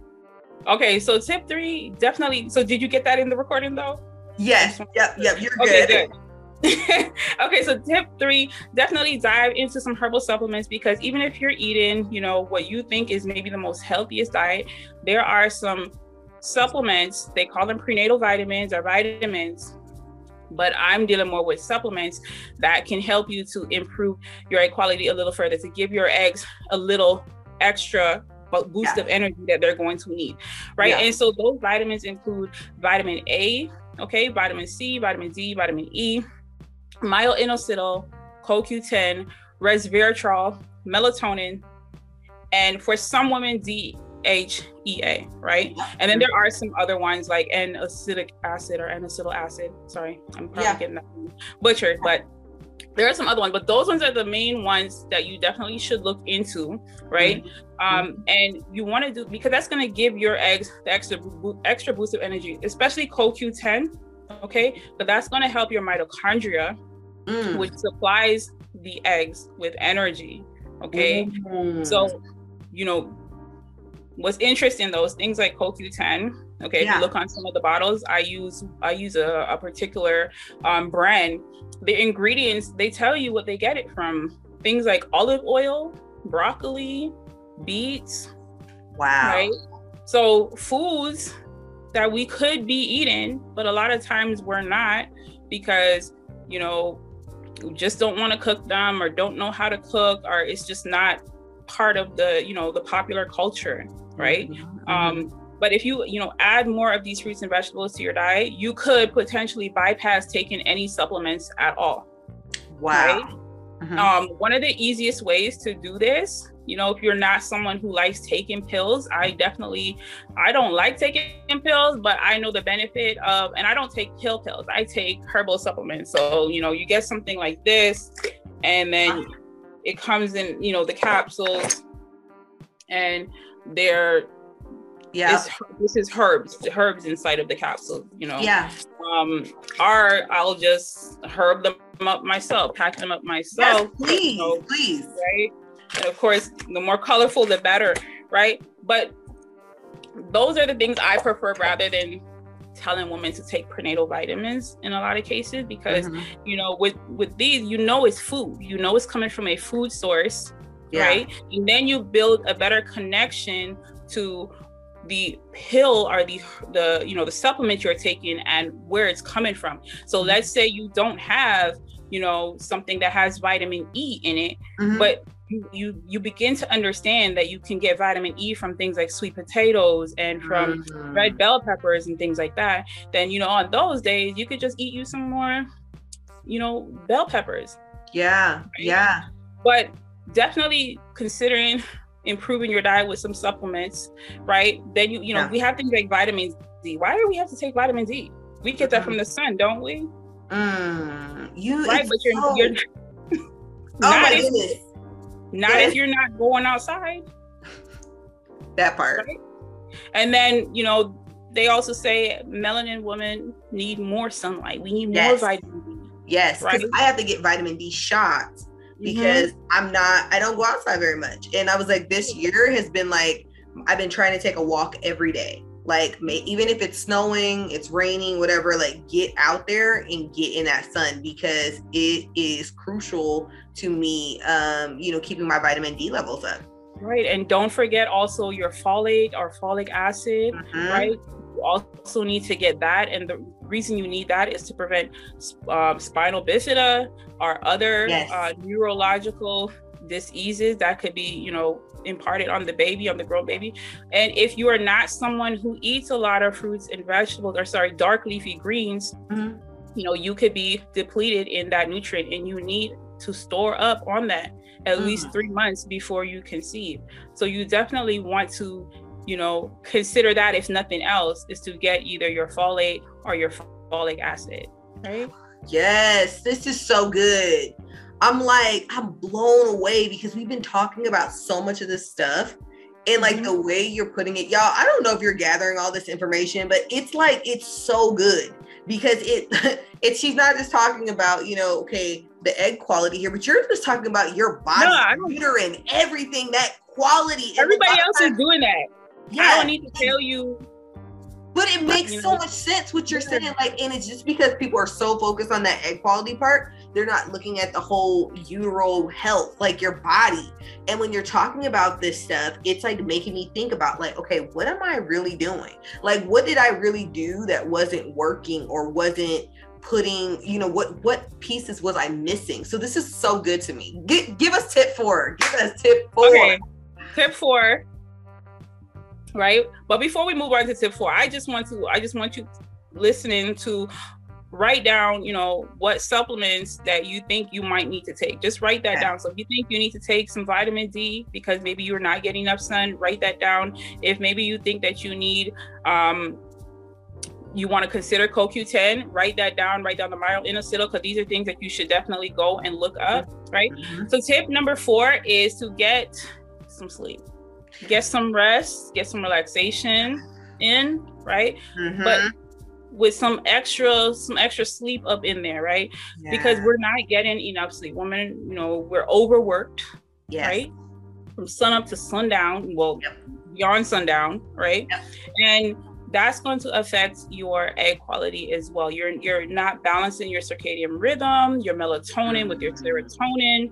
Okay 0.68 1.00
so 1.00 1.18
tip 1.18 1.48
three 1.48 1.90
definitely 1.98 2.50
so 2.50 2.64
did 2.64 2.82
you 2.82 2.88
get 2.88 3.04
that 3.06 3.20
in 3.20 3.30
the 3.30 3.38
recording 3.38 3.74
though? 3.74 4.00
Yes 4.38 4.80
yep 4.96 5.16
yep 5.18 5.42
you're 5.42 5.52
okay, 5.62 5.88
good. 5.88 6.10
good 6.10 6.22
okay, 7.44 7.64
so 7.64 7.80
tip 7.80 8.08
three, 8.20 8.52
definitely 8.76 9.18
dive 9.18 9.54
into 9.56 9.82
some 9.82 9.96
herbal 9.96 10.20
supplements 10.20 10.68
because 10.68 11.02
even 11.02 11.22
if 11.22 11.42
you're 11.42 11.52
eating, 11.52 12.12
you 12.12 12.22
know, 12.22 12.42
what 12.42 12.70
you 12.70 12.84
think 12.84 13.10
is 13.10 13.26
maybe 13.26 13.50
the 13.50 13.58
most 13.58 13.82
healthiest 13.82 14.34
diet, 14.34 14.68
there 15.06 15.24
are 15.24 15.50
some 15.50 15.92
supplements, 16.40 17.32
they 17.36 17.46
call 17.46 17.66
them 17.66 17.80
prenatal 17.80 18.20
vitamins 18.20 18.74
or 18.74 18.82
vitamins. 18.82 19.76
But 20.52 20.74
I'm 20.78 21.06
dealing 21.06 21.30
more 21.30 21.46
with 21.46 21.62
supplements 21.62 22.20
that 22.60 22.86
can 22.86 23.00
help 23.00 23.30
you 23.30 23.46
to 23.46 23.66
improve 23.70 24.18
your 24.50 24.60
egg 24.60 24.74
quality 24.74 25.08
a 25.08 25.14
little 25.14 25.32
further, 25.32 25.58
to 25.58 25.70
give 25.70 25.92
your 25.92 26.10
eggs 26.10 26.46
a 26.72 26.78
little 26.78 27.24
extra 27.62 28.24
boost 28.52 28.98
yeah. 28.98 29.04
of 29.04 29.08
energy 29.08 29.42
that 29.48 29.62
they're 29.62 29.76
going 29.76 29.98
to 29.98 30.10
need. 30.10 30.36
Right. 30.76 30.90
Yeah. 30.90 30.98
And 31.00 31.16
so 31.16 31.32
those 31.32 31.58
vitamins 31.62 32.04
include 32.04 32.52
vitamin 32.80 33.22
A, 33.30 33.70
okay, 34.00 34.28
vitamin 34.28 34.68
C, 34.68 35.00
vitamin 35.00 35.32
D, 35.32 35.54
vitamin 35.54 35.88
E, 35.92 36.22
myo-inositol, 37.02 38.06
CoQ10, 38.44 39.28
resveratrol, 39.62 40.62
melatonin, 40.86 41.62
and 42.52 42.82
for 42.82 42.98
some 42.98 43.30
women, 43.30 43.60
DHEA, 43.60 45.28
right? 45.36 45.76
And 46.00 46.10
then 46.12 46.20
there 46.20 46.34
are 46.36 46.50
some 46.50 46.74
other 46.78 46.98
ones 46.98 47.30
like 47.30 47.48
N-acetic 47.52 48.34
acid 48.44 48.80
or 48.80 48.88
N-acetyl 48.88 49.34
acid. 49.34 49.72
Sorry, 49.88 50.20
I'm 50.36 50.48
probably 50.48 50.64
yeah. 50.64 50.78
getting 50.78 50.96
that 50.96 51.06
butchered, 51.62 52.00
but 52.04 52.26
there 52.96 53.08
are 53.08 53.14
some 53.14 53.28
other 53.28 53.40
ones, 53.40 53.54
but 53.54 53.68
those 53.68 53.88
ones 53.88 54.02
are 54.04 54.12
the 54.12 54.26
main 54.26 54.64
ones 54.64 55.06
that 55.12 55.26
you 55.26 55.40
definitely 55.40 55.78
should 55.78 56.02
look 56.02 56.20
into, 56.26 56.82
right? 57.06 57.44
Mm-hmm. 57.44 57.82
Um, 57.82 58.24
and 58.28 58.64
you 58.72 58.84
want 58.84 59.06
to 59.06 59.12
do 59.12 59.26
because 59.26 59.52
that's 59.52 59.68
going 59.68 59.82
to 59.82 59.88
give 59.88 60.18
your 60.18 60.38
eggs 60.38 60.72
the 60.86 60.92
extra 60.92 61.18
extra 61.66 61.94
boost 61.94 62.14
of 62.14 62.22
energy, 62.22 62.60
especially 62.64 63.08
CoQ10. 63.08 63.98
Okay, 64.44 64.82
but 64.98 65.08
that's 65.08 65.28
going 65.28 65.42
to 65.42 65.48
help 65.48 65.72
your 65.72 65.82
mitochondria 65.82 66.78
mm. 67.32 67.58
which 67.58 67.74
supplies 67.74 68.52
the 68.82 69.04
eggs 69.06 69.50
with 69.58 69.76
energy. 69.80 70.44
Okay. 70.84 71.26
Mm. 71.26 71.86
So, 71.86 72.22
you 72.72 72.86
know, 72.86 73.16
what's 74.16 74.38
interesting 74.40 74.92
though 74.92 75.06
is 75.06 75.14
things 75.14 75.38
like 75.38 75.56
CoQ10. 75.56 76.34
Okay, 76.64 76.84
yeah. 76.84 76.92
if 76.92 76.96
you 76.96 77.02
look 77.02 77.16
on 77.16 77.28
some 77.28 77.46
of 77.46 77.54
the 77.54 77.60
bottles, 77.60 78.04
I 78.08 78.20
use 78.20 78.64
I 78.82 78.92
use 78.92 79.16
a, 79.16 79.48
a 79.50 79.58
particular 79.58 80.32
um, 80.64 80.90
brand. 80.90 81.40
The 81.82 82.00
ingredients 82.00 82.72
they 82.78 82.90
tell 82.90 83.16
you 83.16 83.34
what 83.34 83.46
they 83.46 83.58
get 83.58 83.78
it 83.78 83.92
from. 83.92 84.38
Things 84.62 84.86
like 84.86 85.06
olive 85.12 85.42
oil, 85.44 85.96
broccoli, 86.26 87.12
beets. 87.66 88.34
Wow. 88.96 89.34
Right. 89.34 89.52
So 90.06 90.50
foods 90.52 91.34
that 91.94 92.12
we 92.12 92.26
could 92.26 92.68
be 92.68 92.76
eating, 92.76 93.42
but 93.56 93.66
a 93.66 93.72
lot 93.72 93.92
of 93.92 94.02
times 94.02 94.42
we're 94.44 94.62
not 94.62 95.08
because 95.50 96.14
you 96.48 96.60
know 96.60 97.00
just 97.70 98.00
don't 98.00 98.18
want 98.18 98.34
to 98.34 98.40
cook 98.40 98.68
them 98.68 99.02
or 99.02 99.10
don't 99.10 99.38
know 99.38 99.52
how 99.52 99.70
to 99.70 99.78
cook 99.78 100.22
or 100.24 100.42
it's 100.42 100.66
just 100.66 100.86
not 100.86 101.22
part 101.68 101.98
of 101.98 102.16
the 102.16 102.46
you 102.46 102.54
know 102.54 102.72
the 102.72 102.82
popular 102.82 103.26
culture 103.26 103.86
right 104.16 104.50
mm-hmm. 104.50 104.90
um 104.90 105.58
but 105.60 105.72
if 105.72 105.86
you 105.86 106.04
you 106.06 106.20
know 106.20 106.34
add 106.40 106.68
more 106.68 106.92
of 106.92 107.04
these 107.04 107.20
fruits 107.20 107.42
and 107.42 107.50
vegetables 107.50 107.94
to 107.94 108.04
your 108.04 108.14
diet 108.14 108.52
you 108.54 108.74
could 108.74 109.14
potentially 109.14 109.70
bypass 109.70 110.26
taking 110.28 110.62
any 110.62 110.88
supplements 110.88 111.52
at 111.60 111.78
all 111.78 112.08
wow 112.80 113.22
right? 113.22 113.41
Mm-hmm. 113.82 113.98
um 113.98 114.28
one 114.38 114.54
of 114.54 114.62
the 114.62 114.84
easiest 114.84 115.24
ways 115.24 115.58
to 115.58 115.74
do 115.74 115.98
this 115.98 116.52
you 116.68 116.78
know 116.78 116.92
if 116.92 117.02
you're 117.02 117.16
not 117.16 117.42
someone 117.42 117.78
who 117.80 117.92
likes 117.92 118.22
taking 118.22 118.64
pills 118.66 119.10
i 119.12 119.32
definitely 119.32 119.98
i 120.38 120.52
don't 120.52 120.74
like 120.74 120.96
taking 120.96 121.60
pills 121.64 121.98
but 122.02 122.18
i 122.22 122.38
know 122.38 122.52
the 122.52 122.62
benefit 122.62 123.18
of 123.20 123.52
and 123.58 123.66
i 123.66 123.74
don't 123.74 123.92
take 123.92 124.16
pill 124.22 124.40
pills. 124.40 124.66
I 124.74 124.84
take 124.84 125.20
herbal 125.26 125.58
supplements. 125.58 126.12
So 126.12 126.50
you 126.50 126.62
know 126.62 126.72
you 126.72 126.86
get 126.86 127.04
something 127.04 127.38
like 127.38 127.64
this 127.66 128.12
and 128.64 128.94
then 128.94 129.26
it 129.84 129.98
comes 129.98 130.36
in 130.36 130.62
you 130.62 130.74
know 130.74 130.86
the 130.86 130.94
capsules 130.94 131.84
and 132.90 133.28
they're 133.76 134.26
yeah. 135.14 135.44
This 135.80 135.96
is 135.96 136.10
herbs 136.18 136.58
herbs 136.76 137.06
inside 137.06 137.40
of 137.40 137.48
the 137.48 137.56
capsule 137.56 138.08
you 138.18 138.28
know? 138.28 138.40
Yeah. 138.40 138.72
Um 139.12 139.46
or 139.80 140.22
i'll 140.32 140.56
just 140.56 141.18
herb 141.26 141.64
them 141.64 141.76
up 142.08 142.24
myself 142.24 142.76
pack 142.76 142.96
them 142.96 143.12
up 143.12 143.24
myself 143.24 143.90
yes, 144.00 144.08
please 144.10 144.38
so, 144.38 144.62
please. 144.62 145.06
right? 145.06 145.52
And 145.96 146.06
of 146.06 146.18
course, 146.18 146.52
the 146.70 146.80
more 146.80 146.98
colorful, 146.98 147.46
the 147.46 147.58
better, 147.58 147.94
right? 148.30 148.62
But 148.84 149.14
those 150.32 150.58
are 150.58 150.66
the 150.66 150.76
things 150.76 150.98
I 151.02 151.18
prefer 151.18 151.54
rather 151.60 151.90
than 151.90 152.22
telling 152.74 153.10
women 153.10 153.34
to 153.34 153.46
take 153.46 153.68
prenatal 153.68 154.08
vitamins 154.08 154.78
in 154.84 154.94
a 154.94 155.00
lot 155.00 155.18
of 155.18 155.26
cases 155.26 155.66
because 155.68 156.08
mm-hmm. 156.08 156.48
you 156.48 156.56
know 156.56 156.78
with 156.80 156.96
with 157.10 157.36
these 157.38 157.64
you 157.64 157.78
know 157.78 158.06
it's 158.06 158.20
food. 158.20 158.58
You 158.62 158.78
know 158.78 158.96
it's 158.96 159.06
coming 159.06 159.30
from 159.30 159.48
a 159.48 159.58
food 159.58 159.92
source 159.92 160.54
yeah. 160.92 161.08
right? 161.08 161.44
And 161.52 161.68
then 161.68 161.88
you 161.88 162.02
build 162.02 162.46
a 162.48 162.54
better 162.54 162.82
connection 162.82 163.78
to 164.10 164.52
the 165.08 165.40
pill 165.52 166.08
or 166.10 166.24
the 166.24 166.42
the 166.74 167.04
you 167.06 167.16
know 167.16 167.26
the 167.26 167.32
supplement 167.32 167.84
you're 167.84 167.96
taking 167.96 168.40
and 168.42 168.72
where 168.88 169.08
it's 169.08 169.22
coming 169.22 169.56
from 169.56 169.80
so 170.06 170.20
mm-hmm. 170.20 170.28
let's 170.28 170.50
say 170.50 170.66
you 170.68 170.90
don't 170.94 171.20
have 171.20 171.78
you 172.10 172.20
know 172.20 172.56
something 172.60 173.00
that 173.00 173.12
has 173.12 173.38
vitamin 173.40 173.88
e 173.94 174.20
in 174.24 174.38
it 174.38 174.58
mm-hmm. 174.80 174.98
but 174.98 175.24
you, 175.52 175.70
you 175.74 176.04
you 176.08 176.20
begin 176.20 176.56
to 176.56 176.72
understand 176.72 177.36
that 177.36 177.50
you 177.50 177.60
can 177.60 177.78
get 177.78 177.98
vitamin 177.98 178.34
E 178.38 178.54
from 178.54 178.76
things 178.78 178.96
like 178.96 179.12
sweet 179.12 179.36
potatoes 179.36 180.14
and 180.18 180.42
from 180.42 180.84
mm-hmm. 180.84 181.14
red 181.14 181.38
bell 181.38 181.62
peppers 181.62 182.08
and 182.08 182.18
things 182.18 182.38
like 182.38 182.56
that, 182.56 182.86
then 183.12 183.30
you 183.30 183.40
know 183.40 183.50
on 183.50 183.70
those 183.70 184.02
days 184.02 184.34
you 184.38 184.48
could 184.48 184.60
just 184.60 184.80
eat 184.80 184.94
you 184.94 185.04
some 185.04 185.30
more, 185.30 185.66
you 186.46 186.58
know, 186.58 186.82
bell 187.08 187.26
peppers. 187.26 187.78
Yeah, 188.14 188.60
right? 188.60 188.68
yeah. 188.80 189.24
But 189.64 189.90
definitely 190.34 190.98
considering 191.14 191.84
improving 192.26 192.70
your 192.72 192.82
diet 192.82 193.08
with 193.08 193.20
some 193.20 193.34
supplements, 193.34 194.12
right? 194.42 194.82
Then 194.94 195.12
you 195.12 195.22
you 195.22 195.34
know 195.34 195.42
yeah. 195.42 195.52
we 195.52 195.60
have 195.60 195.78
things 195.78 195.92
like 195.92 196.10
vitamin 196.10 196.54
D. 196.84 196.98
Why 196.98 197.16
do 197.16 197.28
we 197.28 197.36
have 197.38 197.50
to 197.50 197.56
take 197.56 197.74
vitamin 197.74 198.06
D? 198.06 198.32
We 198.64 198.74
get 198.74 198.90
that 198.92 199.04
from 199.04 199.18
the 199.18 199.26
sun, 199.26 199.58
don't 199.58 199.82
we? 199.82 200.08
Mm, 200.50 201.52
you 201.56 201.86
right, 201.88 202.08
but 202.08 202.18
you're, 202.24 202.42
so... 202.42 202.56
you're 202.56 202.76
oh 204.04 204.22
my 204.22 204.42
goodness 204.42 204.92
not 205.52 205.82
if 205.82 205.96
you're 205.96 206.08
not 206.08 206.38
going 206.38 206.66
outside. 206.66 207.24
That 208.78 208.96
part. 208.96 209.28
Right? 209.28 209.38
And 210.14 210.34
then, 210.34 210.74
you 210.74 210.84
know, 210.84 211.16
they 211.52 211.68
also 211.68 211.94
say 211.94 212.42
melanin 212.48 213.02
women 213.04 213.54
need 213.72 214.00
more 214.00 214.30
sunlight. 214.30 214.82
We 214.82 214.94
need 214.94 215.14
yes. 215.14 215.30
more 215.30 215.50
vitamin 215.50 215.82
D. 215.86 216.10
Yes, 216.28 216.60
because 216.60 216.84
right? 216.84 216.92
I 216.96 217.02
have 217.04 217.18
to 217.18 217.24
get 217.24 217.42
vitamin 217.42 217.78
D 217.78 217.92
shots. 217.92 218.68
Because 219.02 219.52
mm-hmm. 219.52 219.68
I'm 219.72 219.92
not, 219.92 220.34
I 220.34 220.40
don't 220.40 220.56
go 220.56 220.66
outside 220.66 221.00
very 221.00 221.18
much. 221.18 221.54
And 221.54 221.70
I 221.70 221.76
was 221.76 221.88
like, 221.88 222.10
this 222.10 222.36
year 222.36 222.72
has 222.72 222.90
been 222.90 223.10
like, 223.10 223.48
I've 223.88 223.98
been 223.98 224.10
trying 224.10 224.34
to 224.34 224.40
take 224.40 224.58
a 224.58 224.64
walk 224.64 224.98
every 225.04 225.32
day. 225.32 225.64
Like, 225.84 226.22
may, 226.22 226.38
even 226.44 226.68
if 226.68 226.82
it's 226.82 227.00
snowing, 227.00 227.72
it's 227.72 227.90
raining, 227.90 228.38
whatever, 228.38 228.76
like, 228.78 229.08
get 229.10 229.34
out 229.38 229.66
there 229.66 230.02
and 230.02 230.34
get 230.34 230.54
in 230.56 230.66
that 230.66 230.86
sun 230.92 231.24
because 231.24 231.82
it 231.92 232.30
is 232.36 232.70
crucial 232.70 233.50
to 233.76 233.90
me, 233.90 234.40
um, 234.44 235.00
you 235.00 235.12
know, 235.12 235.20
keeping 235.20 235.48
my 235.48 235.58
vitamin 235.58 235.96
D 235.96 236.12
levels 236.12 236.44
up. 236.44 236.62
Right. 236.98 237.26
And 237.26 237.48
don't 237.48 237.72
forget 237.72 238.08
also 238.08 238.52
your 238.52 238.70
folate 238.70 239.34
or 239.36 239.52
folic 239.60 239.90
acid, 239.90 240.54
mm-hmm. 240.54 240.88
right? 240.88 241.20
You 241.56 241.64
also 241.64 242.24
need 242.24 242.44
to 242.46 242.56
get 242.56 242.80
that. 242.80 243.10
And 243.10 243.30
the 243.30 243.38
reason 243.62 243.98
you 243.98 244.08
need 244.08 244.28
that 244.30 244.54
is 244.54 244.64
to 244.64 244.74
prevent 244.74 245.12
um, 245.68 246.00
spinal 246.00 246.46
bifida 246.46 247.08
or 247.40 247.66
other 247.68 248.08
yes. 248.08 248.32
uh, 248.32 248.54
neurological 248.64 249.72
diseases 250.08 250.78
that 250.78 251.00
could 251.00 251.14
be, 251.14 251.30
you 251.30 251.52
know, 251.52 251.82
imparted 252.06 252.50
on 252.50 252.66
the 252.66 252.74
baby, 252.74 253.08
on 253.10 253.18
the 253.18 253.24
grown 253.24 253.46
baby. 253.46 253.74
And 254.12 254.36
if 254.36 254.58
you 254.58 254.68
are 254.70 254.78
not 254.78 255.10
someone 255.10 255.56
who 255.56 255.78
eats 255.82 256.10
a 256.10 256.18
lot 256.18 256.42
of 256.44 256.56
fruits 256.56 256.90
and 256.92 257.06
vegetables, 257.06 257.56
or 257.58 257.66
sorry, 257.66 257.92
dark 257.92 258.26
leafy 258.26 258.56
greens, 258.56 259.14
mm-hmm. 259.30 259.58
you 259.96 260.04
know, 260.04 260.14
you 260.14 260.34
could 260.34 260.54
be 260.54 260.82
depleted 260.94 261.48
in 261.48 261.70
that 261.70 261.90
nutrient 261.90 262.34
and 262.34 262.48
you 262.48 262.62
need 262.62 262.94
to 263.20 263.34
store 263.34 263.80
up 263.80 264.04
on 264.08 264.28
that 264.28 264.52
at 264.86 264.98
mm. 264.98 265.06
least 265.06 265.32
three 265.32 265.50
months 265.50 265.86
before 265.86 266.24
you 266.26 266.42
conceive. 266.42 267.02
So 267.36 267.46
you 267.46 267.66
definitely 267.66 268.20
want 268.20 268.50
to, 268.54 268.90
you 269.26 269.38
know, 269.38 269.78
consider 269.84 270.34
that 270.34 270.56
if 270.56 270.70
nothing 270.70 271.04
else, 271.04 271.46
is 271.50 271.60
to 271.62 271.74
get 271.74 272.04
either 272.04 272.30
your 272.30 272.48
folate 272.48 273.04
or 273.24 273.36
your 273.36 273.52
folic 273.92 274.20
acid. 274.20 274.68
Right? 275.04 275.32
Yes, 275.68 276.42
this 276.42 276.66
is 276.66 276.80
so 276.80 277.10
good. 277.10 277.74
I'm 278.22 278.40
like, 278.40 278.86
I'm 278.90 279.12
blown 279.14 279.76
away 279.76 280.08
because 280.08 280.36
we've 280.36 280.48
been 280.48 280.62
talking 280.62 281.08
about 281.08 281.32
so 281.32 281.62
much 281.62 281.82
of 281.82 281.88
this 281.88 282.10
stuff. 282.10 282.56
And 283.08 283.22
like 283.22 283.38
mm-hmm. 283.38 283.46
the 283.46 283.62
way 283.62 283.86
you're 283.86 284.12
putting 284.12 284.38
it, 284.38 284.48
y'all, 284.48 284.60
I 284.62 284.84
don't 284.86 285.04
know 285.04 285.16
if 285.16 285.22
you're 285.22 285.34
gathering 285.34 285.80
all 285.80 285.92
this 285.92 286.08
information, 286.08 286.68
but 286.68 286.86
it's 286.92 287.16
like 287.16 287.42
it's 287.46 287.68
so 287.68 288.14
good 288.14 288.54
because 288.86 289.18
it 289.22 289.48
it 290.04 290.18
she's 290.18 290.36
not 290.36 290.56
just 290.56 290.72
talking 290.72 291.10
about, 291.10 291.48
you 291.48 291.56
know, 291.56 291.80
okay, 291.82 292.28
the 292.44 292.60
egg 292.62 292.80
quality 292.80 293.18
here, 293.18 293.32
but 293.32 293.48
you're 293.48 293.68
just 293.68 293.84
talking 293.84 294.06
about 294.06 294.36
your 294.36 294.60
body, 294.60 294.86
no, 294.86 295.28
uterine, 295.28 295.84
everything, 295.92 296.52
that 296.52 296.76
quality. 296.88 297.54
Everybody 297.58 298.00
else 298.00 298.22
is 298.22 298.38
doing 298.38 298.62
that. 298.62 299.01
Yeah. 299.32 299.44
I 299.44 299.58
don't 299.58 299.68
need 299.68 299.84
to 299.84 299.92
tell 299.92 300.20
you. 300.20 300.60
But 301.54 301.68
it 301.70 301.84
makes 301.84 302.22
so 302.22 302.38
much 302.38 302.50
sense 302.50 302.94
what 302.94 303.12
you're 303.12 303.20
saying. 303.20 303.54
Like, 303.60 303.82
and 303.82 303.94
it's 303.94 304.08
just 304.08 304.26
because 304.26 304.54
people 304.56 304.80
are 304.80 304.88
so 304.88 305.20
focused 305.20 305.52
on 305.52 305.64
that 305.64 305.86
egg 305.86 306.02
quality 306.02 306.36
part, 306.36 306.72
they're 306.94 307.06
not 307.06 307.32
looking 307.32 307.60
at 307.60 307.74
the 307.74 307.80
whole 307.80 308.32
uteral 308.48 309.10
health, 309.10 309.60
like 309.60 309.82
your 309.82 309.94
body. 309.98 310.52
And 310.88 311.00
when 311.00 311.12
you're 311.12 311.24
talking 311.24 311.66
about 311.66 312.00
this 312.00 312.22
stuff, 312.22 312.58
it's 312.64 312.86
like 312.86 313.04
making 313.04 313.34
me 313.34 313.52
think 313.54 313.74
about, 313.74 314.00
like, 314.00 314.18
okay, 314.18 314.50
what 314.54 314.68
am 314.68 314.82
I 314.82 314.98
really 314.98 315.36
doing? 315.36 315.76
Like, 316.04 316.24
what 316.24 316.46
did 316.46 316.58
I 316.58 316.70
really 316.70 317.06
do 317.06 317.46
that 317.48 317.68
wasn't 317.68 318.16
working 318.16 318.66
or 318.68 318.90
wasn't 318.90 319.48
putting 319.82 320.40
you 320.46 320.60
know 320.60 320.68
what 320.68 321.04
what 321.04 321.28
pieces 321.40 321.82
was 321.82 321.96
i 321.96 322.08
missing 322.08 322.64
so 322.64 322.78
this 322.78 322.96
is 322.96 323.16
so 323.16 323.42
good 323.42 323.60
to 323.62 323.74
me 323.74 324.00
G- 324.06 324.36
give 324.38 324.54
us 324.54 324.72
tip 324.72 324.96
four 324.96 325.36
give 325.40 325.54
us 325.56 325.82
tip 325.82 326.14
four 326.14 326.28
okay. 326.28 326.60
tip 327.16 327.34
four 327.34 327.84
right? 329.34 329.66
But 329.88 330.00
before 330.00 330.26
we 330.26 330.34
move 330.34 330.52
on 330.52 330.66
to 330.68 330.76
tip 330.76 330.94
four 330.94 331.12
i 331.12 331.28
just 331.28 331.48
want 331.48 331.68
to 331.68 331.88
i 331.88 332.00
just 332.00 332.16
want 332.16 332.38
you 332.38 332.48
listening 332.94 333.56
to 333.56 333.88
write 334.52 334.84
down 334.84 335.24
you 335.24 335.32
know 335.32 335.68
what 335.78 336.02
supplements 336.02 336.78
that 336.86 337.06
you 337.06 337.22
think 337.28 337.50
you 337.54 337.64
might 337.64 337.88
need 337.88 338.04
to 338.04 338.14
take. 338.14 338.42
Just 338.42 338.62
write 338.62 338.84
that 338.84 339.00
down. 339.00 339.18
So 339.18 339.30
if 339.30 339.38
you 339.38 339.46
think 339.46 339.68
you 339.70 339.80
need 339.80 339.92
to 339.92 340.00
take 340.00 340.30
some 340.30 340.46
vitamin 340.46 340.90
d 340.90 341.26
because 341.32 341.62
maybe 341.62 341.84
you're 341.84 342.00
not 342.00 342.22
getting 342.22 342.42
enough 342.42 342.60
sun 342.60 342.98
write 342.98 343.22
that 343.22 343.40
down. 343.40 343.78
If 344.02 344.20
maybe 344.20 344.44
you 344.44 344.58
think 344.58 344.82
that 344.82 345.04
you 345.04 345.16
need 345.16 345.54
um 345.86 346.38
you 347.54 347.68
want 347.68 347.84
to 347.84 347.92
consider 347.92 348.30
CoQ10, 348.30 349.08
write 349.12 349.36
that 349.36 349.58
down, 349.58 349.84
write 349.84 349.98
down 349.98 350.10
the 350.10 350.16
myo-inositol, 350.16 350.90
because 350.90 351.02
these 351.02 351.18
are 351.18 351.26
things 351.26 351.46
that 351.48 351.62
you 351.62 351.70
should 351.70 351.90
definitely 351.90 352.30
go 352.30 352.60
and 352.60 352.76
look 352.76 352.96
up, 353.02 353.30
right? 353.52 353.70
Mm-hmm. 353.72 354.08
So 354.08 354.22
tip 354.22 354.48
number 354.48 354.74
four 354.78 355.16
is 355.26 355.56
to 355.56 355.70
get 355.72 356.16
some 356.68 356.90
sleep, 356.90 357.20
get 357.88 358.04
some 358.04 358.34
rest, 358.34 358.94
get 358.94 359.08
some 359.08 359.22
relaxation 359.22 360.22
in, 360.60 361.00
right? 361.24 361.58
Mm-hmm. 361.78 362.04
But 362.04 362.22
with 362.92 363.14
some 363.14 363.42
extra, 363.46 364.14
some 364.14 364.38
extra 364.38 364.66
sleep 364.66 365.04
up 365.06 365.24
in 365.24 365.42
there, 365.42 365.62
right? 365.62 365.90
Yeah. 366.20 366.32
Because 366.32 366.60
we're 366.62 366.78
not 366.78 367.08
getting 367.08 367.40
enough 367.40 367.72
sleep. 367.72 367.96
Women, 367.96 368.38
you 368.48 368.56
know, 368.56 368.80
we're 368.80 369.08
overworked, 369.08 369.84
yes. 370.30 370.48
right? 370.48 370.72
From 371.36 371.48
sun 371.48 371.74
up 371.74 371.86
to 371.88 371.96
sundown, 371.96 372.76
well, 372.76 373.00
yep. 373.02 373.18
beyond 373.54 373.88
sundown, 373.88 374.42
right? 374.54 374.88
Yep. 374.90 375.04
And 375.46 375.76
that's 376.12 376.42
going 376.42 376.60
to 376.60 376.78
affect 376.78 377.20
your 377.30 377.72
egg 377.78 378.00
quality 378.00 378.54
as 378.54 378.70
well. 378.70 378.92
You're 378.92 379.12
you're 379.12 379.46
not 379.46 379.84
balancing 379.84 380.30
your 380.30 380.42
circadian 380.42 381.00
rhythm, 381.00 381.62
your 381.62 381.76
melatonin 381.76 382.50
with 382.50 382.60
your 382.62 382.74
serotonin, 382.74 383.72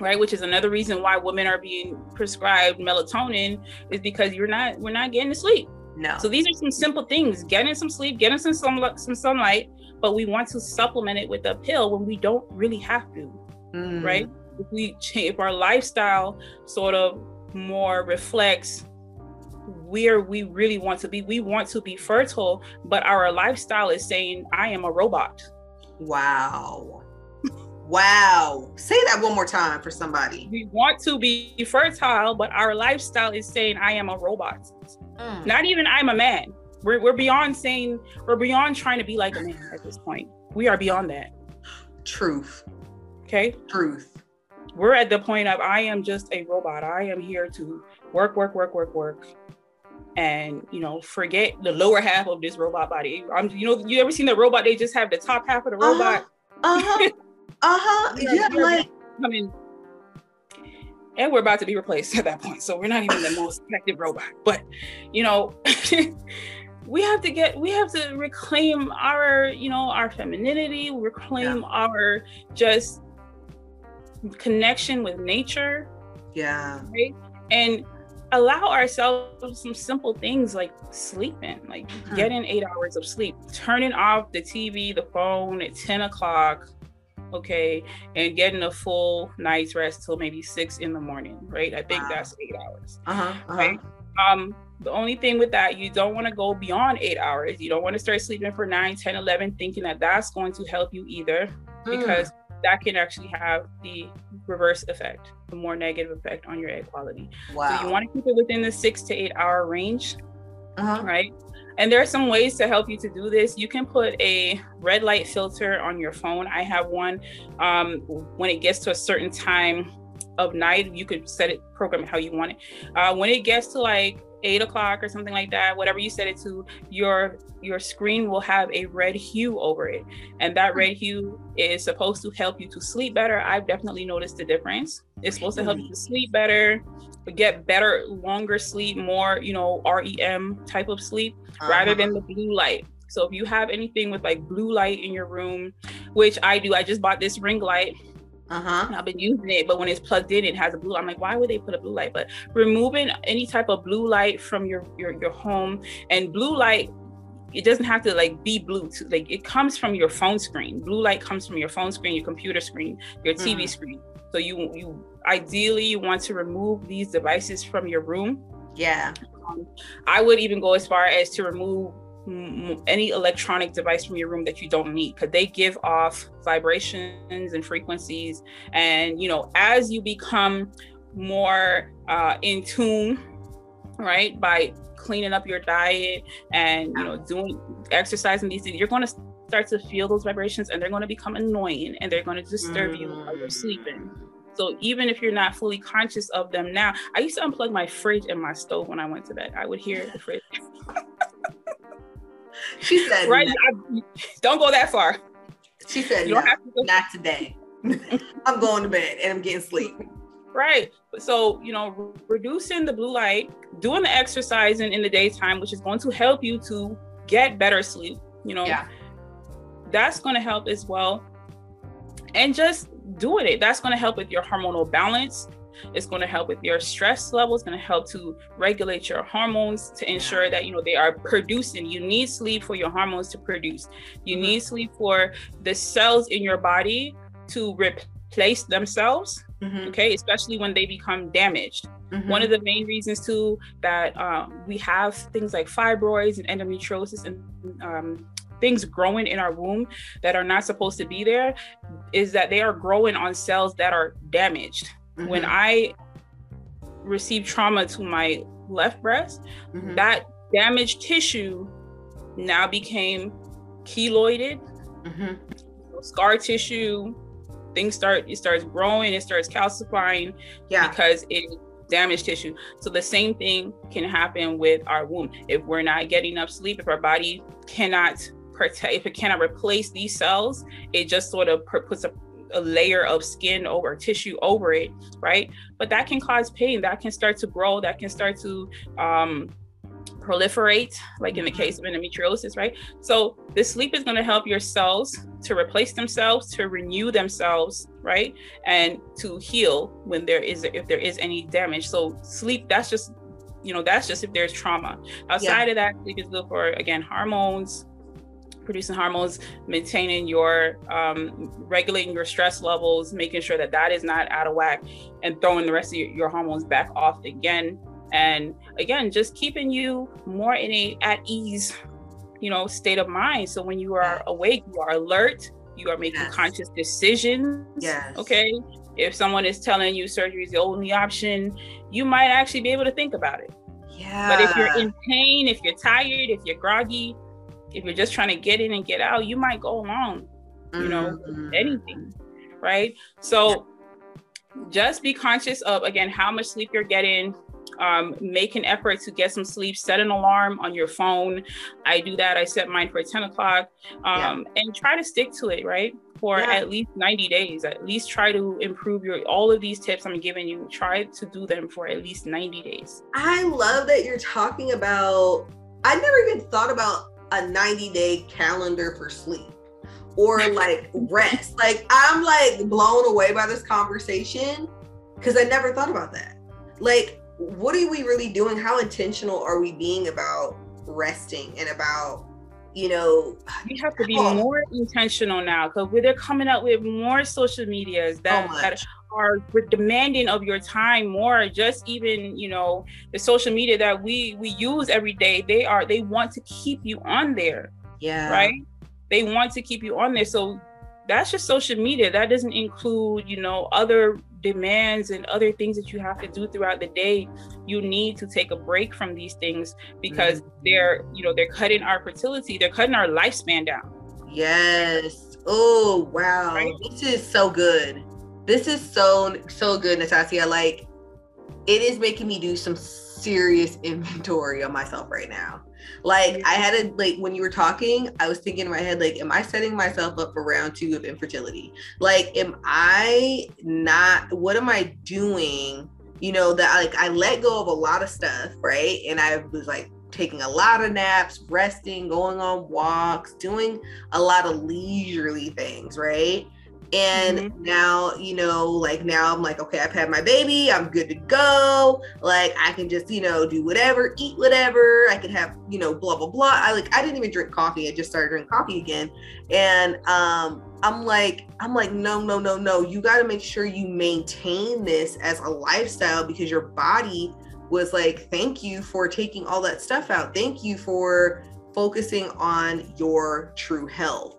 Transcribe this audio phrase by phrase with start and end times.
[0.00, 0.18] right?
[0.18, 4.92] Which is another reason why women are being prescribed melatonin is because you're not we're
[4.92, 5.68] not getting to sleep.
[5.96, 6.18] No.
[6.18, 9.70] So these are some simple things: getting some sleep, getting some sun, some sunlight,
[10.00, 13.32] but we want to supplement it with a pill when we don't really have to,
[13.74, 14.04] mm.
[14.04, 14.28] right?
[14.58, 17.20] If we if our lifestyle sort of
[17.54, 18.84] more reflects
[19.66, 21.22] where we really want to be.
[21.22, 25.42] We want to be fertile, but our lifestyle is saying, I am a robot.
[25.98, 27.02] Wow.
[27.88, 28.70] Wow.
[28.76, 30.48] Say that one more time for somebody.
[30.50, 34.70] We want to be fertile, but our lifestyle is saying, I am a robot.
[35.18, 35.46] Mm.
[35.46, 36.52] Not even I'm a man.
[36.82, 40.28] We're, we're beyond saying, we're beyond trying to be like a man at this point.
[40.54, 41.32] We are beyond that.
[42.04, 42.64] Truth.
[43.24, 43.56] Okay.
[43.68, 44.22] Truth.
[44.74, 46.84] We're at the point of, I am just a robot.
[46.84, 47.82] I am here to
[48.12, 49.26] work, work, work, work, work
[50.18, 54.00] and you know forget the lower half of this robot body i'm you know you
[54.00, 56.26] ever seen the robot they just have the top half of the robot uh-huh
[56.64, 57.10] uh-huh,
[57.62, 58.16] uh-huh.
[58.18, 58.88] yeah like
[59.24, 59.52] i mean
[61.18, 63.62] and we're about to be replaced at that point so we're not even the most
[63.68, 64.62] effective robot but
[65.12, 65.54] you know
[66.86, 71.68] we have to get we have to reclaim our you know our femininity reclaim yeah.
[71.68, 73.02] our just
[74.38, 75.88] connection with nature
[76.34, 77.14] yeah right
[77.50, 77.84] and
[78.32, 82.16] allow ourselves some simple things like sleeping like mm-hmm.
[82.16, 86.68] getting eight hours of sleep turning off the tv the phone at 10 o'clock
[87.32, 87.82] okay
[88.14, 92.02] and getting a full night's rest till maybe six in the morning right i think
[92.02, 92.08] wow.
[92.08, 93.54] that's eight hours uh-huh, uh-huh.
[93.54, 93.80] right
[94.28, 97.68] um the only thing with that you don't want to go beyond eight hours you
[97.68, 100.92] don't want to start sleeping for 9 10 11 thinking that that's going to help
[100.92, 101.48] you either
[101.84, 101.98] mm.
[101.98, 102.30] because
[102.62, 104.08] that can actually have the
[104.46, 107.76] reverse effect the more negative effect on your egg quality wow.
[107.76, 110.16] so you want to keep it within the six to eight hour range
[110.76, 111.02] uh-huh.
[111.02, 111.32] right
[111.78, 113.58] and there are some ways to help you to do this.
[113.58, 116.46] You can put a red light filter on your phone.
[116.46, 117.20] I have one.
[117.58, 117.98] Um,
[118.36, 119.92] when it gets to a certain time
[120.38, 122.58] of night, you could set it, program it how you want it.
[122.94, 126.26] Uh, when it gets to like eight o'clock or something like that, whatever you set
[126.26, 130.04] it to, your your screen will have a red hue over it,
[130.40, 133.40] and that red hue is supposed to help you to sleep better.
[133.40, 135.02] I've definitely noticed the difference.
[135.22, 136.82] It's supposed to help you to sleep better,
[137.34, 141.70] get better, longer sleep, more you know REM type of sleep, uh-huh.
[141.70, 142.86] rather than the blue light.
[143.08, 145.72] So if you have anything with like blue light in your room,
[146.12, 147.94] which I do, I just bought this ring light
[148.48, 148.94] uh-huh.
[148.94, 150.94] I've been using it, but when it's plugged in, it has a blue.
[150.94, 152.12] I'm like, why would they put a blue light?
[152.12, 156.90] But removing any type of blue light from your your your home and blue light
[157.52, 160.80] it doesn't have to like be blue to, like it comes from your phone screen
[160.80, 163.68] blue light comes from your phone screen your computer screen your tv mm.
[163.68, 164.00] screen
[164.32, 168.42] so you you ideally you want to remove these devices from your room
[168.74, 169.14] yeah
[169.48, 169.66] um,
[170.06, 171.94] i would even go as far as to remove
[172.86, 177.52] any electronic device from your room that you don't need because they give off vibrations
[177.52, 178.42] and frequencies.
[178.72, 180.72] And you know as you become
[181.14, 183.18] more uh, in tune
[183.98, 186.22] right by cleaning up your diet
[186.52, 187.58] and you know doing
[187.90, 189.14] exercising these things you're going to
[189.48, 192.50] start to feel those vibrations and they're going to become annoying and they're going to
[192.50, 193.00] disturb mm.
[193.00, 194.10] you while you're sleeping.
[194.54, 197.86] So even if you're not fully conscious of them now i used to unplug my
[197.86, 199.52] fridge and my stove when i went to bed.
[199.56, 200.42] I would hear the fridge
[202.80, 203.48] She said, right.
[203.48, 204.02] I,
[204.40, 205.18] don't go that far.
[205.86, 206.82] She said, you no, have to go.
[206.82, 207.56] not today.
[208.46, 209.94] I'm going to bed and I'm getting sleep.
[210.52, 210.90] Right.
[211.18, 213.50] So, you know, re- reducing the blue light,
[213.80, 216.96] doing the exercising in the daytime, which is going to help you to
[217.26, 218.88] get better sleep, you know, yeah.
[219.90, 221.22] that's going to help as well.
[222.34, 222.88] And just
[223.18, 225.48] doing it, that's going to help with your hormonal balance.
[225.94, 227.54] It's going to help with your stress level.
[227.54, 231.12] It's going to help to regulate your hormones to ensure that you know they are
[231.12, 231.86] producing.
[231.86, 233.88] You need sleep for your hormones to produce.
[234.24, 234.42] You mm-hmm.
[234.42, 237.14] need sleep for the cells in your body
[237.48, 239.44] to replace themselves.
[239.62, 239.88] Mm-hmm.
[239.88, 241.88] Okay, especially when they become damaged.
[242.10, 242.28] Mm-hmm.
[242.28, 247.24] One of the main reasons too that um, we have things like fibroids and endometriosis
[247.24, 248.26] and um,
[248.60, 249.86] things growing in our womb
[250.22, 251.54] that are not supposed to be there
[252.12, 254.88] is that they are growing on cells that are damaged.
[255.16, 255.28] Mm-hmm.
[255.28, 255.94] When I
[257.02, 259.42] received trauma to my left breast,
[259.74, 259.94] mm-hmm.
[259.94, 261.68] that damaged tissue
[262.36, 263.32] now became
[263.84, 264.60] keloided,
[265.04, 265.34] mm-hmm.
[266.02, 267.14] scar tissue.
[267.74, 270.32] Things start it starts growing, it starts calcifying
[270.70, 270.88] yeah.
[270.88, 271.44] because it
[271.88, 272.54] damaged tissue.
[272.80, 275.30] So the same thing can happen with our womb.
[275.48, 279.90] If we're not getting enough sleep, if our body cannot protect, if it cannot replace
[279.90, 282.12] these cells, it just sort of puts a
[282.54, 284.90] a layer of skin over tissue over it,
[285.20, 285.50] right?
[285.78, 286.80] But that can cause pain.
[286.80, 287.80] That can start to grow.
[287.80, 289.50] That can start to um,
[290.26, 292.76] proliferate, like in the case of endometriosis, right?
[293.00, 297.86] So the sleep is going to help your cells to replace themselves, to renew themselves,
[298.02, 298.34] right?
[298.66, 301.88] And to heal when there is if there is any damage.
[301.88, 303.12] So sleep, that's just
[303.62, 304.98] you know that's just if there's trauma.
[305.30, 305.70] Outside yeah.
[305.70, 307.86] of that, sleep is good for again hormones,
[308.66, 314.30] producing hormones, maintaining your um, regulating your stress levels, making sure that that is not
[314.30, 314.82] out of whack,
[315.22, 317.78] and throwing the rest of your, your hormones back off again.
[318.12, 321.72] And again, just keeping you more in a at ease,
[322.40, 323.48] you know, state of mind.
[323.48, 326.34] So when you are awake, you are alert, you are making yes.
[326.34, 327.66] conscious decisions.
[327.78, 328.16] Yes.
[328.16, 328.52] Okay.
[328.96, 331.56] If someone is telling you surgery is the only option,
[331.90, 333.50] you might actually be able to think about it.
[333.90, 334.28] Yeah.
[334.28, 337.14] But if you're in pain, if you're tired, if you're groggy,
[337.76, 340.26] if you're just trying to get in and get out, you might go along,
[340.72, 341.52] you know, mm-hmm.
[341.52, 342.14] anything,
[342.60, 342.94] right?
[343.20, 343.66] So
[344.70, 347.34] just be conscious of again how much sleep you're getting.
[347.78, 349.76] Um, make an effort to get some sleep.
[349.76, 351.42] Set an alarm on your phone.
[351.84, 352.38] I do that.
[352.38, 353.68] I set mine for 10 o'clock,
[354.04, 354.62] um, yeah.
[354.62, 355.64] and try to stick to it.
[355.64, 356.54] Right for yeah.
[356.54, 357.64] at least 90 days.
[357.66, 360.66] At least try to improve your all of these tips I'm giving you.
[360.70, 363.02] Try to do them for at least 90 days.
[363.14, 365.46] I love that you're talking about
[365.84, 369.50] I never even thought about a 90 day calendar for sleep
[370.16, 371.56] or like rest.
[371.58, 374.68] Like I'm like blown away by this conversation
[375.14, 376.38] because I never thought about that.
[376.78, 378.56] Like, what are we really doing?
[378.56, 380.56] How intentional are we being about
[380.86, 382.25] resting and about
[382.76, 383.36] you know
[383.68, 384.34] we have to be oh.
[384.34, 389.38] more intentional now because they're coming up with more social medias that, oh that are
[389.70, 391.48] demanding of your time more.
[391.48, 395.86] Just even you know the social media that we we use every day they are
[395.86, 398.30] they want to keep you on there yeah.
[398.30, 398.62] right?
[399.10, 400.24] They want to keep you on there.
[400.24, 400.60] So
[401.08, 402.10] that's just social media.
[402.10, 404.18] That doesn't include you know other
[404.52, 407.28] demands and other things that you have to do throughout the day
[407.66, 410.64] you need to take a break from these things because mm-hmm.
[410.64, 413.92] they're you know they're cutting our fertility they're cutting our lifespan down.
[414.30, 415.36] Yes.
[415.46, 416.54] Oh wow.
[416.54, 416.72] Right?
[416.90, 418.04] this is so good.
[418.44, 420.46] This is so so good Nattassia.
[420.46, 420.86] Like
[421.66, 425.65] it is making me do some serious inventory on myself right now
[426.02, 429.00] like I had a like when you were talking, I was thinking in my head,
[429.00, 431.72] like, am I setting myself up for round two of infertility?
[432.00, 435.88] Like, am I not what am I doing?
[436.20, 439.00] You know, that like I let go of a lot of stuff, right?
[439.08, 443.80] And I was like taking a lot of naps, resting, going on walks, doing
[444.12, 446.46] a lot of leisurely things, right?
[446.92, 447.62] And mm-hmm.
[447.62, 451.14] now, you know, like now I'm like, okay, I've had my baby, I'm good to
[451.14, 452.02] go.
[452.20, 455.06] Like I can just, you know, do whatever, eat whatever.
[455.10, 456.52] I can have, you know, blah blah blah.
[456.52, 457.88] I like I didn't even drink coffee.
[457.88, 459.10] I just started drinking coffee again.
[459.50, 462.82] And um I'm like, I'm like, no, no, no, no.
[462.82, 467.34] You got to make sure you maintain this as a lifestyle because your body
[467.70, 470.34] was like, thank you for taking all that stuff out.
[470.34, 471.42] Thank you for
[471.74, 474.35] focusing on your true health.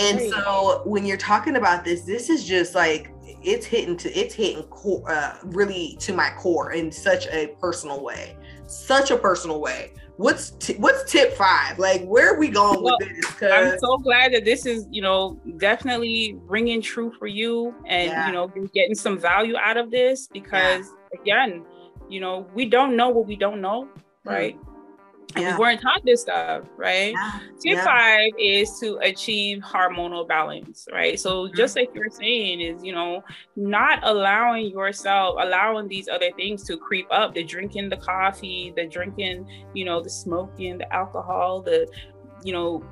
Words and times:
And 0.00 0.32
so 0.32 0.82
when 0.84 1.04
you're 1.04 1.16
talking 1.16 1.56
about 1.56 1.84
this, 1.84 2.02
this 2.02 2.30
is 2.30 2.44
just 2.44 2.74
like 2.74 3.12
it's 3.42 3.66
hitting 3.66 3.96
to 3.98 4.10
it's 4.18 4.34
hitting 4.34 4.62
core, 4.64 5.10
uh, 5.10 5.36
really 5.44 5.96
to 6.00 6.12
my 6.12 6.30
core 6.38 6.72
in 6.72 6.90
such 6.90 7.26
a 7.28 7.48
personal 7.60 8.02
way, 8.02 8.36
such 8.66 9.10
a 9.10 9.16
personal 9.16 9.60
way. 9.60 9.92
What's 10.16 10.50
t- 10.52 10.74
what's 10.74 11.10
tip 11.10 11.34
five? 11.34 11.78
Like 11.78 12.04
where 12.04 12.34
are 12.34 12.38
we 12.38 12.48
going 12.48 12.82
well, 12.82 12.96
with 13.00 13.08
this? 13.40 13.42
I'm 13.42 13.78
so 13.78 13.98
glad 13.98 14.32
that 14.34 14.44
this 14.44 14.66
is 14.66 14.86
you 14.90 15.02
know 15.02 15.40
definitely 15.58 16.38
ringing 16.46 16.82
true 16.82 17.12
for 17.18 17.26
you, 17.26 17.74
and 17.86 18.10
yeah. 18.10 18.26
you 18.26 18.32
know 18.32 18.48
getting 18.74 18.94
some 18.94 19.18
value 19.18 19.56
out 19.56 19.76
of 19.76 19.90
this 19.90 20.28
because 20.28 20.86
yeah. 21.14 21.20
again, 21.20 21.64
you 22.08 22.20
know 22.20 22.46
we 22.54 22.66
don't 22.66 22.96
know 22.96 23.08
what 23.08 23.26
we 23.26 23.36
don't 23.36 23.60
know, 23.60 23.84
hmm. 24.24 24.28
right? 24.28 24.56
Mm-hmm 24.56 24.69
yeah. 25.36 25.52
we 25.52 25.60
weren't 25.60 25.80
taught 25.80 26.04
this 26.04 26.22
stuff, 26.22 26.64
right? 26.76 27.12
Yeah. 27.12 27.40
Tip 27.60 27.74
yeah. 27.76 27.84
five 27.84 28.32
is 28.38 28.78
to 28.80 28.96
achieve 28.98 29.58
hormonal 29.58 30.26
balance, 30.26 30.88
right? 30.92 31.18
So 31.18 31.46
mm-hmm. 31.46 31.56
just 31.56 31.76
like 31.76 31.90
you're 31.94 32.10
saying, 32.10 32.60
is 32.60 32.84
you 32.84 32.92
know, 32.92 33.22
not 33.56 34.00
allowing 34.02 34.70
yourself, 34.70 35.36
allowing 35.40 35.88
these 35.88 36.08
other 36.08 36.30
things 36.36 36.64
to 36.64 36.76
creep 36.76 37.06
up, 37.10 37.34
the 37.34 37.44
drinking 37.44 37.88
the 37.88 37.96
coffee, 37.96 38.72
the 38.76 38.86
drinking, 38.86 39.46
you 39.74 39.84
know, 39.84 40.02
the 40.02 40.10
smoking, 40.10 40.78
the 40.78 40.92
alcohol, 40.92 41.62
the, 41.62 41.88
you 42.42 42.52
know, 42.52 42.84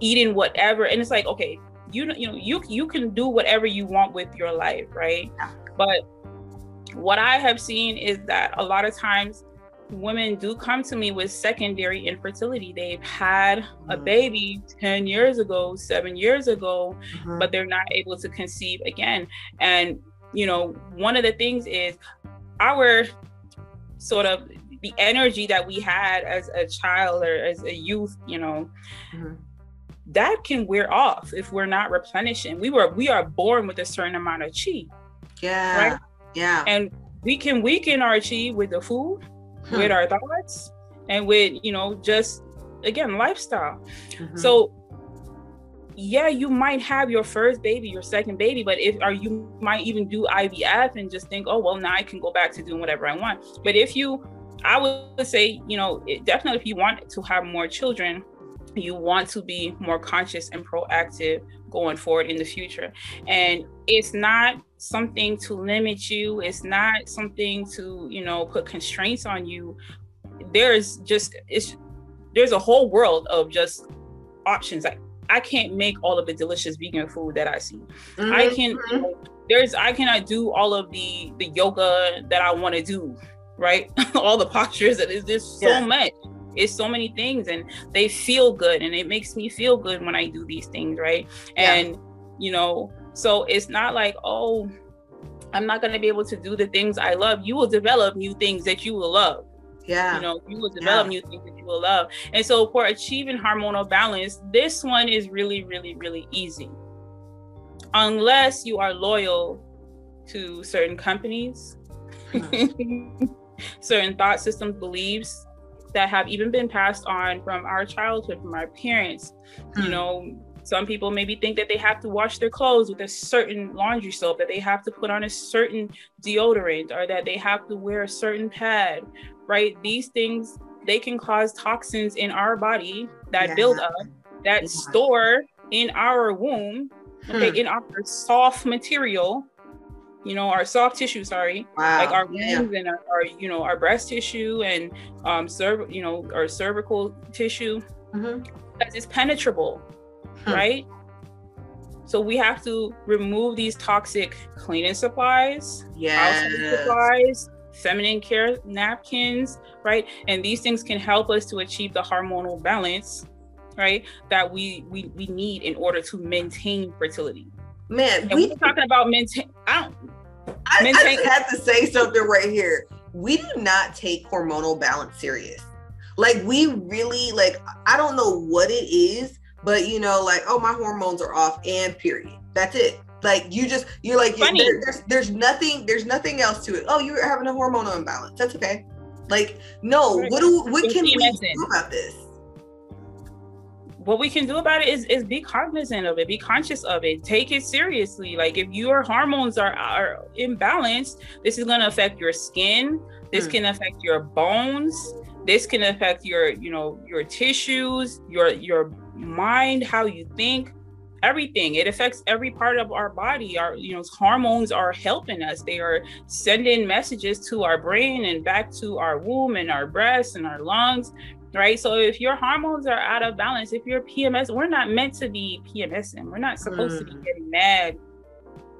eating 0.00 0.34
whatever. 0.34 0.84
And 0.84 1.00
it's 1.00 1.10
like, 1.10 1.26
okay, 1.26 1.58
you 1.92 2.06
know, 2.06 2.14
you 2.16 2.26
know, 2.28 2.36
you 2.36 2.62
you 2.68 2.86
can 2.86 3.10
do 3.10 3.26
whatever 3.26 3.66
you 3.66 3.86
want 3.86 4.12
with 4.12 4.34
your 4.36 4.52
life, 4.52 4.86
right? 4.94 5.30
But 5.76 6.02
what 6.94 7.18
I 7.18 7.38
have 7.38 7.60
seen 7.60 7.96
is 7.96 8.18
that 8.26 8.54
a 8.58 8.62
lot 8.62 8.84
of 8.84 8.96
times 8.96 9.44
women 9.92 10.36
do 10.36 10.54
come 10.54 10.82
to 10.84 10.96
me 10.96 11.10
with 11.10 11.30
secondary 11.30 12.06
infertility. 12.06 12.72
They've 12.74 13.02
had 13.02 13.58
mm-hmm. 13.60 13.90
a 13.90 13.96
baby 13.96 14.62
10 14.80 15.06
years 15.06 15.38
ago, 15.38 15.76
seven 15.76 16.16
years 16.16 16.48
ago, 16.48 16.96
mm-hmm. 17.16 17.38
but 17.38 17.52
they're 17.52 17.66
not 17.66 17.86
able 17.92 18.16
to 18.18 18.28
conceive 18.28 18.80
again. 18.86 19.26
And, 19.60 20.00
you 20.32 20.46
know, 20.46 20.68
one 20.94 21.16
of 21.16 21.22
the 21.22 21.32
things 21.32 21.66
is 21.66 21.98
our 22.60 23.06
sort 23.98 24.26
of 24.26 24.48
the 24.82 24.94
energy 24.98 25.46
that 25.46 25.66
we 25.66 25.80
had 25.80 26.24
as 26.24 26.48
a 26.54 26.66
child 26.66 27.22
or 27.22 27.44
as 27.44 27.62
a 27.64 27.74
youth, 27.74 28.16
you 28.26 28.38
know. 28.38 28.70
Mm-hmm. 29.14 29.34
That 30.12 30.42
can 30.42 30.66
wear 30.66 30.92
off 30.92 31.32
if 31.32 31.52
we're 31.52 31.66
not 31.66 31.90
replenishing. 31.90 32.58
We 32.58 32.70
were 32.70 32.88
we 32.88 33.08
are 33.08 33.24
born 33.24 33.68
with 33.68 33.78
a 33.78 33.84
certain 33.84 34.16
amount 34.16 34.42
of 34.42 34.52
chi. 34.52 34.86
Yeah. 35.40 35.90
Right? 35.90 36.00
Yeah. 36.34 36.64
And 36.66 36.90
we 37.22 37.36
can 37.36 37.62
weaken 37.62 38.02
our 38.02 38.18
chi 38.20 38.50
with 38.54 38.70
the 38.70 38.80
food, 38.80 39.20
hmm. 39.70 39.78
with 39.78 39.90
our 39.90 40.06
thoughts 40.06 40.72
and 41.08 41.26
with 41.26 41.58
you 41.62 41.72
know 41.72 41.94
just 41.96 42.42
again 42.84 43.16
lifestyle 43.16 43.80
mm-hmm. 44.10 44.36
so 44.36 44.72
yeah 45.96 46.28
you 46.28 46.48
might 46.48 46.80
have 46.80 47.10
your 47.10 47.24
first 47.24 47.62
baby 47.62 47.88
your 47.88 48.02
second 48.02 48.38
baby 48.38 48.62
but 48.62 48.78
if 48.78 48.96
or 49.02 49.12
you 49.12 49.52
might 49.60 49.86
even 49.86 50.08
do 50.08 50.26
ivf 50.30 50.96
and 50.96 51.10
just 51.10 51.28
think 51.28 51.46
oh 51.48 51.58
well 51.58 51.76
now 51.76 51.92
i 51.92 52.02
can 52.02 52.18
go 52.20 52.32
back 52.32 52.52
to 52.52 52.62
doing 52.62 52.80
whatever 52.80 53.06
i 53.06 53.14
want 53.14 53.42
but 53.64 53.74
if 53.74 53.94
you 53.94 54.24
i 54.64 54.78
would 54.78 55.26
say 55.26 55.60
you 55.68 55.76
know 55.76 56.02
it, 56.06 56.24
definitely 56.24 56.58
if 56.58 56.66
you 56.66 56.76
want 56.76 57.08
to 57.10 57.20
have 57.22 57.44
more 57.44 57.66
children 57.66 58.22
you 58.74 58.94
want 58.94 59.28
to 59.28 59.42
be 59.42 59.74
more 59.80 59.98
conscious 59.98 60.48
and 60.50 60.66
proactive 60.66 61.42
going 61.70 61.96
forward 61.96 62.26
in 62.26 62.36
the 62.36 62.44
future. 62.44 62.92
And 63.26 63.64
it's 63.86 64.12
not 64.12 64.62
something 64.76 65.36
to 65.38 65.54
limit 65.54 66.10
you. 66.10 66.40
It's 66.40 66.64
not 66.64 67.08
something 67.08 67.66
to 67.72 68.08
you 68.10 68.24
know 68.24 68.46
put 68.46 68.66
constraints 68.66 69.26
on 69.26 69.46
you. 69.46 69.76
There's 70.52 70.98
just 70.98 71.34
it's 71.48 71.76
there's 72.34 72.52
a 72.52 72.58
whole 72.58 72.90
world 72.90 73.26
of 73.28 73.50
just 73.50 73.86
options. 74.46 74.84
Like 74.84 75.00
i 75.28 75.38
can't 75.38 75.74
make 75.74 75.96
all 76.02 76.18
of 76.18 76.26
the 76.26 76.34
delicious 76.34 76.74
vegan 76.74 77.08
food 77.08 77.36
that 77.36 77.46
i 77.46 77.56
see. 77.56 77.76
Mm-hmm. 78.16 78.32
i 78.32 78.48
can 78.48 78.70
you 78.90 79.00
know, 79.00 79.14
there's 79.48 79.74
i 79.74 79.92
cannot 79.92 80.26
do 80.26 80.50
all 80.50 80.74
of 80.74 80.90
the 80.90 81.32
the 81.38 81.50
yoga 81.54 82.22
that 82.28 82.42
i 82.42 82.52
want 82.52 82.74
to 82.74 82.82
do 82.82 83.16
right? 83.60 83.90
All 84.14 84.38
the 84.38 84.46
postures 84.46 84.96
that 84.96 85.10
is 85.10 85.22
just 85.22 85.60
so 85.60 85.68
yeah. 85.68 85.84
much 85.84 86.12
it's 86.56 86.72
so 86.72 86.88
many 86.88 87.12
things 87.16 87.48
and 87.48 87.64
they 87.92 88.08
feel 88.08 88.52
good 88.52 88.82
and 88.82 88.94
it 88.94 89.06
makes 89.06 89.36
me 89.36 89.48
feel 89.48 89.76
good 89.76 90.04
when 90.04 90.14
i 90.14 90.26
do 90.26 90.44
these 90.44 90.66
things 90.66 90.98
right 90.98 91.26
yeah. 91.56 91.74
and 91.74 91.98
you 92.38 92.50
know 92.50 92.92
so 93.12 93.44
it's 93.44 93.68
not 93.68 93.94
like, 93.94 94.16
oh, 94.24 94.70
I'm 95.52 95.66
not 95.66 95.80
going 95.80 95.92
to 95.92 95.98
be 95.98 96.08
able 96.08 96.24
to 96.24 96.36
do 96.36 96.56
the 96.56 96.66
things 96.66 96.98
I 96.98 97.14
love. 97.14 97.40
You 97.44 97.56
will 97.56 97.66
develop 97.66 98.16
new 98.16 98.34
things 98.34 98.64
that 98.64 98.84
you 98.84 98.94
will 98.94 99.12
love. 99.12 99.46
Yeah. 99.86 100.16
You 100.16 100.22
know, 100.22 100.40
you 100.48 100.58
will 100.58 100.70
develop 100.70 101.06
yeah. 101.06 101.20
new 101.20 101.20
things 101.22 101.44
that 101.44 101.58
you 101.58 101.64
will 101.64 101.80
love. 101.80 102.08
And 102.32 102.44
so 102.44 102.68
for 102.70 102.86
achieving 102.86 103.38
hormonal 103.38 103.88
balance, 103.88 104.40
this 104.52 104.84
one 104.84 105.08
is 105.08 105.28
really, 105.28 105.64
really, 105.64 105.94
really 105.96 106.28
easy. 106.30 106.70
Unless 107.94 108.64
you 108.64 108.78
are 108.78 108.94
loyal 108.94 109.64
to 110.28 110.62
certain 110.62 110.96
companies, 110.96 111.76
hmm. 112.30 113.24
certain 113.80 114.16
thought 114.16 114.40
systems, 114.40 114.76
beliefs 114.76 115.44
that 115.92 116.08
have 116.08 116.28
even 116.28 116.50
been 116.50 116.68
passed 116.68 117.06
on 117.06 117.42
from 117.42 117.64
our 117.64 117.84
childhood, 117.84 118.40
from 118.40 118.54
our 118.54 118.68
parents. 118.68 119.32
You 119.76 119.84
hmm. 119.84 119.90
know, 119.90 120.44
some 120.62 120.86
people 120.86 121.10
maybe 121.10 121.36
think 121.36 121.56
that 121.56 121.68
they 121.68 121.76
have 121.76 122.00
to 122.00 122.08
wash 122.08 122.38
their 122.38 122.50
clothes 122.50 122.90
with 122.90 123.00
a 123.00 123.08
certain 123.08 123.74
laundry 123.74 124.12
soap, 124.12 124.38
that 124.38 124.48
they 124.48 124.60
have 124.60 124.82
to 124.84 124.90
put 124.90 125.10
on 125.10 125.24
a 125.24 125.30
certain 125.30 125.90
deodorant, 126.22 126.92
or 126.92 127.06
that 127.06 127.24
they 127.24 127.36
have 127.36 127.66
to 127.68 127.76
wear 127.76 128.02
a 128.02 128.08
certain 128.08 128.48
pad, 128.50 129.02
right? 129.46 129.76
These 129.82 130.08
things, 130.08 130.58
they 130.86 130.98
can 130.98 131.18
cause 131.18 131.52
toxins 131.52 132.16
in 132.16 132.30
our 132.30 132.56
body 132.56 133.08
that 133.32 133.48
yeah. 133.48 133.54
build 133.54 133.78
up, 133.78 133.92
that 134.44 134.62
yeah. 134.62 134.68
store 134.68 135.42
in 135.70 135.90
our 135.90 136.32
womb, 136.32 136.90
okay, 137.28 137.50
hmm. 137.50 137.56
in 137.56 137.66
our 137.66 137.82
soft 138.04 138.66
material, 138.66 139.44
you 140.24 140.34
know, 140.34 140.48
our 140.48 140.64
soft 140.64 140.96
tissue, 140.96 141.24
sorry, 141.24 141.66
wow. 141.76 141.98
like 141.98 142.10
our 142.10 142.28
yeah. 142.32 142.60
wombs 142.60 142.74
and 142.74 142.88
our, 142.88 143.00
our, 143.10 143.24
you 143.24 143.48
know, 143.48 143.62
our 143.62 143.76
breast 143.76 144.08
tissue 144.08 144.62
and 144.64 144.92
um, 145.24 145.46
cerv- 145.46 145.92
you 145.92 146.02
know, 146.02 146.28
our 146.34 146.46
cervical 146.46 147.14
tissue, 147.32 147.80
mm-hmm. 148.12 148.42
because 148.78 148.94
it's 148.94 149.06
penetrable, 149.06 149.78
hmm. 150.44 150.52
right? 150.52 150.86
So 152.04 152.20
we 152.20 152.36
have 152.38 152.62
to 152.64 152.92
remove 153.06 153.56
these 153.56 153.76
toxic 153.76 154.36
cleaning 154.56 154.94
supplies, 154.94 155.86
yes. 155.96 156.80
supplies, 156.80 157.48
feminine 157.72 158.20
care 158.20 158.58
napkins, 158.64 159.58
right? 159.84 160.06
And 160.28 160.44
these 160.44 160.60
things 160.60 160.82
can 160.82 160.98
help 160.98 161.30
us 161.30 161.46
to 161.46 161.58
achieve 161.58 161.94
the 161.94 162.02
hormonal 162.02 162.60
balance, 162.60 163.26
right? 163.76 164.04
That 164.28 164.52
we 164.52 164.84
we 164.90 165.04
we 165.14 165.26
need 165.28 165.62
in 165.62 165.76
order 165.76 166.02
to 166.02 166.18
maintain 166.18 166.92
fertility. 166.98 167.46
Man, 167.90 168.28
and 168.30 168.34
we, 168.34 168.52
are 168.52 168.56
talking 168.56 168.84
about 168.84 169.10
maintain. 169.10 169.50
I 169.66 169.82
don't. 169.82 169.96
I, 170.66 170.82
maintain- 170.84 171.06
I 171.08 171.16
just 171.16 171.28
have 171.28 171.50
to 171.50 171.56
say 171.58 171.86
something 171.86 172.22
right 172.22 172.48
here. 172.48 172.86
We 173.12 173.38
do 173.38 173.48
not 173.56 173.96
take 173.96 174.28
hormonal 174.28 174.80
balance 174.80 175.16
serious. 175.18 175.60
Like 176.16 176.40
we 176.44 176.66
really 176.66 177.32
like. 177.32 177.56
I 177.86 177.96
don't 177.96 178.14
know 178.14 178.40
what 178.42 178.70
it 178.70 178.84
is, 178.84 179.40
but 179.64 179.88
you 179.88 179.98
know, 179.98 180.22
like 180.24 180.42
oh 180.46 180.60
my 180.60 180.72
hormones 180.72 181.20
are 181.20 181.34
off 181.34 181.60
and 181.66 181.98
period. 181.98 182.38
That's 182.54 182.76
it. 182.76 183.00
Like 183.24 183.46
you 183.50 183.68
just 183.68 183.86
you're 184.02 184.16
like 184.16 184.36
there, 184.36 184.52
there's 184.54 185.00
there's 185.08 185.30
nothing 185.30 185.84
there's 185.84 186.06
nothing 186.06 186.40
else 186.40 186.64
to 186.66 186.76
it. 186.76 186.84
Oh, 186.86 187.00
you're 187.00 187.28
having 187.28 187.48
a 187.48 187.52
hormonal 187.52 187.96
imbalance. 187.96 188.38
That's 188.38 188.54
okay. 188.54 188.86
Like 189.28 189.58
no, 189.82 190.16
what 190.28 190.40
do 190.40 190.62
what 190.62 190.88
can 190.92 191.04
we 191.04 191.16
do 191.16 191.64
about 191.64 191.90
this? 191.90 192.14
What 194.10 194.18
we 194.18 194.28
can 194.28 194.44
do 194.44 194.56
about 194.56 194.82
it 194.82 194.88
is 194.88 195.04
is 195.04 195.22
be 195.22 195.40
cognizant 195.40 196.04
of 196.04 196.18
it, 196.18 196.26
be 196.26 196.36
conscious 196.36 196.82
of 196.82 197.04
it, 197.04 197.22
take 197.22 197.52
it 197.52 197.62
seriously. 197.62 198.34
Like 198.34 198.58
if 198.58 198.68
your 198.72 199.02
hormones 199.02 199.56
are 199.56 199.72
are 199.72 200.24
imbalanced, 200.36 201.18
this 201.44 201.58
is 201.58 201.64
going 201.64 201.78
to 201.78 201.86
affect 201.86 202.18
your 202.18 202.32
skin. 202.32 203.00
This 203.30 203.46
mm. 203.46 203.52
can 203.52 203.64
affect 203.66 204.02
your 204.02 204.18
bones. 204.18 204.96
This 205.46 205.64
can 205.64 205.84
affect 205.84 206.24
your 206.24 206.48
you 206.48 206.72
know 206.72 206.98
your 207.06 207.22
tissues, 207.22 208.20
your 208.28 208.48
your 208.48 208.90
mind, 209.14 209.84
how 209.84 210.06
you 210.06 210.28
think, 210.36 210.72
everything. 211.22 211.76
It 211.76 211.86
affects 211.86 212.24
every 212.26 212.50
part 212.50 212.78
of 212.78 212.90
our 212.90 213.10
body. 213.10 213.58
Our 213.58 213.76
you 213.76 213.94
know 213.94 214.02
hormones 214.18 214.72
are 214.72 214.90
helping 214.90 215.40
us. 215.40 215.62
They 215.62 215.78
are 215.78 216.02
sending 216.26 216.84
messages 216.84 217.38
to 217.50 217.62
our 217.62 217.78
brain 217.78 218.24
and 218.24 218.44
back 218.44 218.72
to 218.80 218.98
our 218.98 219.18
womb 219.18 219.54
and 219.54 219.70
our 219.70 219.86
breasts 219.86 220.34
and 220.34 220.48
our 220.48 220.60
lungs 220.60 221.12
right? 221.54 221.78
So 221.78 221.94
if 221.94 222.20
your 222.20 222.36
hormones 222.36 222.86
are 222.86 222.98
out 222.98 223.22
of 223.22 223.36
balance, 223.36 223.72
if 223.72 223.84
you're 223.86 224.02
PMS, 224.02 224.54
we're 224.54 224.68
not 224.68 224.90
meant 224.90 225.14
to 225.14 225.28
be 225.28 225.60
PMSing. 225.66 226.24
We're 226.24 226.38
not 226.38 226.58
supposed 226.58 226.96
mm. 226.96 226.98
to 227.00 227.04
be 227.06 227.12
mm. 227.12 227.24
getting 227.24 227.50
mad 227.50 227.98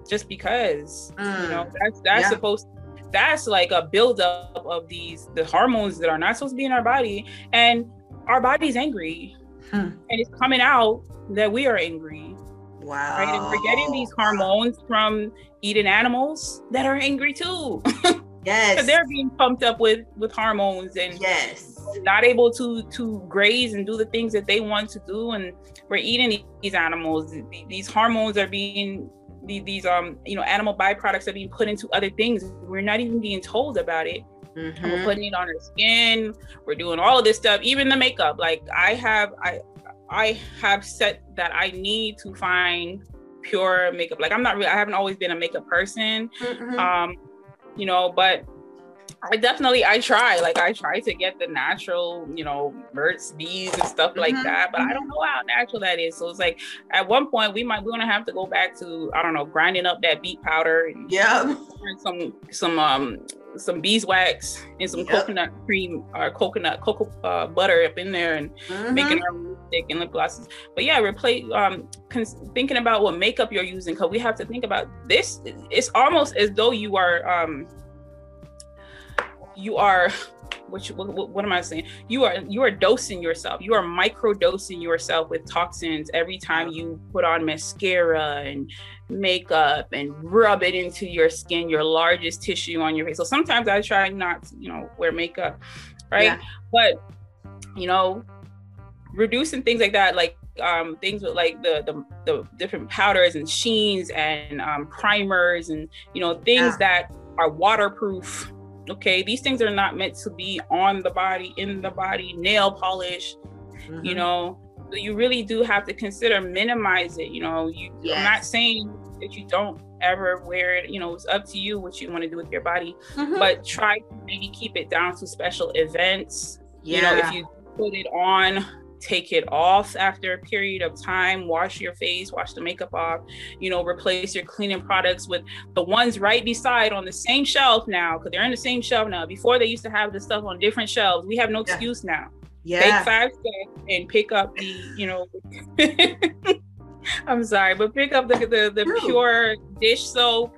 just 0.08 0.28
because. 0.28 1.12
Mm. 1.16 1.42
You 1.42 1.48
know, 1.48 1.64
mm. 1.64 1.72
that's 1.82 2.00
that's 2.00 2.22
yeah. 2.22 2.30
supposed 2.30 2.66
that's 3.12 3.46
like 3.46 3.72
a 3.72 3.88
buildup 3.90 4.64
of 4.64 4.88
these 4.88 5.28
the 5.34 5.44
hormones 5.44 5.98
that 5.98 6.08
are 6.08 6.18
not 6.18 6.36
supposed 6.36 6.52
to 6.52 6.56
be 6.56 6.64
in 6.64 6.72
our 6.72 6.82
body. 6.82 7.26
And 7.52 7.90
our 8.26 8.40
body's 8.40 8.76
angry. 8.76 9.36
Hmm. 9.70 9.76
And 9.78 10.20
it's 10.20 10.30
coming 10.40 10.60
out 10.60 11.02
that 11.30 11.50
we 11.50 11.66
are 11.66 11.76
angry. 11.76 12.34
Wow. 12.80 13.18
Right. 13.18 13.28
And 13.28 13.44
we're 13.44 13.62
getting 13.62 13.92
these 13.92 14.10
hormones 14.16 14.78
from 14.86 15.32
eating 15.62 15.86
animals 15.86 16.62
that 16.70 16.86
are 16.86 16.96
angry 16.96 17.32
too. 17.32 17.82
yes. 18.44 18.74
Because 18.74 18.86
they're 18.86 19.06
being 19.08 19.30
pumped 19.30 19.62
up 19.62 19.80
with 19.80 20.06
with 20.16 20.32
hormones 20.32 20.96
and 20.96 21.20
yes 21.20 21.69
not 22.02 22.24
able 22.24 22.50
to 22.52 22.82
to 22.82 23.24
graze 23.28 23.74
and 23.74 23.86
do 23.86 23.96
the 23.96 24.06
things 24.06 24.32
that 24.32 24.46
they 24.46 24.60
want 24.60 24.90
to 24.90 25.00
do. 25.06 25.32
And 25.32 25.52
we're 25.88 25.96
eating 25.96 26.44
these 26.62 26.74
animals. 26.74 27.34
These 27.68 27.88
hormones 27.88 28.36
are 28.38 28.46
being 28.46 29.10
these 29.46 29.86
um 29.86 30.18
you 30.26 30.36
know 30.36 30.42
animal 30.42 30.74
byproducts 30.74 31.26
are 31.26 31.32
being 31.32 31.48
put 31.48 31.68
into 31.68 31.88
other 31.90 32.10
things. 32.10 32.44
We're 32.62 32.82
not 32.82 33.00
even 33.00 33.20
being 33.20 33.40
told 33.40 33.78
about 33.78 34.06
it. 34.06 34.22
Mm-hmm. 34.56 34.90
we're 34.90 35.04
putting 35.04 35.24
it 35.24 35.34
on 35.34 35.48
our 35.48 35.60
skin. 35.60 36.34
We're 36.66 36.74
doing 36.74 36.98
all 36.98 37.18
of 37.18 37.24
this 37.24 37.36
stuff 37.36 37.60
even 37.62 37.88
the 37.88 37.96
makeup. 37.96 38.38
Like 38.38 38.62
i 38.76 38.94
have 38.94 39.32
i 39.42 39.60
i 40.08 40.38
have 40.60 40.84
set 40.84 41.22
that 41.36 41.54
i 41.54 41.70
need 41.70 42.18
to 42.18 42.34
find 42.34 43.02
pure 43.42 43.92
makeup. 43.92 44.20
Like 44.20 44.32
i'm 44.32 44.42
not 44.42 44.56
really 44.56 44.68
i 44.68 44.74
haven't 44.74 44.94
always 44.94 45.16
been 45.16 45.30
a 45.30 45.36
makeup 45.36 45.66
person. 45.66 46.30
Mm-hmm. 46.40 46.78
um 46.78 47.16
you 47.76 47.86
know 47.86 48.12
but 48.14 48.44
I 49.22 49.36
definitely 49.36 49.84
I 49.84 50.00
try 50.00 50.38
like 50.40 50.58
I 50.58 50.72
try 50.72 51.00
to 51.00 51.12
get 51.12 51.38
the 51.38 51.46
natural 51.46 52.26
you 52.34 52.44
know 52.44 52.74
Burt's 52.94 53.32
bees 53.32 53.72
and 53.74 53.84
stuff 53.84 54.16
like 54.16 54.34
mm-hmm. 54.34 54.44
that 54.44 54.72
but 54.72 54.80
I 54.80 54.92
don't 54.92 55.08
know 55.08 55.20
how 55.22 55.42
natural 55.42 55.80
that 55.80 55.98
is 55.98 56.16
so 56.16 56.30
it's 56.30 56.38
like 56.38 56.58
at 56.90 57.06
one 57.06 57.30
point 57.30 57.52
we 57.52 57.62
might 57.62 57.84
we're 57.84 57.92
gonna 57.92 58.10
have 58.10 58.24
to 58.26 58.32
go 58.32 58.46
back 58.46 58.78
to 58.78 59.10
I 59.14 59.22
don't 59.22 59.34
know 59.34 59.44
grinding 59.44 59.84
up 59.84 60.00
that 60.02 60.22
beet 60.22 60.40
powder 60.42 60.86
and 60.86 61.10
yeah 61.10 61.54
some 61.98 62.32
some 62.50 62.78
um 62.78 63.18
some 63.56 63.80
beeswax 63.80 64.64
and 64.78 64.88
some 64.88 65.00
yep. 65.00 65.08
coconut 65.08 65.50
cream 65.66 66.04
or 66.14 66.24
uh, 66.24 66.30
coconut 66.30 66.80
cocoa 66.80 67.10
uh, 67.24 67.46
butter 67.46 67.82
up 67.84 67.98
in 67.98 68.12
there 68.12 68.36
and 68.36 68.50
mm-hmm. 68.68 68.94
making 68.94 69.22
our 69.22 69.32
lipstick 69.32 69.84
and 69.90 70.00
lip 70.00 70.12
glosses 70.12 70.48
but 70.74 70.84
yeah 70.84 70.98
replace 70.98 71.44
um 71.52 71.88
cons- 72.08 72.36
thinking 72.54 72.76
about 72.76 73.02
what 73.02 73.18
makeup 73.18 73.52
you're 73.52 73.64
using 73.64 73.94
because 73.94 74.08
we 74.10 74.18
have 74.18 74.36
to 74.36 74.46
think 74.46 74.64
about 74.64 74.88
this 75.08 75.40
it's 75.70 75.90
almost 75.94 76.36
as 76.36 76.50
though 76.52 76.70
you 76.70 76.96
are 76.96 77.28
um 77.28 77.66
you 79.60 79.76
are 79.76 80.10
which 80.70 80.90
what, 80.92 81.30
what, 81.30 81.44
am 81.44 81.52
I 81.52 81.60
saying? 81.60 81.86
You 82.08 82.24
are 82.24 82.38
you 82.48 82.62
are 82.62 82.70
dosing 82.70 83.22
yourself. 83.22 83.60
You 83.60 83.74
are 83.74 83.82
micro 83.82 84.32
dosing 84.32 84.80
yourself 84.80 85.28
with 85.28 85.44
toxins 85.44 86.10
every 86.14 86.38
time 86.38 86.68
you 86.68 87.00
put 87.12 87.24
on 87.24 87.44
mascara 87.44 88.42
and 88.44 88.70
makeup 89.08 89.88
and 89.92 90.12
rub 90.22 90.62
it 90.62 90.74
into 90.74 91.06
your 91.06 91.28
skin, 91.28 91.68
your 91.68 91.84
largest 91.84 92.42
tissue 92.42 92.80
on 92.80 92.94
your 92.96 93.06
face. 93.06 93.16
So 93.16 93.24
sometimes 93.24 93.68
I 93.68 93.80
try 93.80 94.08
not 94.08 94.44
to, 94.44 94.56
you 94.58 94.68
know, 94.68 94.88
wear 94.96 95.12
makeup, 95.12 95.60
right? 96.10 96.24
Yeah. 96.24 96.40
But 96.72 97.02
you 97.76 97.86
know, 97.86 98.24
reducing 99.12 99.62
things 99.62 99.80
like 99.80 99.92
that, 99.92 100.14
like 100.14 100.36
um, 100.60 100.96
things 100.96 101.22
with 101.22 101.34
like 101.34 101.62
the, 101.62 101.82
the, 101.86 102.04
the 102.26 102.48
different 102.58 102.88
powders 102.90 103.34
and 103.34 103.48
sheens 103.48 104.10
and 104.10 104.60
um, 104.60 104.86
primers 104.86 105.70
and 105.70 105.88
you 106.14 106.20
know 106.20 106.34
things 106.40 106.60
yeah. 106.60 106.76
that 106.78 107.16
are 107.38 107.48
waterproof 107.48 108.52
okay 108.88 109.22
these 109.22 109.40
things 109.40 109.60
are 109.60 109.70
not 109.70 109.96
meant 109.96 110.14
to 110.14 110.30
be 110.30 110.60
on 110.70 111.00
the 111.00 111.10
body 111.10 111.52
in 111.56 111.80
the 111.80 111.90
body 111.90 112.34
nail 112.36 112.72
polish 112.72 113.36
mm-hmm. 113.86 114.04
you 114.04 114.14
know 114.14 114.58
so 114.90 114.96
you 114.96 115.14
really 115.14 115.42
do 115.42 115.62
have 115.62 115.84
to 115.84 115.92
consider 115.92 116.40
minimize 116.40 117.18
it 117.18 117.30
you 117.30 117.42
know 117.42 117.68
you 117.68 117.92
yes. 118.02 118.16
i'm 118.16 118.24
not 118.24 118.44
saying 118.44 118.92
that 119.20 119.34
you 119.34 119.46
don't 119.46 119.80
ever 120.00 120.42
wear 120.46 120.76
it 120.76 120.88
you 120.90 120.98
know 120.98 121.14
it's 121.14 121.26
up 121.26 121.44
to 121.44 121.58
you 121.58 121.78
what 121.78 122.00
you 122.00 122.10
want 122.10 122.22
to 122.22 122.30
do 122.30 122.36
with 122.36 122.50
your 122.50 122.62
body 122.62 122.96
mm-hmm. 123.14 123.38
but 123.38 123.64
try 123.64 123.98
to 123.98 124.14
maybe 124.24 124.48
keep 124.48 124.76
it 124.76 124.88
down 124.88 125.14
to 125.14 125.26
special 125.26 125.70
events 125.74 126.58
yeah. 126.82 126.96
you 126.96 127.02
know 127.02 127.28
if 127.28 127.34
you 127.34 127.46
put 127.76 127.94
it 127.94 128.06
on 128.06 128.64
take 129.00 129.32
it 129.32 129.44
off 129.50 129.96
after 129.96 130.34
a 130.34 130.38
period 130.38 130.82
of 130.82 131.00
time 131.00 131.48
wash 131.48 131.80
your 131.80 131.94
face 131.94 132.32
wash 132.32 132.52
the 132.52 132.60
makeup 132.60 132.92
off 132.94 133.20
you 133.58 133.70
know 133.70 133.84
replace 133.84 134.34
your 134.34 134.44
cleaning 134.44 134.80
products 134.80 135.26
with 135.26 135.42
the 135.74 135.82
ones 135.82 136.18
right 136.18 136.44
beside 136.44 136.92
on 136.92 137.04
the 137.04 137.12
same 137.12 137.44
shelf 137.44 137.88
now 137.88 138.18
because 138.18 138.30
they're 138.30 138.44
in 138.44 138.50
the 138.50 138.56
same 138.56 138.82
shelf 138.82 139.08
now. 139.08 139.24
Before 139.26 139.58
they 139.58 139.66
used 139.66 139.82
to 139.84 139.90
have 139.90 140.12
the 140.12 140.20
stuff 140.20 140.44
on 140.44 140.58
different 140.58 140.88
shelves. 140.88 141.26
We 141.26 141.36
have 141.36 141.50
no 141.50 141.60
excuse 141.60 142.04
yeah. 142.04 142.12
now 142.12 142.28
yeah. 142.62 142.80
take 142.80 143.04
five 143.04 143.30
steps 143.32 143.84
and 143.88 144.08
pick 144.08 144.32
up 144.32 144.54
the 144.56 144.66
you 144.96 145.06
know 145.06 145.26
i'm 147.26 147.42
sorry 147.42 147.74
but 147.74 147.94
pick 147.94 148.12
up 148.12 148.28
the 148.28 148.36
the, 148.38 148.72
the 148.74 149.00
pure 149.00 149.56
dish 149.80 150.02
soap. 150.02 150.54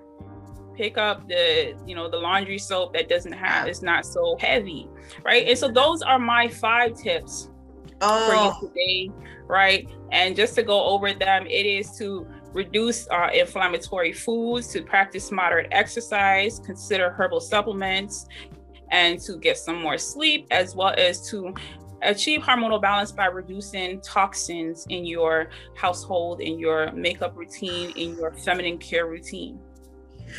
Pick 0.74 0.96
up 0.96 1.28
the 1.28 1.76
you 1.86 1.94
know 1.94 2.08
the 2.08 2.16
laundry 2.16 2.58
soap 2.58 2.94
that 2.94 3.08
doesn't 3.08 3.32
have 3.32 3.68
it's 3.68 3.82
not 3.82 4.06
so 4.06 4.36
heavy 4.40 4.88
right? 5.24 5.46
And 5.48 5.58
so 5.58 5.68
those 5.68 6.02
are 6.02 6.18
my 6.18 6.48
five 6.48 6.94
tips 6.94 7.50
oh. 8.02 8.26
for 8.28 8.34
you 8.34 8.40
oh. 8.40 8.68
today, 8.68 9.10
right? 9.46 9.88
And 10.10 10.36
just 10.36 10.54
to 10.56 10.62
go 10.62 10.84
over 10.84 11.12
them, 11.14 11.46
it 11.46 11.66
is 11.66 11.96
to 11.98 12.26
reduce 12.52 13.08
uh, 13.10 13.30
inflammatory 13.32 14.12
foods, 14.12 14.68
to 14.68 14.82
practice 14.82 15.30
moderate 15.30 15.68
exercise, 15.72 16.60
consider 16.64 17.10
herbal 17.10 17.40
supplements, 17.40 18.26
and 18.90 19.18
to 19.20 19.38
get 19.38 19.56
some 19.56 19.80
more 19.80 19.96
sleep, 19.96 20.46
as 20.50 20.74
well 20.74 20.94
as 20.98 21.28
to 21.30 21.54
achieve 22.02 22.42
hormonal 22.42 22.80
balance 22.80 23.12
by 23.12 23.26
reducing 23.26 24.00
toxins 24.00 24.86
in 24.88 25.04
your 25.04 25.48
household, 25.74 26.40
in 26.40 26.58
your 26.58 26.92
makeup 26.92 27.36
routine, 27.36 27.92
in 27.96 28.16
your 28.16 28.32
feminine 28.32 28.78
care 28.78 29.06
routine. 29.06 29.58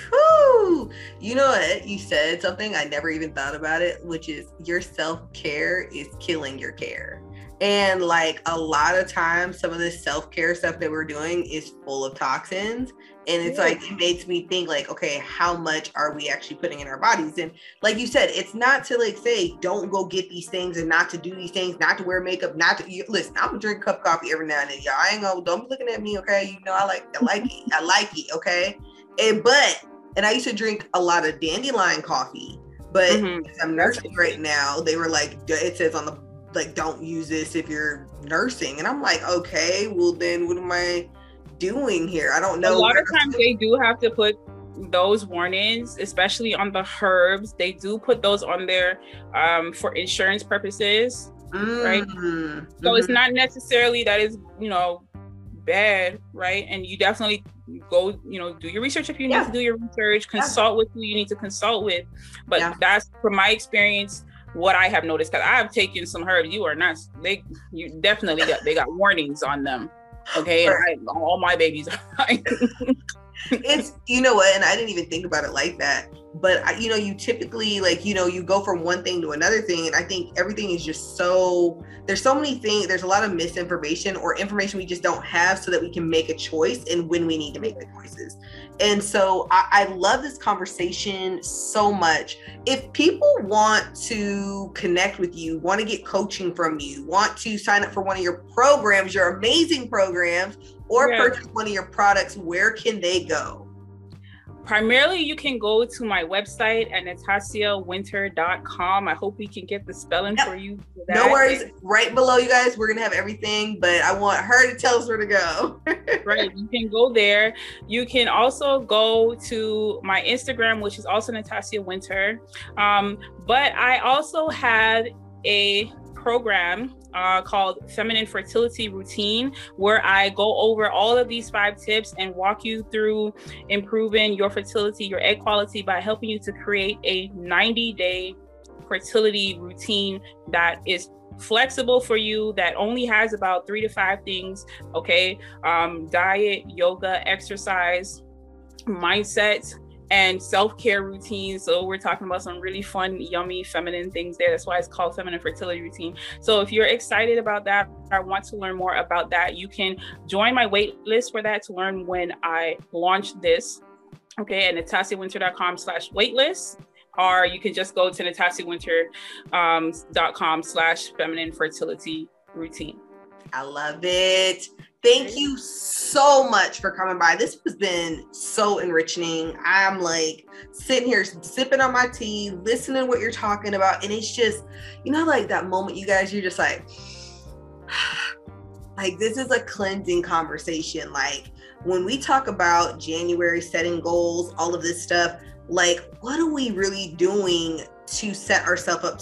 Whew. 0.09 0.91
You 1.19 1.35
know 1.35 1.47
what? 1.47 1.87
You 1.87 1.99
said 1.99 2.41
something 2.41 2.75
I 2.75 2.85
never 2.85 3.09
even 3.09 3.33
thought 3.33 3.55
about 3.55 3.81
it, 3.81 4.03
which 4.05 4.29
is 4.29 4.47
your 4.63 4.81
self 4.81 5.31
care 5.33 5.83
is 5.93 6.07
killing 6.19 6.57
your 6.57 6.71
care. 6.71 7.21
And 7.63 8.01
like 8.01 8.41
a 8.45 8.59
lot 8.59 8.97
of 8.97 9.07
times, 9.07 9.57
some 9.57 9.71
of 9.71 9.79
the 9.79 9.89
self 9.89 10.29
care 10.29 10.53
stuff 10.53 10.79
that 10.79 10.91
we're 10.91 11.05
doing 11.05 11.45
is 11.45 11.75
full 11.85 12.03
of 12.03 12.13
toxins. 12.13 12.91
And 13.25 13.41
it's 13.41 13.57
yeah. 13.57 13.63
like, 13.63 13.89
it 13.89 13.97
makes 13.97 14.27
me 14.27 14.45
think, 14.49 14.67
like, 14.67 14.91
okay, 14.91 15.23
how 15.25 15.55
much 15.55 15.89
are 15.95 16.13
we 16.13 16.27
actually 16.27 16.57
putting 16.57 16.81
in 16.81 16.89
our 16.89 16.99
bodies? 16.99 17.37
And 17.37 17.53
like 17.81 17.97
you 17.97 18.05
said, 18.05 18.31
it's 18.33 18.53
not 18.53 18.83
to 18.85 18.97
like 18.97 19.17
say, 19.17 19.55
don't 19.61 19.89
go 19.89 20.03
get 20.03 20.29
these 20.29 20.49
things 20.49 20.75
and 20.75 20.89
not 20.89 21.09
to 21.11 21.17
do 21.17 21.33
these 21.33 21.51
things, 21.51 21.79
not 21.79 21.97
to 21.99 22.03
wear 22.03 22.19
makeup, 22.19 22.57
not 22.57 22.79
to 22.79 22.91
you, 22.91 23.05
listen. 23.07 23.33
I'm 23.37 23.51
gonna 23.51 23.59
drink 23.59 23.79
a 23.79 23.85
cup 23.85 23.99
of 23.99 24.03
coffee 24.03 24.33
every 24.33 24.45
now 24.45 24.59
and 24.59 24.69
then. 24.69 24.81
Y'all 24.81 24.95
I 24.97 25.11
ain't 25.13 25.21
gonna, 25.21 25.41
don't 25.41 25.61
be 25.61 25.67
looking 25.69 25.87
at 25.87 26.01
me, 26.01 26.17
okay? 26.19 26.57
You 26.59 26.65
know, 26.65 26.73
I 26.73 26.83
like, 26.83 27.07
I 27.15 27.23
like 27.23 27.45
it. 27.45 27.71
I 27.71 27.81
like 27.81 28.09
it, 28.13 28.25
okay? 28.35 28.77
And 29.21 29.41
but 29.41 29.85
and 30.17 30.25
I 30.25 30.31
used 30.33 30.49
to 30.49 30.53
drink 30.53 30.89
a 30.95 31.01
lot 31.01 31.25
of 31.25 31.39
dandelion 31.39 32.01
coffee. 32.01 32.59
But 32.91 33.09
mm-hmm. 33.11 33.47
I'm 33.61 33.73
nursing 33.73 34.13
right 34.15 34.39
now. 34.39 34.81
They 34.81 34.97
were 34.97 35.09
like, 35.09 35.37
it 35.47 35.77
says 35.77 35.95
on 35.95 36.05
the 36.05 36.19
like, 36.55 36.75
don't 36.75 37.03
use 37.03 37.29
this 37.29 37.55
if 37.55 37.69
you're 37.69 38.07
nursing, 38.23 38.79
and 38.79 38.87
I'm 38.87 39.01
like, 39.01 39.21
okay, 39.27 39.87
well 39.87 40.13
then 40.13 40.47
what 40.47 40.57
am 40.57 40.71
I 40.71 41.09
doing 41.59 42.07
here? 42.07 42.31
I 42.33 42.39
don't 42.39 42.59
know. 42.59 42.75
A 42.75 42.77
lot 42.77 42.97
of 42.97 43.05
times 43.11 43.35
they 43.35 43.53
do 43.53 43.77
have 43.81 43.99
to 43.99 44.09
put 44.09 44.35
those 44.91 45.25
warnings, 45.25 45.97
especially 45.99 46.55
on 46.55 46.71
the 46.71 46.87
herbs. 47.01 47.53
They 47.57 47.73
do 47.73 47.97
put 47.97 48.21
those 48.21 48.43
on 48.43 48.65
there 48.65 48.99
um, 49.35 49.73
for 49.73 49.93
insurance 49.93 50.43
purposes, 50.43 51.31
mm-hmm. 51.49 51.85
right? 51.85 52.03
So 52.03 52.15
mm-hmm. 52.15 52.95
it's 52.95 53.09
not 53.09 53.33
necessarily 53.33 54.03
that 54.03 54.19
is 54.19 54.37
you 54.59 54.69
know 54.69 55.03
bad, 55.65 56.19
right? 56.33 56.65
And 56.69 56.85
you 56.85 56.97
definitely 56.97 57.43
go, 57.89 58.19
you 58.27 58.39
know, 58.39 58.53
do 58.53 58.67
your 58.67 58.81
research 58.81 59.09
if 59.09 59.19
you 59.19 59.27
yeah. 59.27 59.39
need 59.39 59.47
to 59.47 59.51
do 59.53 59.59
your 59.59 59.77
research, 59.77 60.27
consult 60.27 60.73
yeah. 60.73 60.77
with 60.77 60.91
who 60.93 61.01
you 61.01 61.15
need 61.15 61.27
to 61.29 61.35
consult 61.35 61.85
with. 61.85 62.05
But 62.47 62.59
yeah. 62.59 62.73
that's 62.79 63.09
from 63.21 63.35
my 63.35 63.49
experience 63.49 64.25
what 64.53 64.75
I 64.75 64.87
have 64.87 65.03
noticed 65.03 65.31
because 65.31 65.45
I've 65.47 65.71
taken 65.71 66.05
some 66.05 66.27
herbs. 66.27 66.49
You 66.49 66.63
are 66.63 66.75
not 66.75 66.97
they 67.21 67.43
you 67.71 67.89
definitely 68.01 68.45
got 68.45 68.63
they 68.63 68.75
got 68.75 68.93
warnings 68.93 69.43
on 69.43 69.63
them. 69.63 69.89
Okay. 70.37 70.67
I, 70.67 70.97
all 71.07 71.37
my 71.37 71.55
babies 71.55 71.89
it's 73.51 73.93
you 74.07 74.21
know 74.21 74.35
what, 74.35 74.55
and 74.55 74.63
I 74.63 74.75
didn't 74.75 74.89
even 74.89 75.05
think 75.05 75.25
about 75.25 75.43
it 75.43 75.51
like 75.51 75.77
that. 75.79 76.07
But 76.35 76.81
you 76.81 76.89
know, 76.89 76.95
you 76.95 77.13
typically 77.13 77.79
like 77.79 78.05
you 78.05 78.13
know 78.13 78.27
you 78.27 78.43
go 78.43 78.61
from 78.61 78.83
one 78.83 79.03
thing 79.03 79.21
to 79.21 79.31
another 79.31 79.61
thing, 79.61 79.87
and 79.87 79.95
I 79.95 80.03
think 80.03 80.37
everything 80.37 80.71
is 80.71 80.83
just 80.83 81.17
so 81.17 81.83
there's 82.05 82.21
so 82.21 82.33
many 82.33 82.55
things. 82.55 82.87
There's 82.87 83.03
a 83.03 83.07
lot 83.07 83.23
of 83.23 83.33
misinformation 83.33 84.15
or 84.15 84.37
information 84.37 84.79
we 84.79 84.85
just 84.85 85.03
don't 85.03 85.23
have, 85.23 85.59
so 85.59 85.71
that 85.71 85.81
we 85.81 85.91
can 85.91 86.09
make 86.09 86.29
a 86.29 86.35
choice 86.35 86.85
and 86.89 87.07
when 87.07 87.27
we 87.27 87.37
need 87.37 87.53
to 87.53 87.59
make 87.59 87.77
the 87.79 87.85
choices. 87.93 88.37
And 88.79 89.03
so 89.03 89.47
I, 89.51 89.67
I 89.71 89.93
love 89.93 90.21
this 90.21 90.37
conversation 90.37 91.41
so 91.43 91.93
much. 91.93 92.37
If 92.65 92.91
people 92.93 93.35
want 93.41 93.95
to 94.07 94.71
connect 94.73 95.19
with 95.19 95.35
you, 95.35 95.59
want 95.59 95.79
to 95.79 95.85
get 95.85 96.05
coaching 96.05 96.53
from 96.53 96.79
you, 96.79 97.05
want 97.05 97.37
to 97.37 97.57
sign 97.57 97.83
up 97.83 97.91
for 97.91 98.01
one 98.01 98.17
of 98.17 98.23
your 98.23 98.43
programs, 98.53 99.13
your 99.13 99.37
amazing 99.37 99.89
programs, 99.89 100.57
or 100.87 101.11
yeah. 101.11 101.17
purchase 101.17 101.45
one 101.53 101.67
of 101.67 101.71
your 101.73 101.85
products, 101.85 102.35
where 102.35 102.71
can 102.71 102.99
they 102.99 103.23
go? 103.23 103.62
Primarily 104.65 105.19
you 105.19 105.35
can 105.35 105.59
go 105.59 105.85
to 105.85 106.05
my 106.05 106.23
website 106.23 106.91
at 106.93 107.03
nattassiawynter.com 107.03 109.07
i 109.07 109.13
hope 109.13 109.37
we 109.37 109.47
can 109.47 109.65
get 109.65 109.85
the 109.85 109.93
spelling 109.93 110.35
yep. 110.37 110.47
for 110.47 110.55
you 110.55 110.77
for 110.77 111.13
no 111.13 111.27
worries. 111.27 111.65
Right 111.81 112.15
below 112.15 112.37
you 112.37 112.47
guys 112.47 112.77
we're 112.77 112.87
gonna 112.87 113.01
have 113.01 113.11
everything 113.13 113.79
but 113.79 114.01
i 114.01 114.17
want 114.17 114.39
her 114.39 114.71
to 114.71 114.77
tell 114.77 114.99
us 114.99 115.07
where 115.07 115.17
to 115.17 115.25
go. 115.25 115.81
Right 116.25 116.55
you 116.55 116.67
can 116.67 116.87
go 116.87 117.11
there. 117.11 117.53
You 117.87 118.05
can 118.05 118.29
also 118.29 118.79
go 118.79 119.35
to 119.35 119.99
my 120.03 120.21
instagram 120.21 120.79
which 120.81 120.97
is 120.97 121.05
also 121.05 121.33
Nattassia 121.33 121.83
Wynter. 121.83 122.39
Um, 122.77 123.17
but 123.45 123.73
i 123.73 123.97
also 123.99 124.47
have 124.49 125.05
a 125.45 125.91
program 126.15 126.95
uh, 127.13 127.41
called 127.41 127.79
Feminine 127.91 128.25
Fertility 128.25 128.89
Routine, 128.89 129.53
where 129.75 130.05
I 130.05 130.29
go 130.29 130.57
over 130.57 130.89
all 130.89 131.17
of 131.17 131.27
these 131.27 131.49
five 131.49 131.77
tips 131.77 132.13
and 132.17 132.33
walk 132.35 132.63
you 132.63 132.85
through 132.91 133.33
improving 133.69 134.33
your 134.33 134.49
fertility, 134.49 135.05
your 135.05 135.21
egg 135.21 135.39
quality 135.39 135.81
by 135.81 135.99
helping 135.99 136.29
you 136.29 136.39
to 136.39 136.51
create 136.51 136.97
a 137.03 137.27
90 137.29 137.93
day 137.93 138.35
fertility 138.87 139.57
routine 139.59 140.19
that 140.51 140.81
is 140.85 141.09
flexible 141.39 141.99
for 141.99 142.17
you 142.17 142.53
that 142.55 142.75
only 142.75 143.05
has 143.05 143.33
about 143.33 143.65
three 143.65 143.81
to 143.81 143.89
five 143.89 144.23
things 144.23 144.65
okay? 144.93 145.39
Um, 145.63 146.07
diet 146.09 146.63
yoga 146.67 147.27
exercise 147.27 148.21
mindset 148.85 149.73
and 150.11 150.41
self-care 150.41 151.03
routines. 151.03 151.63
So 151.63 151.85
we're 151.85 151.97
talking 151.97 152.27
about 152.27 152.43
some 152.43 152.59
really 152.59 152.81
fun, 152.81 153.19
yummy, 153.19 153.63
feminine 153.63 154.11
things 154.11 154.37
there. 154.37 154.51
That's 154.51 154.65
why 154.65 154.77
it's 154.77 154.87
called 154.87 155.15
feminine 155.15 155.39
fertility 155.39 155.81
routine. 155.81 156.15
So 156.39 156.61
if 156.61 156.71
you're 156.71 156.85
excited 156.85 157.37
about 157.37 157.65
that, 157.65 157.89
I 158.11 158.19
want 158.19 158.45
to 158.45 158.55
learn 158.55 158.75
more 158.75 158.95
about 158.95 159.29
that, 159.31 159.55
you 159.55 159.67
can 159.67 159.97
join 160.27 160.53
my 160.53 160.65
wait 160.65 160.97
list 161.05 161.31
for 161.31 161.41
that 161.41 161.63
to 161.63 161.73
learn 161.73 162.05
when 162.05 162.33
I 162.43 162.77
launch 162.91 163.39
this. 163.41 163.81
Okay, 164.39 164.67
at 164.67 164.75
nattassiawynter.com 164.75 165.77
slash 165.77 166.09
waitlist. 166.11 166.79
Or 167.17 167.45
you 167.45 167.59
can 167.59 167.73
just 167.73 167.93
go 167.93 168.09
to 168.09 168.23
nattassiawynter.com 168.23 170.53
um, 170.53 170.63
slash 170.63 171.13
feminine 171.15 171.51
fertility 171.51 172.27
routine. 172.55 172.99
I 173.53 173.61
love 173.61 173.99
it. 174.01 174.69
Thank 175.03 175.35
you 175.35 175.57
so 175.57 176.49
much 176.49 176.79
for 176.79 176.89
coming 176.89 177.19
by. 177.19 177.35
This 177.35 177.59
has 177.65 177.75
been 177.75 178.25
so 178.31 178.79
enriching. 178.79 179.53
I'm 179.65 179.99
like 179.99 180.47
sitting 180.71 181.09
here 181.09 181.25
sipping 181.25 181.81
on 181.81 181.91
my 181.91 182.07
tea, 182.07 182.51
listening 182.51 183.03
to 183.03 183.07
what 183.07 183.19
you're 183.19 183.29
talking 183.29 183.73
about. 183.73 184.01
And 184.01 184.13
it's 184.13 184.33
just, 184.33 184.63
you 185.03 185.11
know, 185.11 185.25
like 185.25 185.49
that 185.49 185.67
moment 185.67 185.97
you 185.97 186.05
guys, 186.05 186.31
you're 186.31 186.41
just 186.41 186.57
like, 186.57 186.87
like 188.97 189.19
this 189.19 189.37
is 189.37 189.51
a 189.51 189.59
cleansing 189.59 190.21
conversation. 190.21 191.11
Like 191.11 191.51
when 191.83 192.05
we 192.05 192.17
talk 192.17 192.47
about 192.47 192.97
January 192.97 193.59
setting 193.59 193.99
goals, 193.99 194.53
all 194.57 194.73
of 194.73 194.83
this 194.83 195.03
stuff, 195.03 195.41
like 195.67 195.99
what 196.21 196.39
are 196.39 196.49
we 196.49 196.71
really 196.71 197.13
doing 197.17 197.81
to 198.05 198.33
set 198.33 198.65
ourselves 198.65 199.03
up 199.03 199.19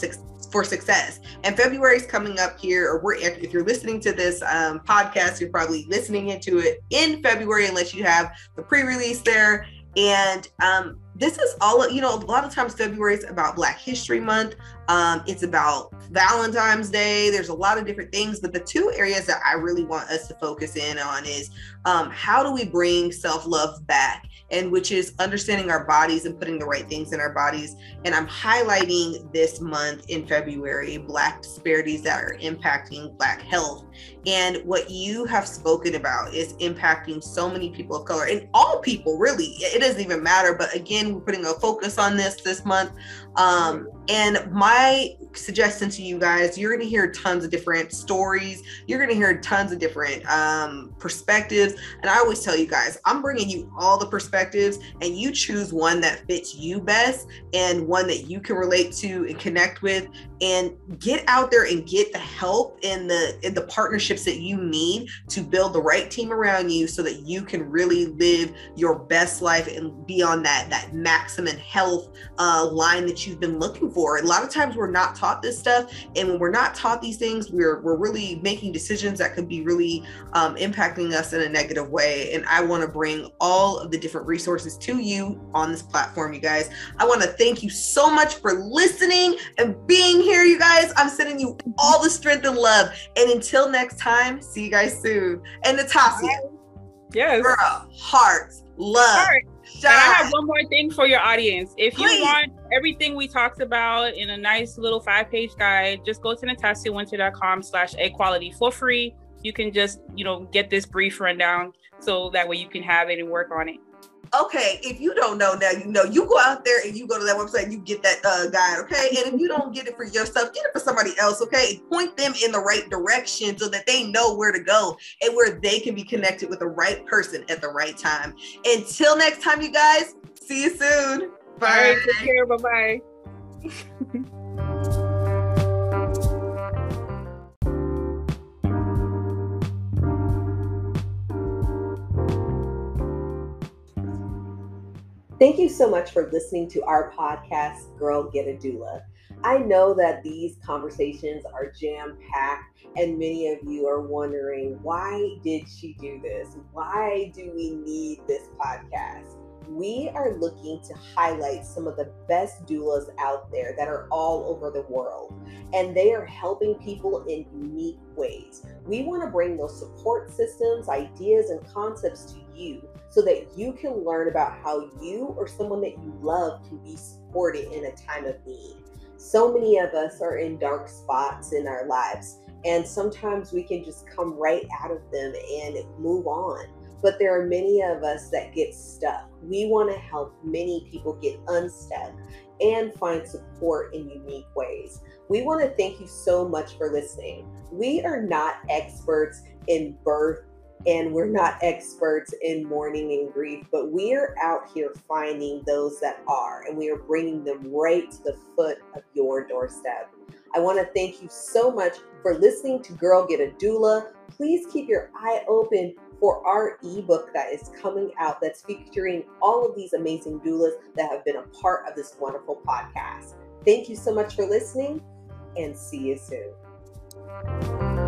for 0.52 0.64
success. 0.64 1.20
And 1.44 1.56
February 1.56 1.98
is 1.98 2.06
coming 2.06 2.40
up 2.40 2.60
here, 2.60 2.90
or 2.90 3.02
we're 3.02 3.16
if 3.16 3.54
you're 3.54 3.64
listening 3.64 4.00
to 4.02 4.12
this 4.12 4.42
um, 4.42 4.80
podcast, 4.82 5.40
you're 5.40 5.50
probably 5.50 5.86
listening 5.90 6.30
into 6.30 6.60
it 6.60 6.84
in 6.90 7.22
February, 7.24 7.68
unless 7.68 7.94
you 7.94 8.04
have 8.04 8.32
the 8.56 8.62
pre-release 8.62 9.22
there. 9.22 9.66
And 9.98 10.48
um, 10.62 11.00
this 11.16 11.38
is 11.38 11.56
all 11.60 11.90
you 11.90 12.02
know. 12.02 12.16
A 12.16 12.18
lot 12.18 12.44
of 12.44 12.54
times, 12.54 12.74
February 12.74 13.16
is 13.16 13.26
about 13.26 13.56
Black 13.56 13.80
History 13.80 14.20
Month. 14.20 14.56
Um, 14.88 15.24
it's 15.28 15.44
about 15.44 15.94
Valentine's 16.12 16.90
Day. 16.90 17.30
There's 17.30 17.50
a 17.50 17.54
lot 17.54 17.78
of 17.78 17.86
different 17.86 18.12
things, 18.12 18.40
but 18.40 18.52
the 18.52 18.60
two 18.60 18.92
areas 18.96 19.26
that 19.28 19.42
I 19.46 19.54
really 19.54 19.86
want 19.86 20.10
us 20.10 20.28
to 20.28 20.34
focus 20.36 20.76
in 20.76 20.98
on 21.00 21.26
is 21.26 21.50
um, 21.86 22.10
how 22.10 22.44
do 22.44 22.52
we 22.52 22.66
bring 22.66 23.12
self 23.12 23.46
love 23.46 23.86
back 23.88 24.26
and 24.52 24.72
which 24.72 24.92
is 24.92 25.14
understanding 25.20 25.72
our 25.72 25.86
bodies 25.86 26.26
and 26.26 26.38
putting 26.38 26.60
the 26.60 26.66
right 26.66 26.88
things 26.88 27.14
in 27.14 27.20
our 27.20 27.34
bodies. 27.34 27.76
And 28.04 28.14
I'm 28.14 28.28
highlighting 28.28 29.32
this 29.32 29.62
month 29.62 30.10
in 30.10 30.28
February 30.28 30.98
Black 30.98 31.42
disparities 31.42 32.04
that 32.04 32.22
are 32.22 32.38
impacting 32.42 33.18
Black 33.18 33.42
health. 33.42 33.86
And 34.26 34.58
what 34.66 34.90
you 34.90 35.26
have 35.26 35.48
spoken 35.48 35.96
about 35.96 36.34
is 36.34 36.54
impacting 36.56 37.24
so 37.24 37.50
many 37.50 37.70
people 37.72 37.96
of 37.96 38.06
color 38.06 38.26
and 38.26 38.48
all 38.54 38.80
people, 38.80 39.18
really. 39.18 39.56
It 39.60 39.80
doesn't 39.80 40.02
even 40.02 40.22
matter. 40.22 40.54
But 40.54 40.76
again, 40.76 41.14
we're 41.14 41.22
putting 41.22 41.46
a 41.46 41.54
focus 41.54 41.98
on 41.98 42.18
this 42.18 42.42
this 42.42 42.66
month. 42.66 42.92
Um, 43.36 43.90
and 44.10 44.52
my 44.52 45.16
suggestion 45.34 45.90
to 45.90 46.02
you 46.02 46.20
guys, 46.20 46.58
you're 46.58 46.72
going 46.72 46.82
to 46.82 46.90
hear 46.90 47.12
tons 47.12 47.46
of 47.46 47.52
different 47.52 47.94
stories. 47.94 48.62
You're 48.88 49.00
going 49.00 49.10
to 49.10 49.16
hear 49.16 49.40
tons 49.40 49.72
of 49.72 49.80
different 49.80 50.26
um, 50.30 50.94
perspectives. 51.00 51.76
And 52.02 52.10
I 52.10 52.18
always 52.18 52.42
tell 52.44 52.58
you 52.58 52.68
guys, 52.68 52.98
I'm 53.06 53.22
bringing 53.22 53.50
you 53.50 53.72
all 53.78 53.98
the 53.98 54.08
perspectives, 54.08 54.80
and 55.02 55.18
you 55.18 55.32
choose 55.32 55.72
one 55.72 56.02
that 56.02 56.26
fits 56.28 56.56
you 56.56 56.82
best 56.82 57.28
and 57.54 57.88
one 57.88 58.08
that 58.08 58.30
you 58.30 58.42
can 58.42 58.56
relate 58.56 58.92
to 58.94 59.26
and 59.28 59.40
connect 59.40 59.82
with, 59.82 60.08
and 60.42 60.72
get 61.00 61.24
out 61.28 61.52
there 61.52 61.66
and 61.66 61.88
get 61.88 62.12
the 62.12 62.20
help 62.20 62.80
and 62.84 63.10
the 63.10 63.52
the 63.54 63.62
partnerships 63.68 64.26
that 64.26 64.40
you 64.40 64.58
need 64.58 65.10
to 65.30 65.42
build 65.42 65.74
the 65.74 65.82
right 65.82 66.10
team 66.10 66.34
around 66.34 66.70
you, 66.72 66.88
so 66.88 67.02
that 67.04 67.22
you 67.22 67.44
can 67.44 67.70
really 67.70 68.08
live 68.08 68.52
your 68.76 69.00
best 69.00 69.42
life 69.42 69.68
and 69.68 70.06
be 70.08 70.24
on 70.24 70.42
that 70.44 70.68
that 70.70 70.94
maximum 70.94 71.56
health 71.58 72.10
uh, 72.40 72.68
line 72.72 73.06
that 73.06 73.28
you've 73.28 73.40
been 73.40 73.60
looking 73.60 73.92
for. 73.92 74.18
A 74.18 74.24
lot 74.24 74.44
of 74.44 74.50
times 74.50 74.76
we're 74.76 74.90
not 74.90 75.16
taught 75.16 75.42
this 75.42 75.60
stuff, 75.60 75.92
and 76.16 76.30
when 76.30 76.40
we're 76.40 76.50
not 76.50 76.74
taught 76.74 77.02
these 77.02 77.18
things, 77.18 77.52
we're 77.52 77.82
we're 77.82 77.98
really 77.98 78.40
making 78.42 78.72
decisions 78.72 79.20
that 79.20 79.36
could 79.36 79.48
be 79.48 79.62
really 79.62 80.04
um, 80.34 80.56
impacting 80.56 81.14
us 81.14 81.34
in 81.34 81.42
a 81.42 81.50
negative 81.50 81.90
way. 81.90 82.34
And 82.34 82.46
I 82.48 82.64
want 82.64 82.82
to 82.82 82.88
bring 82.88 83.30
all 83.40 83.78
of 83.78 83.92
the 83.92 83.98
different 84.00 84.26
resources 84.26 84.78
to 84.80 84.98
you 84.98 85.40
on 85.54 85.72
this 85.72 85.84
platform, 85.84 86.34
you 86.34 86.40
guys. 86.40 86.70
I 86.98 87.06
want 87.06 87.22
to 87.22 87.28
thank 87.28 87.62
you 87.62 87.70
so 87.70 88.10
much 88.10 88.36
for 88.36 88.54
listening 88.54 89.36
and 89.58 89.76
being 89.88 90.22
here, 90.22 90.31
you 90.32 90.60
guys. 90.60 90.94
I'm 90.96 91.10
sending 91.10 91.40
you 91.40 91.58
all 91.78 92.02
the 92.02 92.10
strength 92.10 92.46
and 92.46 92.58
love. 92.58 92.90
And 93.18 93.32
until 93.32 93.70
next 93.70 93.98
time, 94.00 94.42
see 94.42 94.66
you 94.66 94.72
guys 94.72 95.00
soon. 95.02 95.42
And 95.66 95.78
Natasha, 95.78 96.28
yes, 97.14 97.42
girl, 97.42 97.90
hearts, 97.98 98.64
love. 98.78 99.26
Heart. 99.26 99.46
And 99.76 99.86
I 99.86 100.14
have 100.14 100.32
one 100.32 100.46
more 100.46 100.64
thing 100.66 100.92
for 100.92 101.08
your 101.08 101.20
audience. 101.20 101.74
If 101.78 101.96
Please. 101.96 102.20
you 102.20 102.24
want 102.24 102.52
everything 102.74 103.16
we 103.16 103.28
talked 103.28 103.62
about 103.62 104.16
in 104.16 104.32
a 104.32 104.38
nice 104.38 104.78
little 104.78 105.00
five-page 105.00 105.52
guide, 105.58 106.02
just 106.06 106.22
go 106.22 106.36
to 106.36 106.46
nattassiawynter.com 106.46 107.64
slash 107.64 107.94
equality 107.98 108.52
for 108.52 108.72
free. 108.72 109.16
You 109.44 109.54
can 109.54 109.72
just, 109.72 110.02
you 110.16 110.26
know, 110.26 110.42
get 110.52 110.70
this 110.70 110.86
brief 110.86 111.20
rundown 111.20 111.74
so 112.00 112.30
that 112.32 112.48
way 112.48 112.58
you 112.58 112.68
can 112.68 112.84
have 112.84 113.10
it 113.10 113.20
and 113.20 113.30
work 113.30 113.52
on 113.52 113.70
it 113.70 113.78
okay, 114.40 114.80
if 114.84 115.00
you 115.00 115.14
don't 115.14 115.38
know 115.38 115.54
now, 115.54 115.72
you 115.72 115.86
know, 115.86 116.04
you 116.04 116.26
go 116.26 116.40
out 116.40 116.64
there 116.64 116.82
and 116.86 116.96
you 116.96 117.08
go 117.08 117.18
to 117.18 117.26
that 117.26 117.36
website 117.36 117.64
and 117.64 117.74
you 117.74 117.80
get 117.80 118.02
that 118.04 118.20
uh, 118.24 118.48
guide, 118.50 118.80
okay? 118.80 119.10
And 119.18 119.34
if 119.34 119.40
you 119.40 119.48
don't 119.48 119.74
get 119.74 119.88
it 119.88 119.98
for 119.98 120.06
yourself, 120.06 120.54
get 120.54 120.66
it 120.66 120.72
for 120.74 120.80
somebody 120.80 121.12
else, 121.20 121.42
okay? 121.42 121.82
Point 121.90 122.16
them 122.16 122.34
in 122.44 122.52
the 122.52 122.60
right 122.60 122.90
direction 122.90 123.58
so 123.58 123.68
that 123.70 123.86
they 123.86 124.08
know 124.08 124.36
where 124.36 124.52
to 124.52 124.60
go 124.60 124.98
and 125.22 125.36
where 125.36 125.60
they 125.60 125.80
can 125.80 125.96
be 125.96 126.04
connected 126.04 126.50
with 126.50 126.60
the 126.60 126.68
right 126.68 127.06
person 127.06 127.44
at 127.50 127.62
the 127.62 127.70
right 127.70 127.98
time. 127.98 128.36
Until 128.66 129.18
next 129.18 129.44
time, 129.44 129.62
you 129.62 129.72
guys, 129.72 130.16
See 130.52 130.64
you 130.64 130.76
soon. 130.76 131.32
Bye. 131.60 131.96
Right, 131.96 131.98
take 132.06 132.28
care. 132.28 132.46
Bye 132.46 133.02
bye. 134.12 134.32
Thank 145.42 145.58
you 145.58 145.70
so 145.70 145.90
much 145.90 146.12
for 146.12 146.30
listening 146.32 146.70
to 146.70 146.84
our 146.84 147.12
podcast, 147.14 147.98
Girl 147.98 148.30
Get 148.30 148.48
a 148.48 148.52
Doula. 148.52 149.02
I 149.44 149.58
know 149.58 149.92
that 149.96 150.22
these 150.22 150.60
conversations 150.64 151.46
are 151.52 151.72
jam 151.72 152.20
packed, 152.32 152.86
and 152.96 153.18
many 153.18 153.48
of 153.48 153.58
you 153.64 153.88
are 153.88 154.02
wondering 154.02 154.78
why 154.84 155.40
did 155.44 155.68
she 155.68 155.96
do 156.00 156.22
this? 156.22 156.58
Why 156.74 157.32
do 157.34 157.52
we 157.56 157.72
need 157.72 158.20
this 158.28 158.50
podcast? 158.60 159.40
We 159.68 160.12
are 160.14 160.38
looking 160.38 160.80
to 160.88 160.94
highlight 160.94 161.66
some 161.66 161.88
of 161.88 161.98
the 161.98 162.14
best 162.28 162.68
doulas 162.68 163.10
out 163.18 163.52
there 163.52 163.74
that 163.80 163.88
are 163.88 164.08
all 164.12 164.46
over 164.46 164.70
the 164.70 164.84
world, 164.94 165.34
and 165.74 165.98
they 165.98 166.14
are 166.14 166.24
helping 166.24 166.76
people 166.76 167.24
in 167.24 167.48
unique 167.52 167.98
ways. 168.16 168.64
We 168.86 169.02
want 169.02 169.24
to 169.24 169.32
bring 169.32 169.58
those 169.58 169.80
support 169.80 170.30
systems, 170.30 170.88
ideas, 170.88 171.50
and 171.50 171.66
concepts 171.74 172.32
to 172.34 172.40
you 172.56 172.88
so 173.12 173.22
that 173.22 173.48
you 173.58 173.74
can 173.74 174.06
learn 174.06 174.30
about 174.30 174.58
how 174.64 174.90
you 175.02 175.36
or 175.38 175.48
someone 175.48 175.82
that 175.82 176.00
you 176.00 176.18
love 176.22 176.68
can 176.68 176.78
be 176.78 176.96
supported 176.96 177.72
in 177.74 177.86
a 177.86 177.96
time 177.96 178.26
of 178.26 178.36
need. 178.48 178.78
So 179.18 179.54
many 179.54 179.78
of 179.78 179.94
us 179.94 180.22
are 180.22 180.38
in 180.38 180.58
dark 180.58 180.88
spots 180.88 181.54
in 181.54 181.68
our 181.68 181.86
lives, 181.86 182.40
and 182.66 182.88
sometimes 182.88 183.52
we 183.52 183.64
can 183.64 183.84
just 183.84 184.08
come 184.08 184.34
right 184.34 184.66
out 184.82 184.92
of 184.92 185.02
them 185.12 185.34
and 185.36 185.78
move 186.00 186.26
on. 186.26 186.66
But 187.02 187.20
there 187.20 187.38
are 187.40 187.46
many 187.46 187.82
of 187.82 188.04
us 188.04 188.30
that 188.30 188.54
get 188.54 188.74
stuck. 188.74 189.30
We 189.44 189.66
want 189.66 189.92
to 189.92 190.00
help 190.00 190.34
many 190.44 190.88
people 190.90 191.14
get 191.14 191.40
unstuck 191.48 192.14
and 192.62 192.94
find 192.94 193.28
support 193.28 193.94
in 193.94 194.10
unique 194.10 194.56
ways. 194.56 195.02
We 195.28 195.42
want 195.42 195.62
to 195.62 195.76
thank 195.76 196.00
you 196.00 196.08
so 196.08 196.48
much 196.48 196.78
for 196.78 196.92
listening. 196.92 197.48
We 197.72 198.04
are 198.04 198.22
not 198.22 198.58
experts 198.70 199.42
in 199.68 199.98
birth 200.04 200.46
and 200.88 201.14
we're 201.14 201.30
not 201.30 201.58
experts 201.62 202.34
in 202.42 202.68
mourning 202.68 203.12
and 203.14 203.34
grief, 203.34 203.66
but 203.72 203.92
we 203.92 204.14
are 204.14 204.36
out 204.42 204.70
here 204.74 204.94
finding 205.08 205.62
those 205.66 206.00
that 206.00 206.22
are, 206.28 206.64
and 206.68 206.78
we 206.78 206.90
are 206.90 206.98
bringing 206.98 207.44
them 207.44 207.72
right 207.72 208.10
to 208.12 208.24
the 208.24 208.38
foot 208.56 208.80
of 208.96 209.04
your 209.14 209.48
doorstep. 209.48 210.12
I 210.56 210.60
want 210.60 210.80
to 210.80 210.94
thank 210.94 211.22
you 211.22 211.30
so 211.30 211.72
much 211.72 211.98
for 212.22 212.38
listening 212.38 212.82
to 212.84 212.94
Girl 212.94 213.26
Get 213.26 213.40
a 213.40 213.54
Doula. 213.64 214.12
Please 214.30 214.66
keep 214.72 214.88
your 214.88 215.12
eye 215.16 215.44
open 215.48 215.96
for 216.20 216.46
our 216.46 216.78
ebook 216.84 217.34
that 217.34 217.52
is 217.52 217.72
coming 217.82 218.12
out 218.20 218.40
that's 218.42 218.62
featuring 218.62 219.24
all 219.42 219.68
of 219.68 219.76
these 219.76 219.94
amazing 219.94 220.40
doulas 220.42 220.74
that 220.96 221.10
have 221.10 221.26
been 221.26 221.38
a 221.38 221.44
part 221.62 221.88
of 221.88 221.96
this 221.96 222.16
wonderful 222.20 222.62
podcast. 222.66 223.34
Thank 223.66 223.90
you 223.90 223.96
so 223.96 224.14
much 224.14 224.36
for 224.36 224.46
listening 224.46 225.02
and 225.58 225.76
see 225.76 226.00
you 226.00 226.18
soon. 226.18 228.01